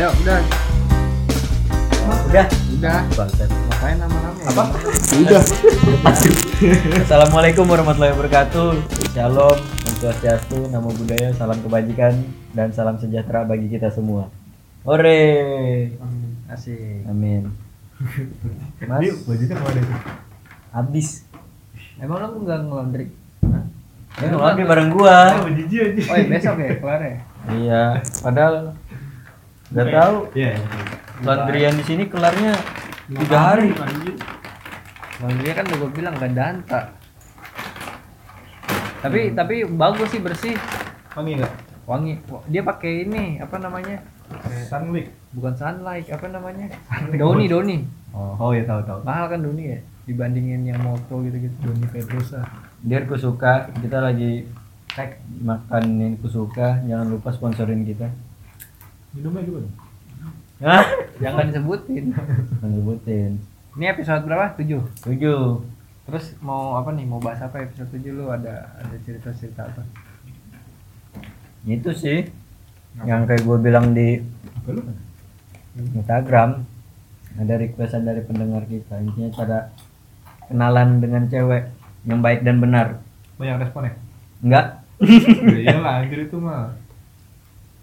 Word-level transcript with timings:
Ayo, 0.00 0.08
udah. 0.24 0.40
Udah. 2.32 2.46
Udah. 2.48 2.98
Bangsat. 3.20 3.52
Ngapain 3.52 4.00
nama-nama? 4.00 4.40
Apa? 4.48 4.64
Udah. 5.12 5.42
Assalamualaikum 7.04 7.68
warahmatullahi 7.68 8.16
wabarakatuh. 8.16 8.80
Shalom, 9.12 9.60
Om 9.60 9.94
Swastiastu, 10.00 10.72
Namo 10.72 10.88
Buddhaya, 10.96 11.36
salam 11.36 11.60
kebajikan 11.60 12.16
dan 12.56 12.72
salam 12.72 12.96
sejahtera 12.96 13.44
bagi 13.44 13.68
kita 13.68 13.92
semua. 13.92 14.32
Ore. 14.88 15.20
Asik. 16.48 17.04
Amin. 17.04 17.52
Ini 18.80 18.88
Mas, 18.88 19.04
bajunya 19.28 19.52
ke 19.52 19.60
mana 19.60 19.80
itu? 19.84 19.96
habis. 20.72 21.28
Emang 22.00 22.24
lu 22.24 22.48
enggak 22.48 22.64
ngelondri? 22.64 23.12
Ya 24.16 24.32
ngelondri 24.32 24.64
bareng 24.64 24.88
gua. 24.96 25.36
Ah, 25.36 25.44
baju 25.44 25.60
aja. 25.60 26.02
Oh, 26.08 26.16
besok 26.24 26.56
ya 26.56 26.72
kelar 26.80 27.00
ya? 27.04 27.16
Iya, 27.52 27.84
padahal 28.24 28.79
nggak 29.70 29.88
tahu 29.88 30.16
Iya. 30.34 30.52
laundryan 31.20 31.74
di 31.76 31.84
sini 31.84 32.02
kelarnya 32.06 32.52
tiga 33.08 33.38
hari. 33.38 33.70
Laundry 35.20 35.52
kan 35.52 35.64
udah 35.64 35.78
gue 35.78 35.90
bilang 35.92 36.14
gak 36.16 36.32
danta. 36.32 36.80
Tapi 39.00 39.32
tapi 39.32 39.64
bagus 39.64 40.08
sih 40.10 40.20
bersih, 40.20 40.56
Wangi 41.12 41.40
enggak? 41.40 41.52
wangi. 41.84 42.14
Dia 42.46 42.62
pakai 42.62 43.04
ini 43.04 43.36
apa 43.36 43.56
namanya? 43.56 43.96
Sunlight. 44.68 45.08
Bukan 45.32 45.54
sunlight, 45.54 46.06
apa 46.06 46.26
namanya? 46.28 46.68
Doni, 47.10 47.46
Doni. 47.46 47.82
Oh. 48.12 48.36
Oh 48.38 48.50
iya 48.50 48.62
tahu 48.62 48.80
tahu. 48.84 49.00
Mahal 49.02 49.26
kan 49.26 49.40
Doni 49.40 49.72
ya? 49.72 49.78
Dibandingin 50.04 50.62
yang 50.64 50.80
moto 50.80 51.18
gitu-gitu. 51.20 51.54
Doni 51.60 51.86
Pedrosa. 51.86 52.44
Biar 52.80 53.04
kusuka, 53.04 53.68
kita 53.76 53.98
lagi 54.00 54.46
tag 54.90 55.18
makanin 55.40 56.18
kusuka, 56.18 56.80
jangan 56.84 57.06
lupa 57.08 57.30
sponsorin 57.30 57.82
kita. 57.82 58.06
Minumnya 59.10 59.42
gimana? 59.42 59.68
Hah? 60.60 60.84
Jangan 61.18 61.44
disebutin. 61.48 62.04
Jangan 62.12 62.70
sebutin. 62.72 63.30
Ini 63.74 63.84
episode 63.90 64.22
berapa? 64.22 64.54
7. 64.54 64.76
Tujuh. 65.02 65.42
Terus 66.06 66.24
mau 66.40 66.76
apa 66.76 66.92
nih? 66.92 67.06
Mau 67.06 67.18
bahas 67.18 67.40
apa 67.40 67.60
episode 67.60 67.90
7 67.92 68.12
lu 68.12 68.28
ada 68.28 68.76
ada 68.76 68.96
cerita-cerita 69.00 69.66
apa? 69.66 69.82
Itu 71.64 71.90
sih 71.92 72.28
yang 73.06 73.22
kayak 73.22 73.46
gue 73.46 73.58
bilang 73.58 73.94
di 73.94 74.18
Apa 74.56 74.68
lu? 74.74 74.82
Instagram 75.94 76.66
ada 77.38 77.54
requestan 77.54 78.02
dari 78.02 78.20
pendengar 78.20 78.66
kita 78.66 78.98
intinya 78.98 79.30
cara 79.30 79.58
kenalan 80.50 80.98
dengan 80.98 81.30
cewek 81.30 81.70
yang 82.02 82.18
baik 82.18 82.42
dan 82.42 82.58
benar 82.58 82.98
Banyak 83.38 83.62
respon 83.62 83.86
ya? 83.86 83.94
enggak 84.42 84.66
Ya 85.00 85.60
iyalah 85.70 86.02
anjir 86.02 86.26
itu 86.26 86.36
mah. 86.36 86.74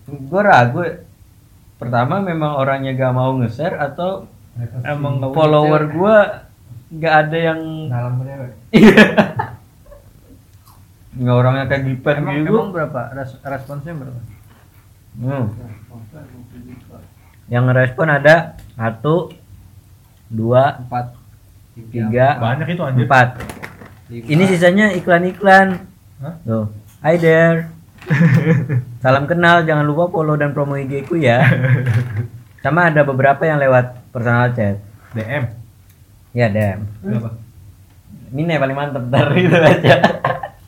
gue 0.06 0.42
ragu 0.44 0.84
pertama 1.78 2.20
memang 2.20 2.56
orangnya 2.56 2.92
gak 2.92 3.14
mau 3.14 3.32
nge-share 3.36 3.78
atau 3.78 4.26
Emang 4.84 5.22
follower 5.30 5.86
gue 5.88 6.18
gak 6.98 7.14
ada 7.24 7.38
yang 7.38 7.60
dalam 7.88 8.14
cewek. 8.20 8.54
nggak 11.14 11.36
orangnya 11.36 11.66
kayak 11.66 11.84
gipen 11.84 12.16
Emang, 12.16 12.36
gitu 12.40 12.50
emang 12.52 12.70
berapa? 12.72 13.02
Res- 13.12 13.42
responsnya 13.44 13.94
berapa? 13.94 14.20
Hmm. 15.18 15.46
yang 17.48 17.64
ngerespon 17.66 18.10
ada 18.12 18.36
satu 18.72 19.34
dua 20.28 20.78
4 20.84 21.90
tiga 21.90 22.28
Banyak 22.38 22.68
itu 22.70 22.84
anjir. 22.84 23.06
empat 23.06 23.28
ini 24.10 24.44
sisanya 24.46 24.94
iklan-iklan 24.94 25.82
Hah? 26.18 26.36
tuh 26.44 26.70
hi 27.00 27.18
there 27.18 27.72
salam 29.04 29.28
kenal 29.28 29.64
jangan 29.68 29.84
lupa 29.84 30.08
follow 30.10 30.40
dan 30.40 30.56
promo 30.56 30.80
IG 30.80 31.08
ku 31.08 31.20
ya 31.20 31.44
sama 32.64 32.90
ada 32.90 33.04
beberapa 33.04 33.44
yang 33.44 33.60
lewat 33.60 34.12
personal 34.12 34.52
chat 34.56 34.80
DM. 35.16 35.44
ya 36.36 36.48
Berapa? 37.04 37.30
ini 38.32 38.48
yang 38.48 38.62
paling 38.64 38.78
mantep 38.78 39.04
ntar 39.10 39.28
gitu 39.36 39.58
aja 39.58 39.98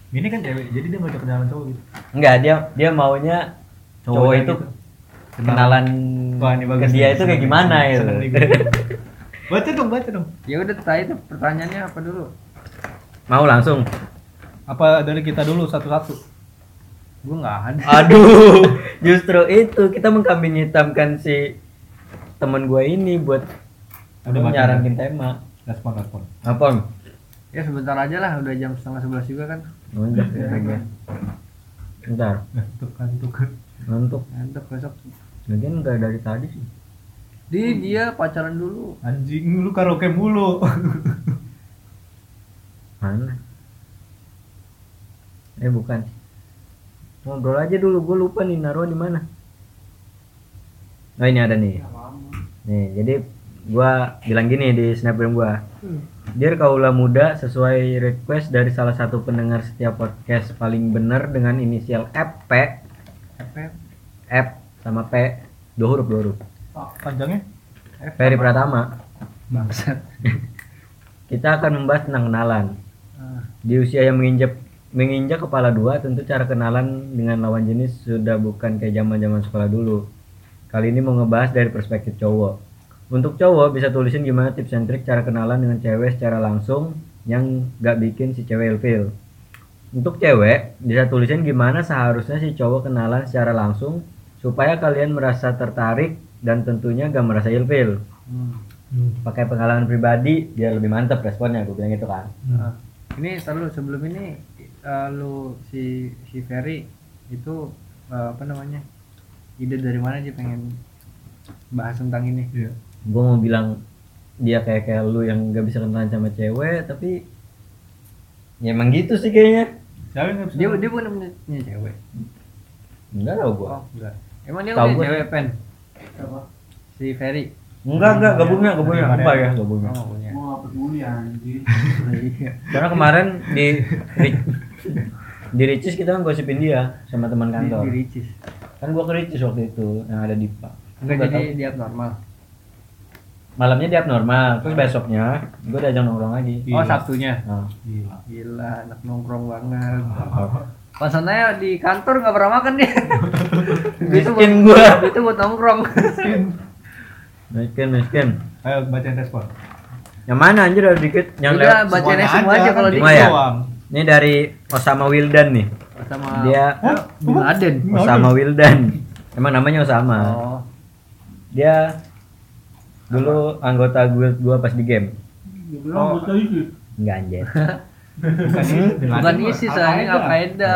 Ini 0.09 0.25
kan 0.25 0.41
cewek, 0.41 0.73
jadi 0.73 0.89
dia 0.89 0.97
ngajak 1.05 1.21
kenalan 1.21 1.45
cowok 1.53 1.65
gitu. 1.69 1.81
enggak 2.17 2.35
dia 2.41 2.55
dia 2.73 2.89
maunya 2.89 3.53
cowok 4.01 4.17
Cowoknya 4.17 4.41
itu 4.41 4.53
gitu. 4.57 4.65
kenalan 5.45 5.85
Wah, 6.41 6.51
ini 6.57 6.65
bagus 6.65 6.81
ke 6.81 6.87
nih, 6.89 6.97
dia 6.97 7.07
itu 7.13 7.23
kayak 7.29 7.41
gimana 7.45 7.75
gitu 7.93 8.03
gue. 8.09 8.49
Baca 9.53 9.69
dong, 9.69 9.89
baca 9.93 10.09
dong. 10.09 10.25
Ya 10.49 10.57
udah 10.65 10.75
tadi 10.81 11.01
itu 11.05 11.13
pertanyaannya 11.29 11.79
apa 11.85 11.99
dulu? 12.01 12.25
mau 13.29 13.45
langsung 13.45 13.85
Apa 14.65 15.05
dari 15.05 15.21
kita 15.21 15.45
dulu 15.45 15.69
satu-satu? 15.69 16.13
Gue 17.19 17.35
nggak 17.35 17.59
ada. 17.67 17.81
aduh 17.99 18.63
justru 19.05 19.39
itu 19.47 19.91
kita 19.91 20.07
mengkambing 20.07 20.55
hitamkan 20.63 21.19
si 21.19 21.59
teman 22.39 22.65
gue 22.65 22.81
ini 22.85 23.19
buat 23.19 23.43
Ada 24.23 24.39
nyaranin 24.39 24.95
tema 24.95 25.43
Respon, 25.67 25.93
respon. 25.95 26.21
apa 26.41 26.87
Ya 27.49 27.65
sebentar 27.65 27.97
aja 27.97 28.17
lah, 28.21 28.37
udah 28.39 28.53
jam 28.53 28.77
setengah 28.77 29.01
sebelas 29.01 29.25
juga 29.25 29.49
kan. 29.49 29.59
Udah, 29.97 30.21
ya, 30.37 30.53
Bentar, 31.99 32.45
Ngantuk, 32.53 32.91
ngantuk. 32.93 33.33
ngantuk. 33.89 34.23
Mantap 34.29 34.65
besok. 34.69 34.93
Lagian 35.49 35.81
enggak 35.81 35.97
dari 35.97 36.19
tadi 36.21 36.45
sih. 36.45 36.61
Di 37.49 37.81
dia 37.81 38.13
pacaran 38.13 38.53
dulu. 38.53 39.01
Anjing, 39.01 39.65
lu 39.65 39.73
karaoke 39.73 40.05
mulu. 40.13 40.61
Mana? 43.01 43.33
Eh 45.57 45.69
bukan. 45.73 46.05
Ngobrol 47.27 47.59
aja 47.59 47.75
dulu, 47.75 47.97
gue 48.03 48.17
lupa 48.27 48.41
nih 48.47 48.57
naruh 48.59 48.87
di 48.87 48.95
mana. 48.95 49.19
Oh 51.19 51.27
ini 51.27 51.39
ada 51.43 51.59
nih. 51.59 51.83
Nih, 52.63 52.85
jadi 52.95 53.13
gua 53.67 54.17
bilang 54.23 54.47
gini 54.47 54.71
di 54.71 54.95
snapgram 54.95 55.35
gua. 55.35 55.67
Dear 56.31 56.55
kaula 56.55 56.95
muda, 56.95 57.35
sesuai 57.35 57.99
request 57.99 58.55
dari 58.55 58.71
salah 58.71 58.95
satu 58.95 59.19
pendengar 59.19 59.67
setiap 59.67 59.99
podcast 59.99 60.55
paling 60.55 60.95
benar 60.95 61.27
dengan 61.27 61.59
inisial 61.59 62.07
FP, 62.15 62.51
Apa? 63.35 63.63
F 64.31 64.47
sama 64.79 65.11
P, 65.11 65.43
dua 65.75 65.87
huruf 65.91 66.07
dua 66.07 66.19
huruf. 66.23 66.37
Panjangnya? 67.03 67.43
Ferry 68.15 68.39
Pratama. 68.39 68.95
Bangsat. 69.51 69.99
Kita 71.29 71.59
akan 71.59 71.83
membahas 71.83 72.07
tentang 72.07 72.31
kenalan. 72.31 72.65
Ah, 73.19 73.43
Di 73.59 73.75
usia 73.75 74.07
yang 74.07 74.15
menginjak 74.15 74.55
menginjak 74.89 75.45
kepala 75.45 75.69
dua, 75.69 76.01
tentu 76.01 76.25
cara 76.25 76.49
kenalan 76.49 77.13
dengan 77.13 77.37
lawan 77.45 77.65
jenis 77.65 78.09
sudah 78.09 78.41
bukan 78.41 78.81
kayak 78.81 78.97
zaman-zaman 78.97 79.41
sekolah 79.45 79.69
dulu. 79.69 80.09
Kali 80.69 80.93
ini 80.93 81.01
mau 81.01 81.17
ngebahas 81.17 81.53
dari 81.53 81.69
perspektif 81.69 82.17
cowok. 82.17 82.61
Untuk 83.09 83.41
cowok 83.41 83.73
bisa 83.73 83.89
tulisin 83.89 84.21
gimana 84.21 84.53
tips 84.53 84.73
and 84.77 84.85
trik 84.85 85.01
cara 85.01 85.25
kenalan 85.25 85.57
dengan 85.57 85.81
cewek 85.81 86.17
secara 86.17 86.37
langsung 86.37 86.93
yang 87.25 87.69
gak 87.81 87.97
bikin 87.97 88.37
si 88.37 88.45
cewek 88.45 88.77
ilfeel. 88.77 89.09
Untuk 89.89 90.21
cewek 90.21 90.77
bisa 90.77 91.09
tulisin 91.09 91.41
gimana 91.41 91.81
seharusnya 91.81 92.37
si 92.37 92.53
cowok 92.53 92.89
kenalan 92.89 93.25
secara 93.25 93.49
langsung 93.49 94.05
supaya 94.37 94.77
kalian 94.77 95.17
merasa 95.17 95.57
tertarik 95.57 96.21
dan 96.41 96.61
tentunya 96.61 97.09
gak 97.09 97.25
merasa 97.25 97.49
ilfeel. 97.49 97.97
hmm. 98.93 99.25
Pakai 99.25 99.49
pengalaman 99.49 99.89
pribadi 99.89 100.45
biar 100.45 100.77
lebih 100.77 100.93
mantep 100.93 101.25
responnya, 101.25 101.65
gue 101.65 101.73
bilang 101.73 101.93
gitu 101.93 102.05
kan. 102.05 102.25
Ah. 102.57 102.73
Ini 103.17 103.41
selalu 103.41 103.73
sebelum 103.73 104.01
ini 104.05 104.37
eh, 104.81 105.07
lu 105.11 105.35
si 105.67 105.83
si 106.25 106.41
Ferry 106.41 106.85
itu 107.27 107.55
eh, 108.07 108.27
apa 108.29 108.43
namanya? 108.43 108.79
Ide 109.55 109.75
dari 109.75 109.97
mana 109.97 110.19
sih 110.19 110.31
pengen 110.31 110.71
bahas 111.69 111.97
tentang 111.97 112.23
ini? 112.25 112.45
Iya. 112.51 112.71
gue 113.01 113.21
mau 113.21 113.35
bilang 113.35 113.79
dia 114.35 114.59
kayak 114.59 114.83
kayak 114.83 115.03
lu 115.03 115.21
yang 115.21 115.49
gak 115.49 115.63
bisa 115.63 115.79
kenalan 115.79 116.07
sama 116.07 116.27
cewek 116.29 116.83
tapi 116.83 117.23
ya 118.57 118.69
emang 118.69 118.87
gitu 118.89 119.15
sih 119.15 119.29
kayaknya 119.29 119.79
Cewek. 120.09 120.51
Dia 120.53 120.67
dia 120.75 120.89
bukan 120.89 121.05
punya, 121.11 121.29
cewek. 121.61 121.95
enggak 123.11 123.35
tau 123.35 123.51
gue 123.53 123.67
Oh, 123.67 123.81
enggak. 123.93 124.13
Emang 124.43 124.61
dia 124.63 124.73
punya 124.73 124.95
cewek 125.01 125.25
pen? 125.29 125.45
Si 126.93 127.13
Ferry. 127.13 127.43
enggak 127.81 128.11
enggak 128.17 128.31
gak 128.35 128.49
punya 128.49 128.69
gak 128.73 128.85
punya 128.85 129.03
apa 129.07 129.31
ya 129.33 129.49
gak 129.53 129.63
punya 129.65 129.89
Oh, 129.89 130.05
punya. 130.07 130.29
Gak 130.29 130.57
peduli 130.63 130.99
anjir. 130.99 131.59
Iya. 132.35 132.51
karena 132.69 132.87
kemarin 132.89 133.27
di 133.49 133.67
di 135.49 135.63
Ricis 135.65 135.93
kita 135.93 136.09
kan 136.11 136.21
gosipin 136.21 136.57
dia 136.57 137.01
sama 137.05 137.25
teman 137.25 137.47
Di, 137.47 137.55
kantor 137.55 137.81
di 137.83 137.91
Ricis. 137.95 138.27
kan 138.77 138.89
gua 138.89 139.03
ke 139.03 139.13
Ricis 139.15 139.41
waktu 139.41 139.61
itu 139.67 140.03
yang 140.05 140.21
ada 140.21 140.33
di 140.33 140.47
Pak 140.47 140.73
Enggak 140.99 141.15
Gua 141.15 141.25
jadi 141.27 141.35
tahu. 141.45 141.55
dia 141.55 141.67
abnormal. 141.69 142.11
malamnya 143.55 143.87
dia 143.87 143.99
abnormal 143.99 144.49
terus 144.59 144.71
besoknya 144.73 145.25
gue 145.61 145.75
diajak 145.77 145.99
nongkrong 146.01 146.33
lagi 146.33 146.55
Oh, 146.65 146.69
Gila. 146.69 146.83
Sabtunya. 146.85 147.33
nah, 147.43 147.67
Gila. 147.81 148.15
Gila, 148.25 148.71
anak 148.83 148.99
nongkrong 149.01 149.43
banget. 149.45 150.01
Pasannya 150.91 151.35
di 151.57 151.75
kantor 151.75 152.15
nggak 152.19 152.33
pernah 152.33 152.51
makan 152.53 152.73
dia. 152.75 152.91
itu 154.13 154.29
buat, 154.29 154.37
miskin 154.37 154.53
gua 154.61 154.83
itu 155.01 155.19
buat 155.19 155.37
nongkrong. 155.37 155.79
miskin 157.49 157.87
miskin 157.89 158.27
Ayo 158.61 158.85
bacain 158.85 159.15
respon. 159.15 159.43
yang 160.23 160.37
mana 160.37 160.63
anjir 160.63 160.83
ada 160.83 160.95
dikit 160.95 161.25
yang 161.39 161.55
Udah 161.55 161.65
lewat 161.81 161.85
bacain 161.89 162.19
Semuanya 162.19 162.27
semua 162.29 162.53
aja 162.53 162.69
kalau 162.71 162.89
di 162.89 162.99
Semua 162.99 163.11
ya? 163.11 163.27
doang. 163.27 163.55
Ini 163.89 164.01
dari 164.05 164.35
Osama 164.69 165.09
Wildan 165.09 165.47
nih. 165.51 165.67
Sama 166.05 166.29
dia 166.45 166.65
Bin 167.19 167.35
Laden. 167.35 167.75
Osama 167.91 168.29
Wildan. 168.31 168.77
Emang 169.33 169.51
namanya 169.51 169.83
Osama. 169.83 170.19
Oh, 170.29 170.59
dia 171.51 171.97
dulu 173.09 173.57
anggota 173.59 174.05
guild 174.05 174.37
gua 174.39 174.61
pas 174.61 174.73
di 174.73 174.83
game. 174.85 175.13
Dia 175.69 175.93
Oh. 175.93 176.21
ISIS. 176.29 176.69
enggak 176.97 177.15
anjir. 177.17 177.45
Bukan. 178.19 179.35
ISIS 179.47 179.73
anjing 179.73 180.09
Al 180.11 180.21
Qaeda 180.27 180.73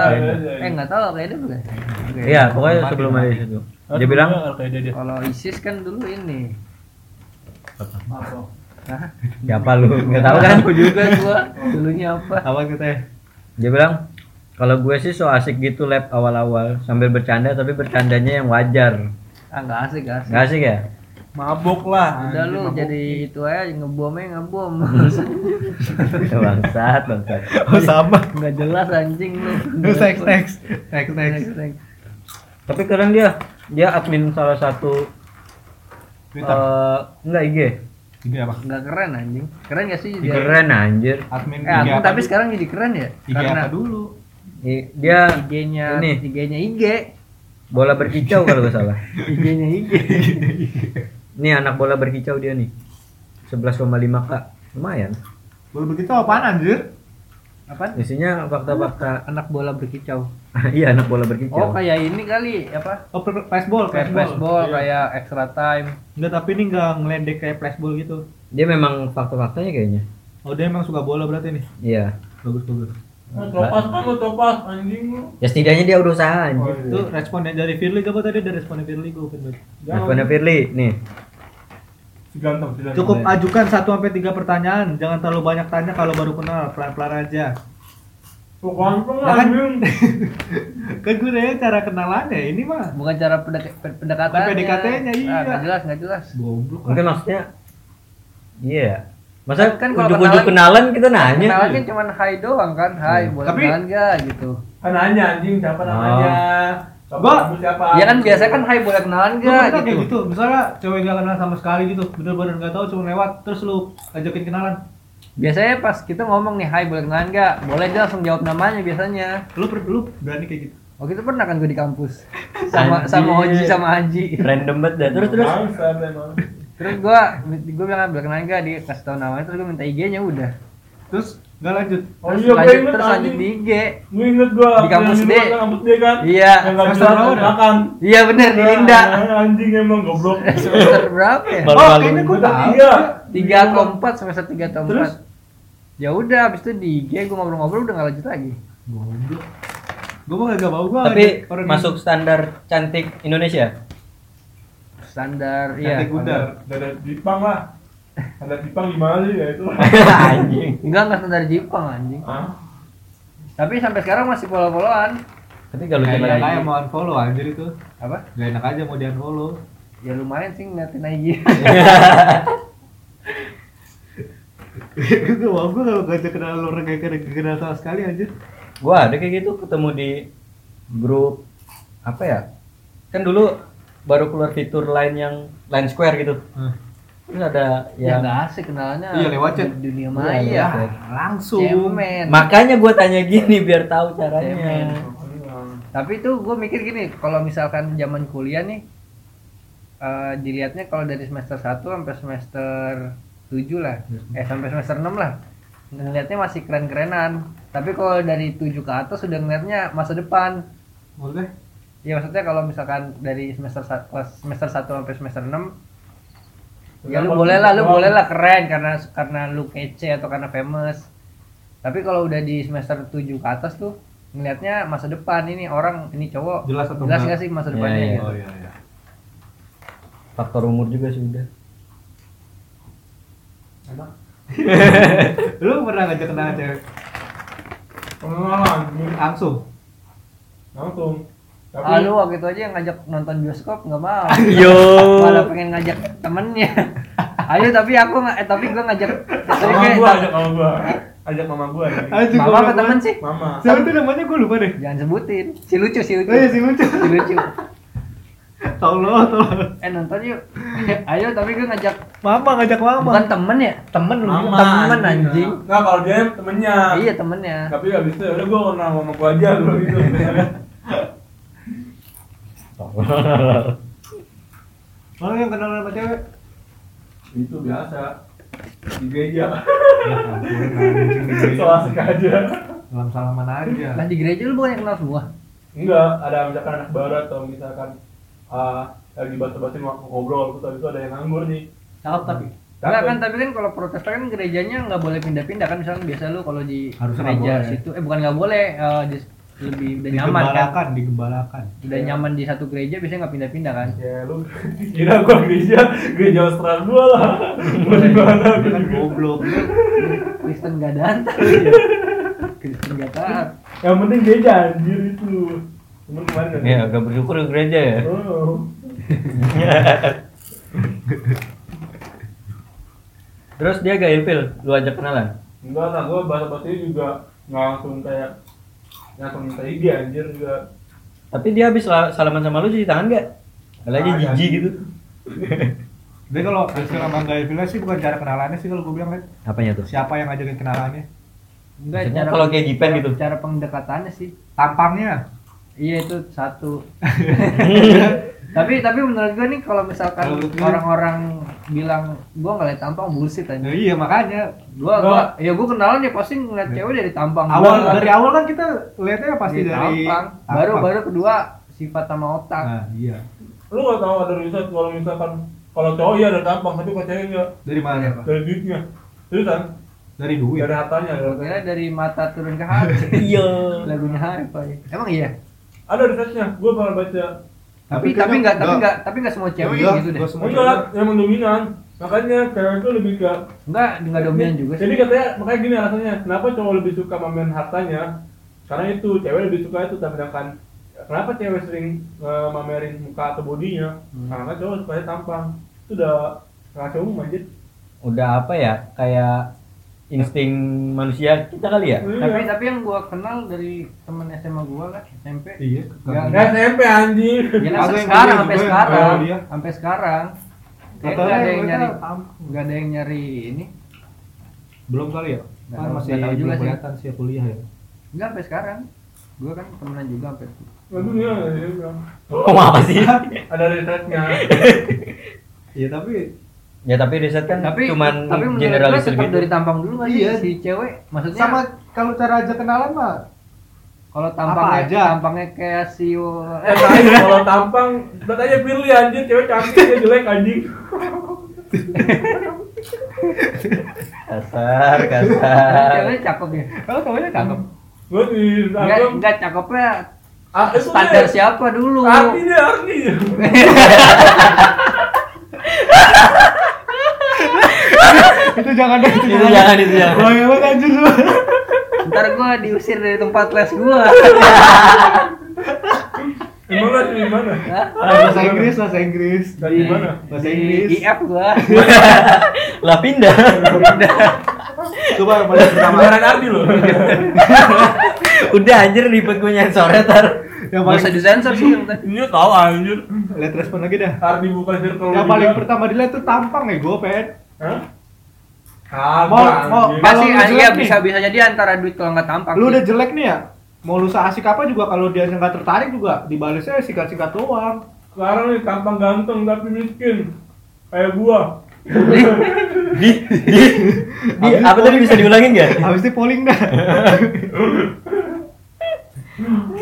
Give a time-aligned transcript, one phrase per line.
[0.64, 1.60] eh nggak tahu Al Qaeda bukan
[2.24, 3.60] iya pokoknya sebelum ada itu.
[4.00, 4.30] Dia bilang
[4.96, 6.56] kalau ISIS kan dulu ini.
[7.78, 8.48] Apa?
[8.84, 9.04] Hah?
[9.40, 11.38] siapa lu nggak tahu kan Aku juga gua
[11.70, 12.98] dulunya apa Apa katanya?
[13.54, 13.94] dia bilang
[14.54, 19.10] kalau gue sih so asik gitu lab awal-awal sambil bercanda tapi bercandanya yang wajar
[19.48, 20.78] ah nggak asik asik nggak asik ya
[21.34, 22.30] Mabok lah.
[22.30, 24.78] udah lu jadi itu aja ngebomnya ngebom
[26.36, 28.22] bangsat bangsat Oh sama.
[28.32, 29.50] nggak jelas anjing lu
[29.82, 30.56] Next next
[30.92, 31.50] next next.
[31.56, 31.78] next.
[32.64, 33.38] tapi keren dia
[33.68, 35.10] dia admin salah satu
[36.30, 36.54] Twitter.
[36.54, 37.58] eh enggak IG
[38.24, 38.54] Ini apa?
[38.58, 42.26] nggak keren anjing keren gak sih jadi keren anjir Admin eh aku IG tapi dulu?
[42.26, 44.04] sekarang jadi keren ya IG karena apa dulu?
[44.64, 46.12] I- dia IG-nya Ini.
[46.24, 46.82] IG-nya IG
[47.68, 48.96] bola berkicau kalau gak salah
[49.34, 49.90] IG-nya IG
[51.36, 52.72] nih anak bola berkicau dia nih
[53.50, 53.84] 11,5
[54.24, 54.32] k
[54.74, 55.12] lumayan
[55.70, 56.94] Baru begitu apaan anjir?
[57.64, 60.28] Apa isinya fakta-fakta anak bola berkicau
[60.76, 64.28] iya anak bola oh berkicau kayak ini kali apa Oh, flashball, kayak flashball.
[64.36, 64.74] flashball Iya.
[64.74, 68.18] kayak extra time Enggak, tapi ini enggak ngeledek kayak flashball gitu.
[68.50, 70.02] dia memang fakta-faktanya kayaknya
[70.44, 71.64] Oh, dia emang suka bola berarti nih.
[71.82, 72.92] iya Bagus, bagus.
[73.34, 75.22] Eh, topas kan lu topas anjing lu.
[75.40, 76.86] ya setidaknya dia udah usaha Oh, anjir iya.
[76.86, 78.40] Itu responnya dari Firly apa tadi?
[78.40, 79.26] Dari responnya Firly gue
[79.88, 80.92] Pana Firly nih
[82.34, 82.98] Ganteng, si ganteng.
[82.98, 84.88] Cukup ajukan 1 sampai 3 pertanyaan.
[84.98, 87.54] Jangan terlalu banyak tanya kalau baru kenal, pelan-pelan aja.
[88.58, 89.52] Tuh ganteng Lah kan-.
[91.04, 95.38] Kan gue nanya cara kenalannya, ini mah bukan cara pendek pendekatan Tapi PDKT-nya, iya.
[95.44, 96.82] nggak jelas nggak jelas goblok.
[96.88, 97.42] mungkin maksudnya
[98.64, 98.92] iya
[99.44, 103.48] masa Kan kalau ujuk-ujuk kenalan kita nanya kenalan kan cuma hai doang kan hai boleh
[103.52, 106.24] Tapi- kenalan nggak gitu Kan nanya anjing siapa namanya.
[106.24, 107.86] Siapa Kamu siapa?
[107.94, 111.16] ya kan biasa kan hai boleh kenalan nggak pernah kayak gitu gitu, misalnya cewek gak
[111.20, 113.78] kenal sama sekali gitu, bener-bener gak tahu cuma lewat, terus lu
[114.12, 114.76] ajakin kenalan.
[115.34, 119.28] biasanya pas kita ngomong nih hai boleh kenalan nggak boleh dia langsung jawab namanya biasanya
[119.54, 120.76] Lu per- lu berani kayak gitu.
[120.98, 122.26] Oh itu pernah kan gue di kampus
[122.74, 123.50] sama sama Anjir.
[123.50, 124.24] Oji sama Haji.
[124.40, 125.50] random banget dah terus terus.
[126.74, 127.20] Terus gue
[127.68, 130.52] gue bilang boleh kenalan nggak dia kasih tahu namanya terus gue minta IG-nya udah.
[131.10, 132.02] Terus gak lanjut.
[132.20, 133.70] Oh Terus iya gue lanjut, inget terus lanjut di IG.
[134.06, 134.72] Gue inget gue.
[134.76, 135.34] Di kampus D.
[135.50, 136.16] Kampus D kan.
[136.22, 136.54] Iya.
[136.60, 137.76] Yang gak Semester bisa makan.
[137.98, 139.00] Iya bener di Linda.
[139.34, 140.38] Anjing emang goblok.
[140.62, 141.62] Semester berapa ya?
[141.64, 142.64] Baru Oh, kayaknya gue Udah tahu.
[142.68, 142.92] tiga.
[143.30, 145.10] Tiga atau empat semester tiga atau Terus?
[145.10, 145.32] empat.
[145.96, 148.52] Ya udah abis itu di IG gue ngobrol-ngobrol udah nggak lanjut lagi.
[148.84, 149.44] Goblok.
[150.24, 151.02] Gue mah gak mau gue.
[151.02, 151.26] tapi
[151.64, 153.76] masuk standar cantik Indonesia
[155.04, 156.02] Standar Iya.
[156.02, 156.10] iya.
[156.10, 156.44] Udar.
[156.66, 157.60] Ada Jepang lah.
[158.14, 159.64] Ada Jepang gimana sih ya itu?
[160.34, 162.22] anjing Enggak enggak standar Jepang anjing.
[162.22, 162.48] Hah?
[163.54, 165.12] Tapi sampai sekarang masih follow-followan.
[165.74, 167.66] tapi kalau Gak kita enak lagi aja mau unfollow anjir itu.
[167.98, 168.18] Apa?
[168.38, 169.50] Gak enak aja mau di unfollow.
[170.04, 171.26] Ya lumayan sih ngeliatin IG.
[174.94, 178.30] gue mau gue kalau gak kenal lu orang kayak gak kenal sama sekali anjir.
[178.82, 180.10] gua ada kayak gitu ketemu di
[180.90, 181.46] grup
[182.04, 182.40] apa ya
[183.10, 183.58] kan dulu
[184.04, 185.36] baru keluar fitur lain yang
[185.70, 186.74] line square gitu Hmm.
[187.24, 189.10] Terus ada Ya yang nggak asik kenalannya.
[189.16, 189.68] Iya, lewat chat.
[189.72, 190.66] di Dunia Iya, maya.
[190.70, 190.92] chat.
[191.10, 191.64] Langsung.
[191.64, 192.26] Cemen.
[192.28, 194.88] makanya gua tanya gini biar tahu caranya Cemen.
[195.90, 198.82] Tapi itu gue mikir gini, kalau misalkan zaman kuliah nih,
[200.00, 203.14] eh, dilihatnya kalau dari semester 1 sampai semester
[203.48, 204.02] 7 lah,
[204.34, 205.38] eh sampai semester 6 lah,
[205.92, 207.46] ngelihatnya masih keren-kerenan.
[207.70, 210.66] Tapi kalau dari 7 ke atas sudah ngelihatnya masa depan.
[211.14, 211.54] Maksudnya?
[212.02, 215.78] Ya maksudnya kalau misalkan dari semester sa- kelas semester 1 sampai semester 6
[217.04, 221.04] ya lu boleh lah, lu boleh lah keren karena karena lu kece atau karena famous.
[221.84, 224.00] Tapi kalau udah di semester 7 ke atas tuh
[224.34, 227.28] ngelihatnya masa depan ini orang ini cowok Jelas atau jelas enggak?
[227.28, 228.08] nggak sih masa Iya, depannya iya.
[228.16, 228.24] gitu.
[228.26, 228.72] Oh iya iya.
[230.34, 231.46] faktor umur juga sih udah
[233.94, 234.10] Enak.
[235.64, 236.80] Lu pernah ngajak kenalan cewek?
[238.24, 239.12] Anjing.
[239.20, 239.56] Langsung.
[240.74, 241.14] Langsung.
[241.74, 244.30] Tapi Ah, lu waktu itu aja yang ngajak nonton bioskop nggak mau.
[244.54, 244.78] yo
[245.20, 246.70] Malah pengen ngajak temennya.
[247.44, 249.10] Ayo tapi aku nggak, eh, tapi gua ngajak.
[249.50, 250.72] Mama kayak- gua ajak mama gua.
[251.24, 251.88] Ajak mama gua.
[251.90, 253.16] Anjing, Mama apa temen sih?
[253.18, 253.50] Mama.
[253.58, 254.72] Siapa tuh namanya gue lupa deh.
[254.78, 255.46] Jangan sebutin.
[255.58, 256.30] Si lucu, si lucu.
[256.30, 256.84] Oh iya si lucu.
[256.84, 257.36] Si lucu.
[258.78, 259.72] Tolong, tolong.
[259.80, 260.40] Eh nonton yuk.
[261.04, 263.02] Ayo tapi gue ngajak Mama ngajak mama.
[263.04, 263.74] bukan temen ya?
[263.90, 264.30] Temen lu.
[264.30, 264.58] Mama.
[264.60, 265.50] Temen anjing.
[265.64, 266.76] Enggak kalau dia temennya.
[266.96, 267.58] Iya temennya.
[267.68, 269.98] Tapi habis itu udah gua kenal mama gua aja dulu gitu.
[275.16, 276.22] Mana yang kenal sama cewek?
[277.34, 278.30] itu biasa
[279.02, 279.46] di gereja.
[279.50, 281.58] Ya ampun, anjing di gereja.
[281.58, 282.34] So asik aja.
[282.86, 283.90] Salam salaman aja.
[283.96, 285.22] Lah di gereja lu bukan yang kenal semua.
[285.74, 287.90] Enggak, ada misalkan anak baru atau misalkan
[288.48, 291.64] uh, lagi basa-basi waktu ngobrol terus habis itu ada yang nganggur nih
[292.00, 292.46] Cakep tapi.
[292.78, 296.42] Enggak kan tapi kan kalau protestan kan gerejanya nggak boleh pindah-pindah kan misalnya biasa lu
[296.44, 297.70] kalau di Harusnya nggak gereja boleh.
[297.72, 299.26] situ eh bukan nggak boleh eh, di-
[299.64, 300.44] lebih udah nyaman kan?
[300.44, 301.64] Digembalakan, digembalakan.
[301.88, 303.90] udah nyaman di satu gereja biasanya nggak pindah-pindah kan?
[303.96, 304.36] Ya lu
[304.96, 305.80] kira gua gereja
[306.14, 307.28] gereja Australia gua lah.
[307.88, 309.40] Mau di mana Dia kan goblok.
[310.44, 311.38] Kristen gak dantar
[312.60, 313.48] Kristen gak taat
[313.80, 315.60] yang penting gereja anjir itu.
[316.04, 316.62] Temen kemarin kan?
[316.68, 318.00] Ya, agak bersyukur ke gereja ya.
[318.12, 318.68] oh.
[323.54, 325.40] Terus dia gak ilfil, lu ajak kenalan.
[325.64, 328.36] enggak lah gua bahasa-basi juga nggak langsung kayak
[329.16, 330.74] langsung minta IG anjir juga
[331.28, 333.26] Tapi dia habis sal- salaman sama lu cuci tangan gak?
[333.82, 334.70] Kalau aja Ah, jijik gitu.
[336.34, 339.22] Dia kalau istilah mangga Evila sih bukan cara kenalannya sih kalau gue bilang kan.
[339.44, 339.86] Apanya tuh?
[339.86, 341.04] Siapa yang ngajakin kenalannya?
[341.76, 343.10] Enggak Maksudnya kalau kayak Gipen gitu.
[343.16, 345.30] cara pendekatannya sih Tampangnya.
[345.74, 346.86] iya itu satu
[348.58, 352.04] tapi tapi menurut gua nih kalau misalkan orang-orang bilang
[352.34, 354.42] gua nggak liat tampang bullshit aja Nah, iya makanya
[354.74, 357.96] gua gua ya gua kenalan ya pasti ngeliat cewek dari tampang awal doang.
[357.96, 358.66] dari awal kan kita
[358.98, 360.26] lihatnya pasti Dari dari tampang.
[360.46, 361.34] baru baru kedua
[361.72, 363.18] sifat sama otak Nah, iya.
[363.68, 365.32] lu nggak tahu ada riset kalau misalkan
[365.72, 368.06] kalau cowok iya ada tampang tapi kalau cewek enggak Dari mana?
[368.12, 368.24] Pak?
[368.24, 368.80] dari duitnya
[369.28, 369.62] terus kan
[370.14, 370.60] Dari duit.
[370.60, 372.96] dari hartanya Gua kira dari mata turun ke hati
[373.30, 373.48] Iya.
[373.84, 375.30] lagunya Hi-Fi emang iya
[375.84, 377.26] ada risetnya gua pernah baca
[377.94, 380.22] tapi Tapi tapi kan nggak tapi nggak- tapi nggak semua cewek Iya, gitu deh.
[380.26, 381.62] semua enggak yang mendominan
[381.96, 383.32] makanya cewek itu lebih ke
[383.66, 385.00] nggak nggak dominan juga jadi sih.
[385.00, 388.04] katanya makanya gini alasannya kenapa cowok lebih suka mamen hartanya?
[388.64, 390.46] Karena itu cewek lebih suka itu tampilkan
[391.02, 394.02] kenapa cewek sering eh, mamerin muka atau bodinya?
[394.10, 394.28] Hmm.
[394.28, 395.44] karena cowok sukanya tampang.
[395.84, 396.16] Itu udah
[396.72, 397.44] rahasia umum anjir.
[398.02, 398.74] Udah apa ya?
[398.94, 399.36] Kayak
[400.14, 400.52] insting
[400.94, 402.00] manusia kita kali ya?
[402.00, 402.46] tapi Iya.
[402.48, 403.74] tapi yang gua kenal dari
[404.06, 405.82] temen SMA gua kan SMP Iya.
[406.04, 409.18] Nggak- Nggak SMP anjir Ya kan yang sekarang sampai sekarang,
[409.50, 410.26] sampai sekarang.
[410.96, 411.88] Kayak nggak ada yang nyari,
[412.46, 413.66] nggak ada yang nyari ini.
[414.86, 415.42] Belum kali ya?
[415.68, 416.60] Kan masih tahu juga sih.
[416.62, 417.58] kelihatan sih ya kuliah ya.
[418.14, 418.80] Nggak sampai sekarang.
[419.36, 420.48] Gua kan temenan juga sampai.
[420.88, 421.90] Waduh, iya, iya, iya.
[422.30, 423.02] Kok apa sih?
[423.50, 424.22] ada risetnya
[425.74, 426.38] Iya tapi
[426.84, 429.32] ya tapi riset kan Tapi cuman tapi generalisir gitu.
[429.32, 430.32] dari tampang dulu nggak sih Iya.
[430.38, 430.92] si cewek.
[431.10, 431.60] Maksudnya sama
[431.92, 433.16] kalau cara aja kenalan mah
[434.10, 435.00] kalau tampangnya aja?
[435.12, 436.14] tampangnya kayak si
[436.62, 436.74] eh
[437.16, 437.88] kalau tampang
[438.22, 440.60] lihat aja Firly anjir cewek cantik dia jelek anjing
[444.26, 445.90] Kasar, kasar.
[445.96, 446.64] cewek cakep ya.
[446.84, 447.60] kalau cowoknya cakep.
[448.06, 449.88] gua di Enggak Instagram enggak cakepnya
[450.52, 451.26] ah, itu standar deh.
[451.32, 452.04] siapa dulu?
[452.04, 452.96] Arti dia arti
[458.54, 460.16] itu jangan deh itu Itu jangan itu jangan.
[460.20, 461.14] Banget anjir semua.
[462.04, 464.02] Ntar gua diusir dari tempat les gua.
[466.66, 467.54] emang lah di mana?
[467.94, 469.46] Bahasa Inggris, bahasa Inggris.
[469.56, 470.90] dari mana Bahasa Di Inggris.
[470.98, 471.54] IF gua.
[472.88, 473.36] Lah pindah.
[475.16, 475.96] Coba yang paling pertama.
[475.98, 476.64] Beneran arti loh
[478.58, 480.26] Udah anjir ribet gue nyensornya tar.
[480.68, 482.04] Yang Nggak usah paling disensor sih yang tadi.
[482.10, 482.98] ini tahu anjir
[483.38, 484.14] lihat respon lagi dah.
[484.18, 487.26] arti bukan circle Yang paling pertama dilihat tuh tampang ya gue pengen.
[487.62, 487.80] Hah?
[488.94, 489.90] Mau- Kagak, mau-.
[489.98, 490.78] Pasti iya nih.
[490.78, 492.54] bisa bisa jadi antara duit kalau nggak tampang.
[492.56, 492.72] Lu sih.
[492.78, 493.38] udah jelek nih ya.
[493.84, 497.90] Mau lu seasik apa juga kalau dia nggak tertarik juga dibalesnya sikat-sikat doang.
[498.14, 500.38] sekarang nih tampang ganteng tapi miskin
[500.94, 501.66] kayak gua
[502.94, 503.62] Di, di,
[504.38, 505.82] di apa tadi bisa diulangin gak?
[505.82, 506.56] Habis itu polling dah.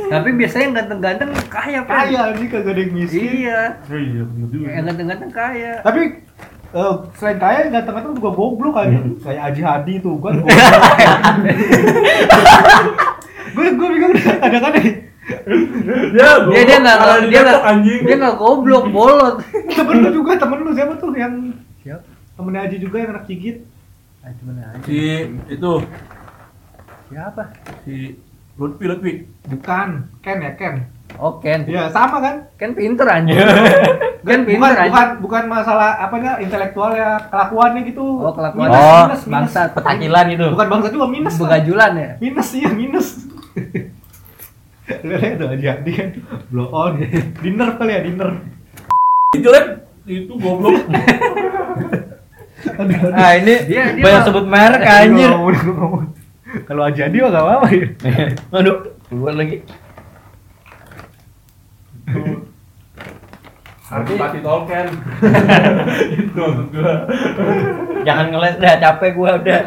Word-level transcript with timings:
Tapi 0.09 0.29
biasanya 0.33 0.63
yang 0.63 0.75
ganteng-ganteng 0.75 1.29
kaya, 1.45 1.79
Pak. 1.83 1.93
Kaya 1.93 2.19
anjing 2.31 2.49
kagak 2.49 2.71
ada 2.71 2.81
yang 2.81 2.91
miskin. 2.95 3.21
Iya. 3.21 3.61
iya 3.91 4.23
Yang 4.79 4.85
ganteng-ganteng 4.89 5.31
kaya. 5.31 5.73
Tapi 5.83 6.01
eh, 6.71 6.93
selain 7.13 7.37
kaya 7.37 7.67
ganteng-ganteng 7.69 8.15
juga 8.15 8.31
goblok 8.31 8.75
aja. 8.77 8.99
Kayak 9.19 9.41
Aji 9.49 9.61
Hadi 9.61 9.93
tuh 9.99 10.15
kan. 10.23 10.33
Gue 13.51 13.65
gue 13.69 13.87
bingung 13.89 14.13
kadang-kadang. 14.15 14.85
dia 16.11 16.29
Dia 16.43 16.61
dia 16.65 16.77
nggak 16.79 16.97
dia 17.27 17.41
nggak 17.43 17.61
dia 18.03 18.15
nggak 18.17 18.35
goblok, 18.35 18.85
bolot. 18.89 19.35
Temen 19.69 19.95
lu 20.01 20.09
juga 20.13 20.31
temen 20.35 20.57
lu 20.61 20.71
siapa 20.71 20.93
tuh 20.97 21.11
yang 21.13 21.51
Siapa? 21.81 22.03
temennya 22.33 22.61
Aji 22.65 22.77
juga 22.79 22.95
yang 22.99 23.11
anak 23.13 23.25
cigit. 23.27 23.57
Ah, 24.21 24.29
cuman 24.37 24.55
aja. 24.61 24.77
si 24.85 24.97
itu 25.49 25.71
Siapa? 27.09 27.43
si 27.83 28.13
Lutfi 28.53 28.85
Lutfi 28.85 29.11
Bukan, 29.49 29.89
Ken 30.21 30.37
ya 30.39 30.51
Ken. 30.53 30.75
Oh, 31.17 31.37
Ken. 31.37 31.65
Iya 31.65 31.89
sama 31.89 32.19
kan? 32.19 32.35
Ken 32.55 32.71
pinter 32.71 33.03
anjir. 33.05 33.41
Ken 34.27 34.41
bukan, 34.41 34.47
pinter 34.47 34.71
anjir. 34.73 34.89
bukan 34.89 35.07
bukan 35.19 35.43
masalah 35.47 35.97
apanya 35.97 36.37
intelektual 36.37 36.91
ya 36.91 37.17
kelakuannya 37.27 37.81
gitu. 37.83 38.05
Oh, 38.21 38.31
kelakuan. 38.31 38.67
Minus, 38.67 38.77
Oh, 38.77 39.01
minus, 39.01 39.21
minus. 39.21 39.23
bangsat. 39.27 39.69
Petakilan 39.73 40.25
itu. 40.29 40.45
Bukan 40.49 40.67
bangsa 40.69 40.87
juga 40.89 41.05
minus. 41.07 41.35
Begajulan 41.35 41.91
ya. 41.93 42.09
Minus 42.17 42.49
iya 42.51 42.69
minus. 42.69 43.07
Lihat 44.91 45.39
tuh 45.39 45.47
Aji 45.47 45.65
Hadi 45.65 45.91
kan 45.93 46.09
blow 46.47 46.67
on. 46.69 46.99
Dinner 47.39 47.69
kali 47.75 47.91
ya 47.91 48.01
dinner. 48.01 48.29
jelek 49.33 49.65
itu 50.03 50.33
goblok 50.35 50.75
Aduh, 52.61 52.93
aduh. 52.93 53.15
Ah 53.15 53.33
ini 53.33 53.55
Dia- 53.65 53.95
dia 53.95 54.03
banyak 54.03 54.21
sebut 54.23 54.45
merek 54.45 54.83
anjir. 54.83 55.31
Kalau 56.61 56.81
Aji 56.83 56.99
Hadi 57.01 57.17
mah 57.17 57.29
gak 57.29 57.41
apa-apa 57.41 57.67
ya. 57.71 57.87
Aduh, 58.59 58.77
keluar 59.07 59.33
lagi. 59.33 59.63
Harus 63.91 64.07
pasti 64.15 64.39
tolken 64.39 64.87
itu 66.15 66.31
maksud 66.31 66.67
gua 66.71 66.93
Jangan 68.01 68.25
ngeles 68.31 68.55
dah, 68.57 68.75
capek 68.79 69.11
gua 69.13 69.37
udah. 69.37 69.61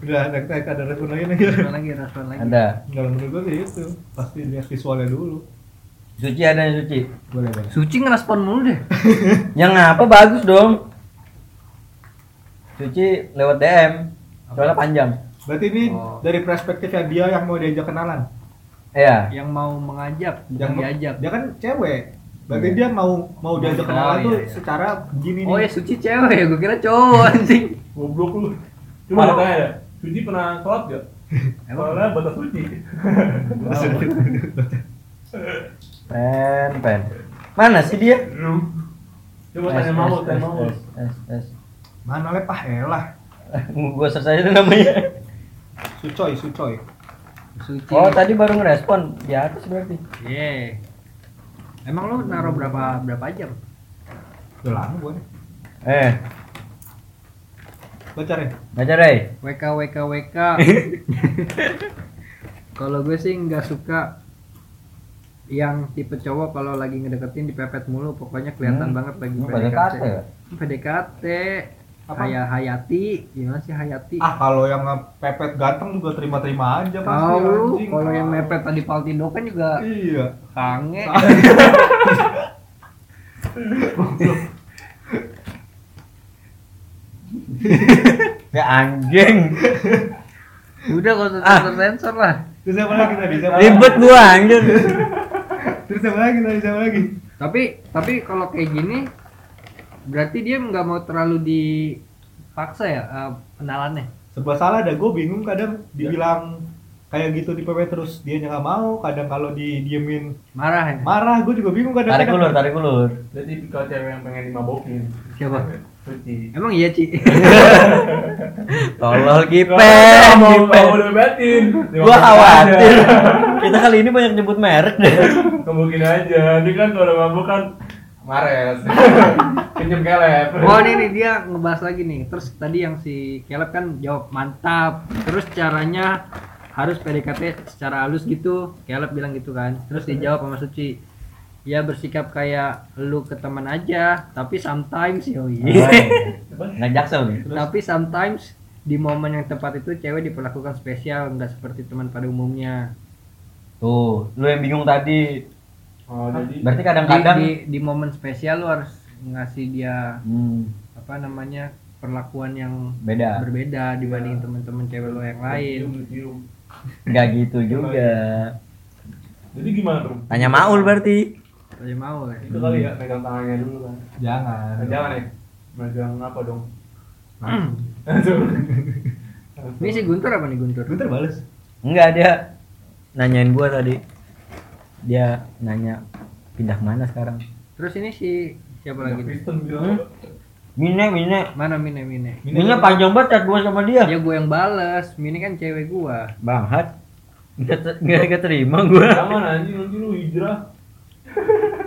Udah 0.00 0.22
naik 0.32 0.46
naik 0.48 0.64
ada 0.64 0.82
respon 0.88 1.08
lagi 1.12 1.24
nih. 1.28 1.36
Respon 1.36 1.72
lagi, 1.72 1.88
respon 1.92 2.24
lagi. 2.28 2.40
Ada. 2.40 2.64
Kalau 2.88 3.08
menurut 3.12 3.28
gua 3.28 3.42
sih 3.44 3.54
itu 3.60 3.84
pasti 4.14 4.40
lihat 4.46 4.64
visualnya 4.64 5.06
dulu. 5.08 5.44
Suci 6.16 6.42
ada 6.44 6.60
yang 6.64 6.84
suci. 6.84 6.98
Boleh, 7.32 7.48
boleh. 7.48 7.70
Suci 7.72 7.96
ngerespon 7.96 8.38
mulu 8.40 8.60
deh. 8.68 8.78
Yang 9.60 9.72
apa 9.72 10.04
bagus 10.04 10.42
dong. 10.44 10.92
Suci 12.76 13.32
lewat 13.32 13.56
DM. 13.56 13.92
Soalnya 14.52 14.76
panjang. 14.76 15.10
Berarti 15.48 15.66
ini 15.72 15.84
Oh. 15.88 16.20
dari 16.20 16.44
perspektifnya 16.44 17.08
dia 17.08 17.24
yang 17.32 17.48
mau 17.48 17.56
diajak 17.56 17.88
kenalan. 17.88 18.28
Iya. 18.90 19.30
Yang 19.30 19.48
mau 19.48 19.70
mengajak, 19.76 20.34
bukan 20.46 20.58
Yang 20.60 20.72
diajak. 20.74 21.14
Dia 21.18 21.30
kan 21.30 21.42
cewek. 21.56 22.02
Berarti 22.44 22.66
Iya. 22.66 22.74
dia 22.74 22.88
mau 22.90 23.10
mau 23.38 23.54
diajak 23.58 23.84
Oh, 23.84 23.88
kenalan 23.88 24.16
iya, 24.16 24.24
tuh 24.24 24.34
iya. 24.34 24.48
secara 24.50 24.88
gini 25.16 25.40
Oh 25.44 25.54
nih. 25.54 25.62
ya 25.62 25.68
Suci 25.70 25.94
cewek 25.96 26.32
ya, 26.32 26.44
gue 26.44 26.58
kira 26.58 26.76
cowok 26.76 27.22
anjing. 27.28 27.64
Goblok 27.92 28.32
lu. 28.34 28.48
Coba 29.06 29.20
Kalau- 29.22 29.38
tanya 29.38 29.54
ya, 29.54 29.68
Suci 30.00 30.18
pernah 30.22 30.46
sholat 30.60 30.82
gak? 30.86 31.04
Emang 31.64 31.86
Soalnya 31.86 32.08
batas 32.10 32.34
suci. 32.34 32.62
Pen, 36.06 36.70
pen. 36.82 37.00
Mana 37.54 37.78
sih 37.82 37.96
dia? 37.96 38.18
Coba 39.50 39.68
tanya 39.72 39.92
mau, 39.92 40.18
tanya 40.22 40.40
mau. 40.40 40.66
S, 40.66 40.78
S, 40.96 41.14
S. 41.28 41.44
Mana 42.02 42.34
lep 42.34 42.46
ah 42.46 42.60
elah. 42.64 43.04
Gua 43.70 44.06
search 44.06 44.26
aja 44.26 44.42
tuh 44.42 44.50
namanya. 44.50 45.14
Sucoy, 46.00 46.34
sucoy. 46.34 46.74
Suci. 47.60 47.90
Oh, 47.90 48.08
tadi 48.08 48.32
baru 48.32 48.56
ngerespon 48.56 49.20
di 49.20 49.34
atas 49.34 49.62
berarti. 49.64 49.96
Iya. 50.22 50.78
Emang 51.82 52.06
lu 52.06 52.16
naruh 52.22 52.50
berapa 52.50 53.00
berapa 53.00 53.24
jam? 53.32 53.50
Udah 54.60 54.72
lama 54.76 55.08
nih. 55.10 55.24
Eh, 55.82 56.10
Baca 58.10 58.34
deh. 58.36 58.50
baca 58.70 58.94
deh. 58.96 59.18
WK 59.40 59.62
WK 59.62 59.96
WK. 60.04 60.36
kalau 62.78 63.00
gue 63.00 63.16
sih 63.16 63.32
nggak 63.32 63.62
suka 63.62 64.20
yang 65.46 65.90
tipe 65.90 66.14
cowok 66.14 66.52
kalau 66.52 66.74
lagi 66.74 66.96
ngedeketin 66.96 67.44
dipepet 67.44 67.84
mulu 67.86 68.14
pokoknya 68.14 68.54
kelihatan 68.54 68.90
Hmm. 68.90 68.96
banget 68.96 69.14
lagi 69.16 69.34
Ini 69.34 69.46
PDKT 69.46 69.94
ya? 69.98 70.22
PDKT 70.52 71.24
Apa? 72.10 72.20
kayak 72.20 72.44
Hayati 72.48 73.04
gimana 73.30 73.58
sih 73.58 73.70
Hayati 73.70 74.18
Ah 74.18 74.34
kalau 74.34 74.64
yang 74.64 74.82
ngepepet 74.82 75.54
ganteng 75.54 75.94
juga 75.94 76.10
terima-terima 76.12 76.82
aja 76.82 76.98
pasti 77.00 77.32
anjing. 77.32 77.88
kalau 77.88 78.10
yang 78.10 78.28
mepet 78.28 78.60
tadi 78.60 78.80
Paltindo 78.82 79.26
kan 79.28 79.42
juga 79.42 79.78
Iya. 79.80 80.26
kange. 80.50 81.04
Ya 88.50 88.64
anjing. 88.66 89.36
Udah 90.90 91.12
kalau 91.12 91.30
Ah. 91.40 91.60
sensor 91.60 91.74
sensor 91.76 92.14
lah. 92.16 92.34
Terus 92.60 92.76
apa 92.78 92.94
lagi 92.94 93.14
tadi? 93.16 93.34
Ribet 93.40 93.94
gua 93.96 94.20
anjir. 94.34 94.62
Terus 95.86 96.02
apa 96.04 96.18
lagi 96.18 96.38
tadi? 96.40 96.58
Siapa 96.60 96.80
lagi? 96.80 97.02
Tapi 97.36 97.62
tapi 97.88 98.12
kalau 98.20 98.46
kayak 98.50 98.68
gini 98.70 98.98
berarti 100.06 100.38
dia 100.40 100.56
nggak 100.56 100.84
mau 100.86 101.00
terlalu 101.04 101.36
dipaksa 101.42 102.84
ya 102.88 103.02
eh, 103.04 103.30
kenalannya. 103.60 104.06
Serba 104.30 104.54
salah 104.54 104.86
dah, 104.86 104.94
gue 104.94 105.10
bingung 105.12 105.42
kadang 105.42 105.82
dibilang 105.90 106.62
kayak 107.10 107.42
gitu 107.42 107.58
di 107.58 107.66
PP 107.66 107.90
terus 107.90 108.22
dia 108.22 108.38
nggak 108.38 108.62
mau, 108.62 109.02
kadang 109.02 109.26
kalau 109.26 109.50
didiemin 109.50 110.38
Marah 110.54 110.94
ya? 110.94 111.02
marah, 111.02 111.42
gue 111.42 111.58
juga 111.58 111.74
bingung 111.74 111.90
kadang. 111.90 112.14
Tarik 112.14 112.30
ulur, 112.30 112.50
tarik 112.54 112.72
ulur. 112.72 113.10
Jadi 113.34 113.66
kalau 113.66 113.86
cewek 113.90 114.08
yang 114.14 114.22
pengen 114.22 114.44
dimabokin. 114.54 115.02
Siapa? 115.34 115.58
Suci. 116.00 116.48
Emang 116.56 116.72
iya, 116.72 116.88
Ci? 116.88 117.12
Tolol 119.00 119.42
Gipen, 119.52 119.76
mau 120.40 120.64
Gipen. 120.64 120.84
mau. 121.84 122.06
Gua 122.08 122.16
khawatir. 122.16 122.96
Kita 123.60 123.76
kali 123.84 123.96
ini 124.00 124.08
banyak 124.08 124.32
nyebut 124.40 124.56
merek 124.56 124.96
deh. 124.96 125.14
Kemungkinan 125.60 126.10
aja. 126.24 126.64
Ini 126.64 126.72
kan 126.72 126.88
kalau 126.96 127.14
mabuk 127.20 127.44
kan 127.44 127.76
Mares. 128.30 128.86
Pinjem 129.82 130.06
kelep. 130.06 130.54
Oh 130.62 130.78
ini 130.78 130.92
nih 131.02 131.10
dia 131.10 131.42
ngebahas 131.50 131.82
lagi 131.82 132.06
nih. 132.06 132.30
Terus 132.30 132.54
tadi 132.54 132.86
yang 132.86 132.94
si 133.02 133.42
Caleb 133.50 133.74
kan 133.74 133.98
jawab 133.98 134.30
mantap. 134.30 135.10
Terus 135.26 135.42
caranya 135.50 136.30
harus 136.70 137.02
PDKT 137.02 137.66
secara 137.66 138.06
halus 138.06 138.22
gitu. 138.22 138.78
Caleb 138.86 139.10
bilang 139.10 139.34
gitu 139.34 139.50
kan. 139.50 139.82
Terus 139.90 140.06
dijawab 140.06 140.46
sama 140.46 140.56
Suci. 140.62 141.02
Ya 141.66 141.82
bersikap 141.84 142.32
kayak 142.32 142.88
lu 142.96 143.20
ke 143.20 143.36
teman 143.36 143.68
aja, 143.68 144.32
tapi 144.32 144.56
sometimes 144.56 145.28
yoi. 145.28 145.60
Nggak 146.56 146.90
jaksel 146.96 147.28
nih. 147.28 147.38
tapi 147.52 147.84
sometimes 147.84 148.56
di 148.80 148.96
momen 148.96 149.36
yang 149.36 149.44
tepat 149.44 149.84
itu 149.84 149.92
cewek 150.00 150.32
diperlakukan 150.32 150.72
spesial, 150.80 151.28
nggak 151.36 151.52
seperti 151.52 151.84
teman 151.84 152.08
pada 152.08 152.24
umumnya. 152.24 152.96
Tuh, 153.76 154.32
lu 154.40 154.46
yang 154.48 154.64
bingung 154.64 154.88
tadi. 154.88 155.44
Oh, 156.10 156.26
jadi 156.34 156.54
Berarti 156.66 156.82
Di, 156.82 156.88
kadang-kadang 156.90 157.38
di, 157.38 157.50
di 157.70 157.78
momen 157.78 158.10
spesial 158.10 158.58
lu 158.58 158.66
harus 158.66 158.90
ngasih 159.20 159.64
dia 159.70 160.18
hmm, 160.26 160.66
apa 160.98 161.22
namanya 161.22 161.70
perlakuan 162.00 162.56
yang 162.56 162.96
beda. 163.04 163.44
berbeda 163.44 164.00
dibanding 164.00 164.42
teman-teman 164.42 164.90
cewek 164.90 165.10
lo 165.12 165.22
yang 165.22 165.38
lain. 165.38 165.80
Nggak 167.06 167.26
gitu 167.36 167.58
juga. 167.62 168.10
Jadi 169.54 169.68
gimana 169.70 169.98
tuh? 170.06 170.16
Tanya 170.26 170.48
Maul 170.50 170.82
berarti. 170.82 171.38
Saya 171.80 171.96
mau 171.96 172.28
ya. 172.28 172.38
Itu 172.44 172.58
kali 172.60 172.84
ya 172.84 172.92
pegang 173.00 173.22
tangannya 173.24 173.56
dulu 173.64 173.78
kan. 173.88 173.94
Jangan. 174.20 174.72
Nah, 174.76 174.86
jangan 174.86 175.10
ya. 175.16 175.22
Megang 175.78 176.14
apa 176.20 176.38
dong? 176.44 176.62
Langsung. 177.40 177.74
Langsung. 178.04 178.40
Ini 179.80 179.90
si 179.92 180.00
Guntur 180.04 180.30
apa 180.32 180.44
nih 180.44 180.58
Guntur? 180.60 180.84
Bentar 180.84 181.08
bales. 181.08 181.40
Enggak 181.80 182.08
dia 182.16 182.30
nanyain 183.16 183.56
gua 183.56 183.72
tadi. 183.72 183.96
Dia 185.04 185.48
nanya 185.60 186.04
pindah 186.56 186.76
mana 186.84 187.08
sekarang? 187.08 187.40
Terus 187.80 187.96
ini 187.96 188.12
si 188.12 188.56
siapa 188.84 189.00
lagi? 189.04 189.24
bilang. 189.24 190.04
Mine, 190.76 191.12
Mine. 191.12 191.52
Mana 191.56 191.76
Mine 191.80 192.04
Mine? 192.04 192.40
Mine 192.44 192.76
panjang 192.80 193.12
banget 193.12 193.28
chat 193.32 193.42
gua 193.48 193.64
sama 193.64 193.84
dia. 193.84 194.04
Ya 194.06 194.16
gue 194.20 194.34
yang 194.36 194.48
bales. 194.48 195.16
Mine 195.16 195.40
kan 195.40 195.56
cewek 195.56 195.88
gua. 195.88 196.36
Banghat. 196.40 197.00
Nggak 197.60 198.00
nggak 198.00 198.20
nggak 198.28 198.42
terima 198.44 198.84
gua. 198.88 199.08
Jangan 199.12 199.42
anjing 199.44 199.76
nanti 199.76 199.96
lu 199.96 200.16
hijrah. 200.16 200.72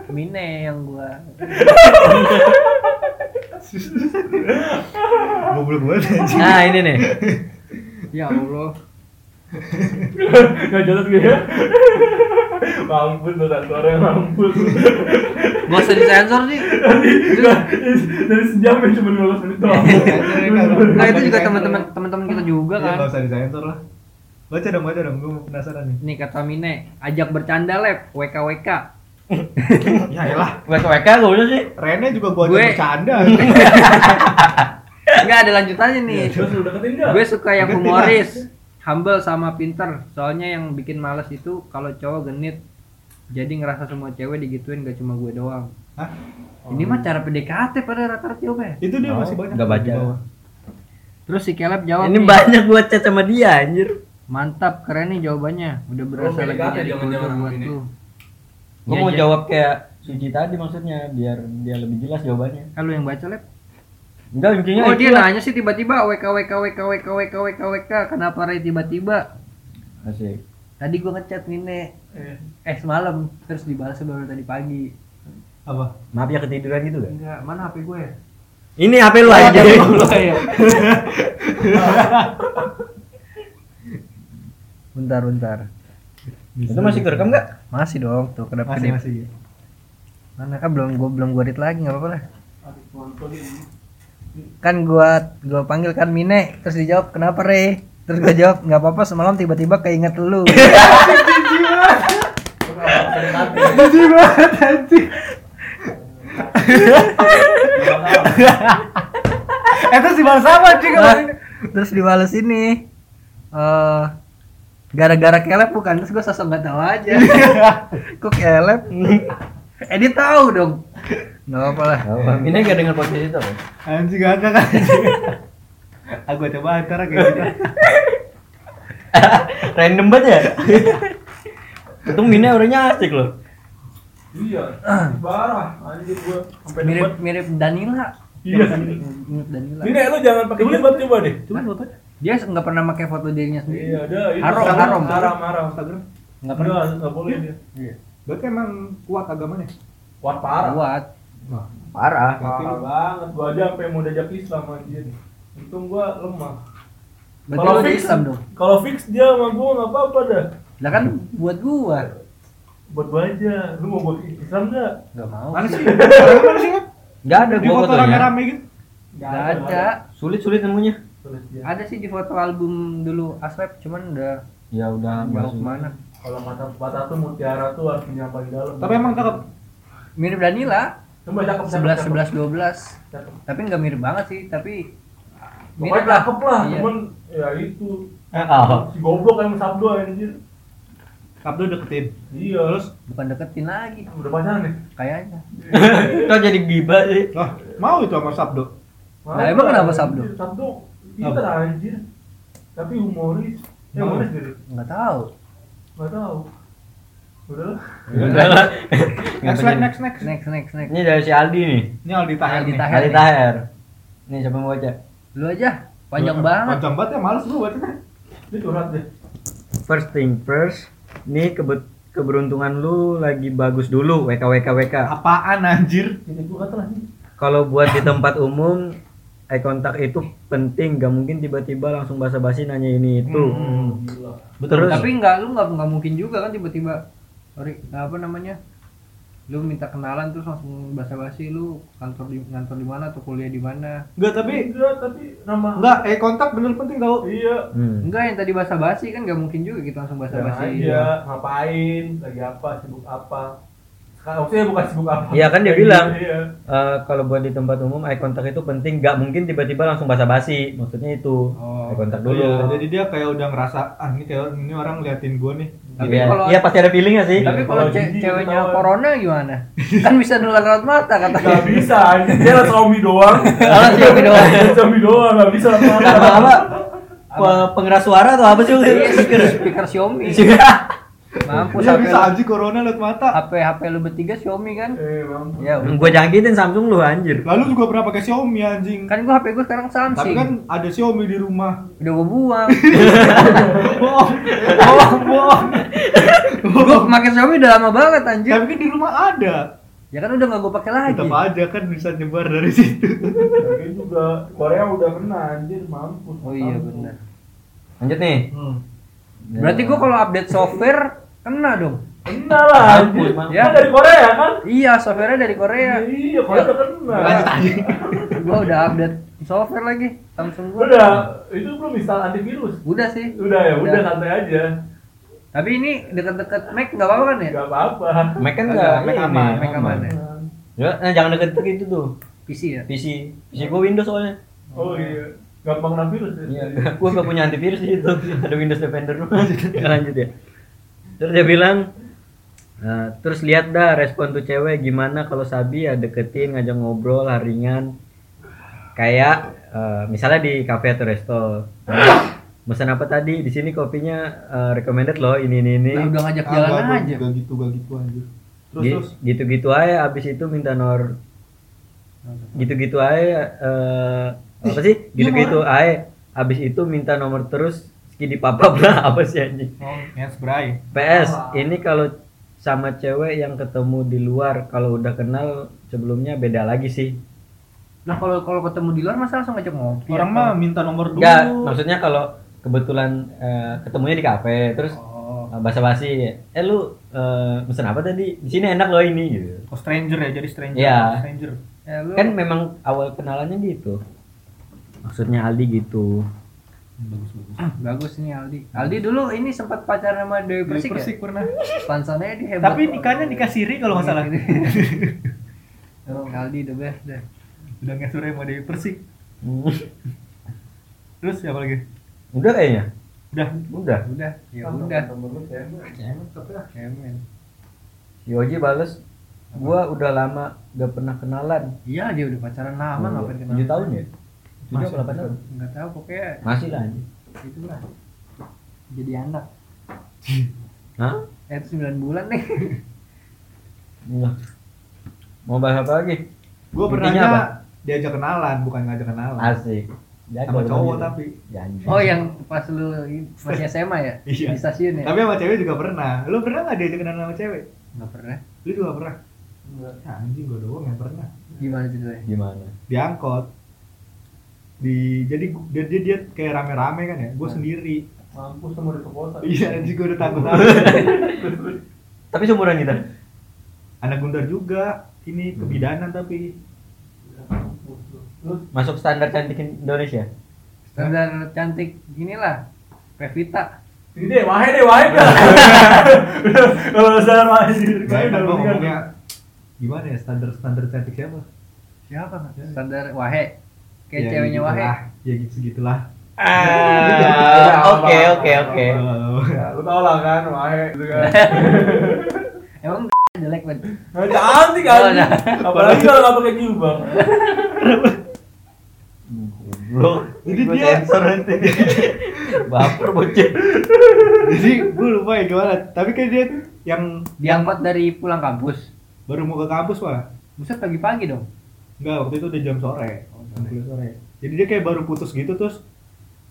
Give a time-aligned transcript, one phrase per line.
[0.09, 1.09] Mine yang gua.
[5.57, 6.37] Goblok banget anjing.
[6.37, 6.97] Nah, ini nih.
[8.13, 8.92] Ya Allah.
[10.73, 11.37] Gak jelas gitu ya.
[12.89, 14.53] Mampus lo satu orang mampus.
[15.67, 16.59] Gak usah disensor sih.
[18.23, 19.83] Dari sejam ya cuma 15 menit doang.
[20.95, 23.09] Nah itu juga teman-teman teman-teman kita juga nggak kan.
[23.09, 23.77] usah disensor lah.
[24.47, 25.15] Baca dong, baca dong.
[25.19, 25.97] Gue penasaran nih.
[26.01, 28.69] Nih kata Mine, ajak bercanda lab, WK WK.
[30.13, 30.51] Ya elah.
[30.63, 31.61] WK WK gua udah sih.
[31.73, 33.15] Rene juga gua Gue- ajak bercanda.
[35.23, 36.19] Enggak ada lanjutannya nih.
[36.31, 37.11] Gak?
[37.11, 38.47] Gue suka yang humoris,
[38.83, 40.03] humble sama pinter.
[40.11, 42.59] Soalnya yang bikin males itu kalau cowok genit.
[43.27, 45.71] Jadi ngerasa semua cewek digituin gak cuma gue doang.
[45.95, 46.09] Hah?
[46.65, 48.79] Ini mah cara PDKT pada rata-rata cewek.
[48.79, 49.55] Itu dia Oh, masih banyak.
[49.55, 49.83] nggak baca.
[49.83, 50.19] di bawah.
[51.23, 54.03] Terus si Caleb jawab Ini nih, banyak buat chat sama dia anjir.
[54.23, 55.83] mantap keren nih jawabannya.
[55.87, 57.65] Udah berasa Oh, lagi jadi kultur buat ini.
[57.65, 57.79] lu.
[58.83, 62.75] Gua Iya, mau jawab kayak Suci tadi maksudnya biar dia lebih jelas jawabannya.
[62.75, 63.43] Lu yang baca lab.
[64.33, 65.29] Enggak intinya Oh dia itulah.
[65.29, 69.37] nanya sih tiba-tiba WK WK WK WK WK WK WK kenapa Ray tiba-tiba?
[70.03, 70.41] Asik.
[70.75, 74.93] Tadi gua ngechat Mine Eh, eh semalam terus dibalas baru tadi pagi.
[75.65, 75.97] Apa?
[76.11, 77.09] Maaf ya ketiduran gitu gak?
[77.09, 78.03] Enggak, mana HP gue?
[78.75, 79.49] Ini HP lu aja.
[84.93, 85.57] bentar bentar.
[86.53, 87.57] Itu masih kerekam enggak?
[87.73, 88.93] Masih dong, tuh kedap Masih kedip.
[88.93, 89.25] masih.
[90.37, 92.21] Mana kan belum gua belum gua read lagi nggak apa-apa lah.
[94.61, 97.85] Kan gua gua panggil kan Mine, terus dijawab kenapa Re?
[98.03, 100.43] Terus gua jawab nggak apa-apa semalam tiba-tiba keinget lu.
[102.83, 103.55] Terus PDKT.
[103.77, 105.07] Jijik banget anjing.
[109.93, 111.17] Itu sih bahasa apa anjing Lah,
[111.71, 112.89] terus dibales ini
[113.53, 114.03] eh
[114.93, 117.13] gara-gara kelep bukan terus gue sosok nggak tahu aja
[118.21, 118.81] kok kelep
[119.89, 120.73] eh dia tahu dong
[121.43, 121.99] nggak apa lah
[122.39, 123.35] Ini gak dengan posisi itu.
[123.35, 123.51] apa?
[123.83, 124.65] Anjing gak ada kan.
[126.31, 127.41] Aku coba antara kayak gitu.
[129.77, 130.39] Random banget ya.
[132.05, 133.39] Untung Mina orangnya asik loh.
[134.33, 134.63] Iya,
[135.19, 135.77] parah.
[135.83, 137.13] Anjir gua sampai mirip debat.
[137.21, 138.05] mirip Danila
[138.41, 138.65] Iya.
[138.75, 141.33] mirip Danila Ini lu jangan pakai jilbab coba deh.
[141.45, 141.83] Coba foto.
[142.17, 144.41] dia nggak pernah pakai foto dirinya sendiri Iya, ada itu.
[144.41, 145.03] Haram, Haram, haram.
[145.05, 145.63] haram, haram.
[145.69, 146.01] Instagram.
[146.39, 147.55] nggak pernah Enggak, enggak boleh dia.
[147.75, 147.93] Iya.
[148.23, 148.69] Berarti emang
[149.03, 149.67] kuat agamanya.
[150.19, 150.71] Wah, parah.
[150.73, 151.03] buat
[151.51, 152.31] Wah, Parah.
[152.37, 153.27] Parah banget.
[153.33, 155.03] Gua aja sampai mau diajak Islam anjir.
[155.53, 156.55] Untung gua lemah.
[157.43, 160.45] Kalau fix, Islam dong kalau fix dia sama gua enggak apa-apa dah.
[160.79, 161.03] lah kan
[161.35, 161.99] buat gua
[162.89, 163.55] Buat gua aja.
[163.77, 164.91] Lu mau gua Islam enggak?
[165.11, 165.83] nggak mau mana sih.
[166.47, 166.69] Mana sih?
[166.71, 166.85] Ngat?
[167.23, 168.03] Gak ada Di gua foto fotonya.
[168.07, 168.61] rame-rame gitu.
[169.13, 170.93] nggak ada Sulit-sulit nemunya.
[171.19, 171.61] Tulis dia.
[171.63, 176.39] ada sih di foto album dulu Aswep cuman udah Ya udah jauh ke mana Kalau
[176.41, 178.75] mata mata tuh mutiara tuh harus punya paling dalam.
[178.79, 179.35] Tapi emang cakep.
[180.15, 182.35] mirip Danila sebelas sebelas cakep.
[182.35, 182.77] dua belas
[183.43, 184.93] tapi nggak mirip banget sih tapi
[185.73, 186.77] Pokoknya cakep lah, Iya.
[186.77, 186.95] cuman
[187.27, 187.89] ya itu
[188.29, 188.81] Oh.
[188.89, 190.37] si goblok yang sabdo anjir.
[191.43, 192.05] Abdul deketin.
[192.31, 194.73] Iya, terus bukan deketin lagi udah pacaran nih.
[194.93, 195.39] kayaknya
[196.29, 197.23] Kok jadi gibah sih?
[197.33, 198.63] Lah, mau itu sama Sabdo.
[199.23, 200.23] Nah, emang kenapa Sabdo?
[200.33, 201.99] Sabdo pintar anjir.
[202.71, 203.59] Tapi humoris.
[203.91, 204.51] Ya humoris gitu.
[204.69, 205.19] nggak tahu
[205.93, 206.37] Enggak tahu.
[207.43, 207.81] Udah lah.
[208.07, 208.65] Udah lah.
[209.43, 210.23] Next, next, next, next.
[210.23, 211.83] next next next Ini dari si Aldi nih.
[212.07, 212.73] Ini Aldi Taher Aldi.
[212.79, 212.95] Taher.
[212.95, 213.15] Aldi nih.
[213.19, 213.55] Taher.
[214.31, 214.91] Nih siapa yang mau baca?
[215.33, 215.69] lu aja
[216.13, 217.91] panjang banget Panjang banget ya, males lu bacanya.
[218.53, 219.05] Ini curhat deh.
[219.83, 220.87] First thing first.
[221.27, 224.95] Nih kebet keberuntungan lu lagi bagus dulu WK WK WK.
[225.09, 226.21] Apaan anjir?
[226.23, 226.85] Ini gua kata.
[227.35, 228.93] Kalau buat di tempat umum
[229.51, 233.43] eye contact itu penting, gak mungkin tiba-tiba langsung basa-basi nanya ini itu.
[233.43, 234.07] Hmm.
[234.07, 234.31] Gila.
[234.63, 237.11] Terus tapi nggak lu nggak mungkin juga kan tiba-tiba
[237.53, 238.57] sorry apa namanya
[239.51, 243.59] lu minta kenalan terus langsung basa-basi lu kantor di kantor di mana atau kuliah di
[243.59, 247.27] mana Enggak, tapi Enggak, tapi nama enggak, eh kontak bener penting tau.
[247.27, 247.75] Iya.
[247.75, 248.07] Hmm.
[248.07, 252.69] enggak yang tadi basa-basi kan nggak mungkin juga gitu langsung basa-basi aja ngapain, lagi apa,
[252.79, 253.59] sibuk apa.
[254.23, 255.27] Maksudnya bukan sibuk apa.
[255.29, 256.05] Iya, kan dia bilang.
[256.13, 256.39] Iya.
[256.63, 260.73] Eh, kalau buat di tempat umum eye contact itu penting, gak mungkin tiba-tiba langsung basa-basi.
[260.73, 261.87] Maksudnya itu Oh.
[261.87, 262.39] eye contact dulu.
[262.39, 265.67] Iya, jadi dia kayak udah ngerasa ah ini kayak ini orang liatin gua nih.
[265.93, 267.39] Tapi Iya, kalau- iya pasti ada feeling gak sih?
[267.41, 268.73] tapi kalau Kalau ce- ceweknya ketahuan.
[268.73, 269.55] corona gimana
[270.03, 273.37] kan bisa nular lewat mata Gak katanya bisa, dia lah Xiaomi doang.
[273.43, 274.47] Kalau Xiaomi doang.
[274.73, 275.93] Xiaomi doang, gak bisa apa
[276.31, 276.53] apa?
[277.29, 278.73] Pe- Pengeras suara atau apa sih?
[278.73, 280.31] Iya, speaker speaker Xiaomi
[281.43, 283.27] mampus HP bisa lu- aja corona lewat mata.
[283.31, 285.59] HP HP lu bertiga Xiaomi kan Eh, mampus.
[285.59, 285.75] ya.
[285.81, 287.41] Gua jangkitin Samsung lu anjir.
[287.41, 289.01] Lalu juga pernah pakai Xiaomi anjing.
[289.03, 291.73] kan gua HP gua sekarang Tapi Samsung kan ada Xiaomi di rumah.
[291.95, 292.67] udah gua buang
[293.99, 294.31] Bohong,
[294.77, 295.65] bohong, bohong.
[296.63, 299.55] gua pakai Xiaomi udah lama banget anjir Tapi kan di rumah ada.
[300.07, 303.01] ya kan udah nggak gua pakai lagi Tetap aja kan bisa nyebar dari situ.
[303.09, 306.37] Lagi juga Korea udah kena anjir, mampus.
[306.39, 307.17] oh iya benar
[307.97, 308.39] Lanjut nih.
[308.51, 308.77] Hmm.
[309.43, 312.83] berarti gua kalau update software kena dong Kena lah
[313.51, 313.67] Ya.
[313.67, 314.51] Kan dari Korea kan?
[314.63, 317.15] iya softwarenya dari Korea Iya, Korea udah kena.
[317.19, 317.73] Lanjut aja.
[318.45, 321.07] gua udah update software lagi Samsung gua Udah,
[321.49, 322.79] itu belum install antivirus.
[322.81, 324.03] udah sih Udah ya, udah Udah.
[324.05, 324.63] santai aja.
[325.49, 328.05] tapi ini deket-deket Mac nggak apa-apa kan ya Gak apa-apa.
[328.39, 330.13] Mac kan Agak, enggak Mac ini, aman, Mac aman ya
[330.73, 332.07] Ya, nah, jangan deket-deket gitu tuh.
[332.45, 333.05] PC ya PC.
[333.47, 334.41] PC gua Windows soalnya.
[334.71, 336.45] Oh iya, gampang kena virus ya.
[336.49, 336.65] Iya,
[336.97, 338.09] gua gak punya antivirus di situ.
[338.39, 339.13] Ada Windows Defender
[339.75, 340.27] Ya, lanjut ya.
[341.23, 341.77] Terus dia bilang
[342.83, 347.95] "Nah, terus lihat dah respon tuh cewek gimana kalau Sabi ya deketin ngajak ngobrol haringan
[348.93, 351.41] kayak eh, misalnya di cafe atau resto.
[352.63, 353.39] Pesan apa tadi?
[353.39, 354.19] Di sini kopinya
[354.51, 355.93] eh, recommended loh ini ini ini.
[355.95, 357.15] Lah, udah ngajak Ah, jalan gak, aja.
[357.23, 358.25] Gak gitu, gak gitu anjir.
[358.73, 359.07] Terus Gi- terus.
[359.23, 361.15] gitu-gitu aja abis itu minta nor.
[362.53, 364.27] Gitu-gitu aja eh,
[364.59, 365.07] apa sih?
[365.15, 367.92] Gitu-gitu aja abis itu minta nomor terus
[368.23, 370.79] skidi papa lah apa sih anjing Oh, hands bray.
[370.89, 372.07] PS ini kalau
[372.55, 375.47] sama cewek yang ketemu di luar kalau udah kenal
[375.87, 377.11] sebelumnya beda lagi sih
[378.03, 380.11] Nah kalau kalau ketemu di luar masa langsung ngajak ngopi?
[380.11, 381.19] Orang mah minta nomor dulu.
[381.19, 385.47] enggak maksudnya kalau kebetulan eh, ketemunya di kafe terus Oh.
[385.49, 389.75] eh, basa-basi eh lu eh, pesen apa tadi di sini enak loh ini gitu Oh,
[389.75, 390.77] stranger ya, jadi stranger.
[390.77, 390.99] Iya.
[391.17, 391.51] Stranger.
[391.83, 393.99] Ya, lu, kan memang awal kenalannya gitu
[394.99, 396.23] maksudnya Aldi gitu
[397.05, 398.59] bagus bagus Bagus nih Aldi.
[398.69, 401.21] Aldi dulu ini sempat pacaran sama Dewi Persik, Persik ya?
[401.21, 401.41] pernah
[401.83, 402.65] Pansonnya di hebat.
[402.65, 404.23] tapi nikahnya nikah siri kalau nggak salah
[406.05, 407.21] Oh, Aldi the best deh.
[407.79, 408.95] udah nggak sore sama Dewi Persik
[409.39, 409.67] Hmm.
[411.19, 411.83] terus siapa lagi
[412.31, 412.83] Udah kayaknya.
[413.29, 413.99] udah Udah.
[414.07, 415.01] Udah, ya udah.
[415.91, 416.65] Cemen, tapi lah.
[416.69, 417.15] Cemen.
[418.19, 419.03] Si Oji bales,
[419.53, 421.75] gua udah lama gak pernah kenalan.
[421.83, 423.53] Iya dia udah pacaran lama ngapain kenal.
[423.53, 424.03] 7 tahun ya?
[424.73, 425.33] 7 Masih apa 8 tahun?
[425.53, 426.83] Enggak tahu pokoknya Masih lah
[427.39, 427.79] itulah.
[428.89, 429.45] Jadi anak.
[431.01, 431.15] Hah?
[431.47, 432.41] Eh itu 9 bulan nih.
[434.05, 434.33] Enggak.
[435.43, 436.15] Mau bahas apa lagi?
[436.73, 437.43] gue pernahnya apa?
[437.85, 439.85] diajak kenalan bukan ngajak kenalan Asik.
[439.85, 441.03] sama Jago cowok gitu.
[441.03, 441.85] tapi Ya, anjing.
[441.85, 442.89] Oh yang pas lu
[443.37, 444.13] masih SMA ya?
[444.25, 444.47] Iya.
[444.49, 445.05] Di stasiun ya?
[445.05, 448.37] tapi sama cewek juga pernah lu pernah nggak diajak kenalan sama cewek Enggak pernah.
[448.63, 449.15] lu juga pernah
[449.77, 451.27] ya, anjing gue doang yang pernah
[451.61, 452.21] Gimana ceritanya?
[452.25, 452.65] Gimana?
[452.89, 453.45] diangkot
[454.77, 457.97] di jadi dia dia, dia kayak rame-rame kan ya gue sendiri
[458.33, 459.37] Mampus sama di kota.
[459.45, 460.41] iya anjing gue udah takut
[462.33, 462.93] Tapi seumuran kita.
[463.99, 466.57] anak gundar juga ini kebidanan tapi
[468.73, 470.27] Masuk standar cantik Indonesia.
[470.91, 472.67] Standar cantik inilah
[473.15, 473.79] Pevita.
[474.13, 475.29] ini deh, wahe deh, wahe dah.
[476.91, 478.03] Kalau saya masih
[478.43, 479.15] ngomongnya
[479.79, 481.39] gimana ya standar standar cantik siapa
[482.07, 482.51] Siapa?
[482.71, 483.62] Standar Wahe.
[484.13, 484.77] Kayak Ya, ceweknya gitu Wahe.
[484.79, 484.97] lah.
[485.23, 485.99] ya gitu segitulah
[486.35, 488.85] Ah, Oke, oke, oke.
[489.47, 491.21] Ya, lu tau lah kan, wahe gitu kan.
[492.83, 493.01] Emang
[493.39, 493.85] jelek banget.
[494.11, 495.13] Nah, cantik Oh, kan.
[495.63, 496.97] Apalagi kalau nggak pakai jilbab.
[499.85, 500.11] Bro,
[500.43, 501.53] Jadi gua dia- sensor nanti.
[502.65, 503.49] Baper bocil.
[504.47, 506.45] jadi gue lupa ya gimana tapi kan dia
[506.83, 508.89] yang Diangkut dari pulang kampus.
[509.23, 511.45] baru mau ke kampus malah Buset pagi-pagi dong.
[511.95, 513.25] Enggak, waktu itu udah jam sore.
[513.53, 514.09] Jam kuliah sore.
[514.41, 515.79] Jadi dia kayak baru putus gitu terus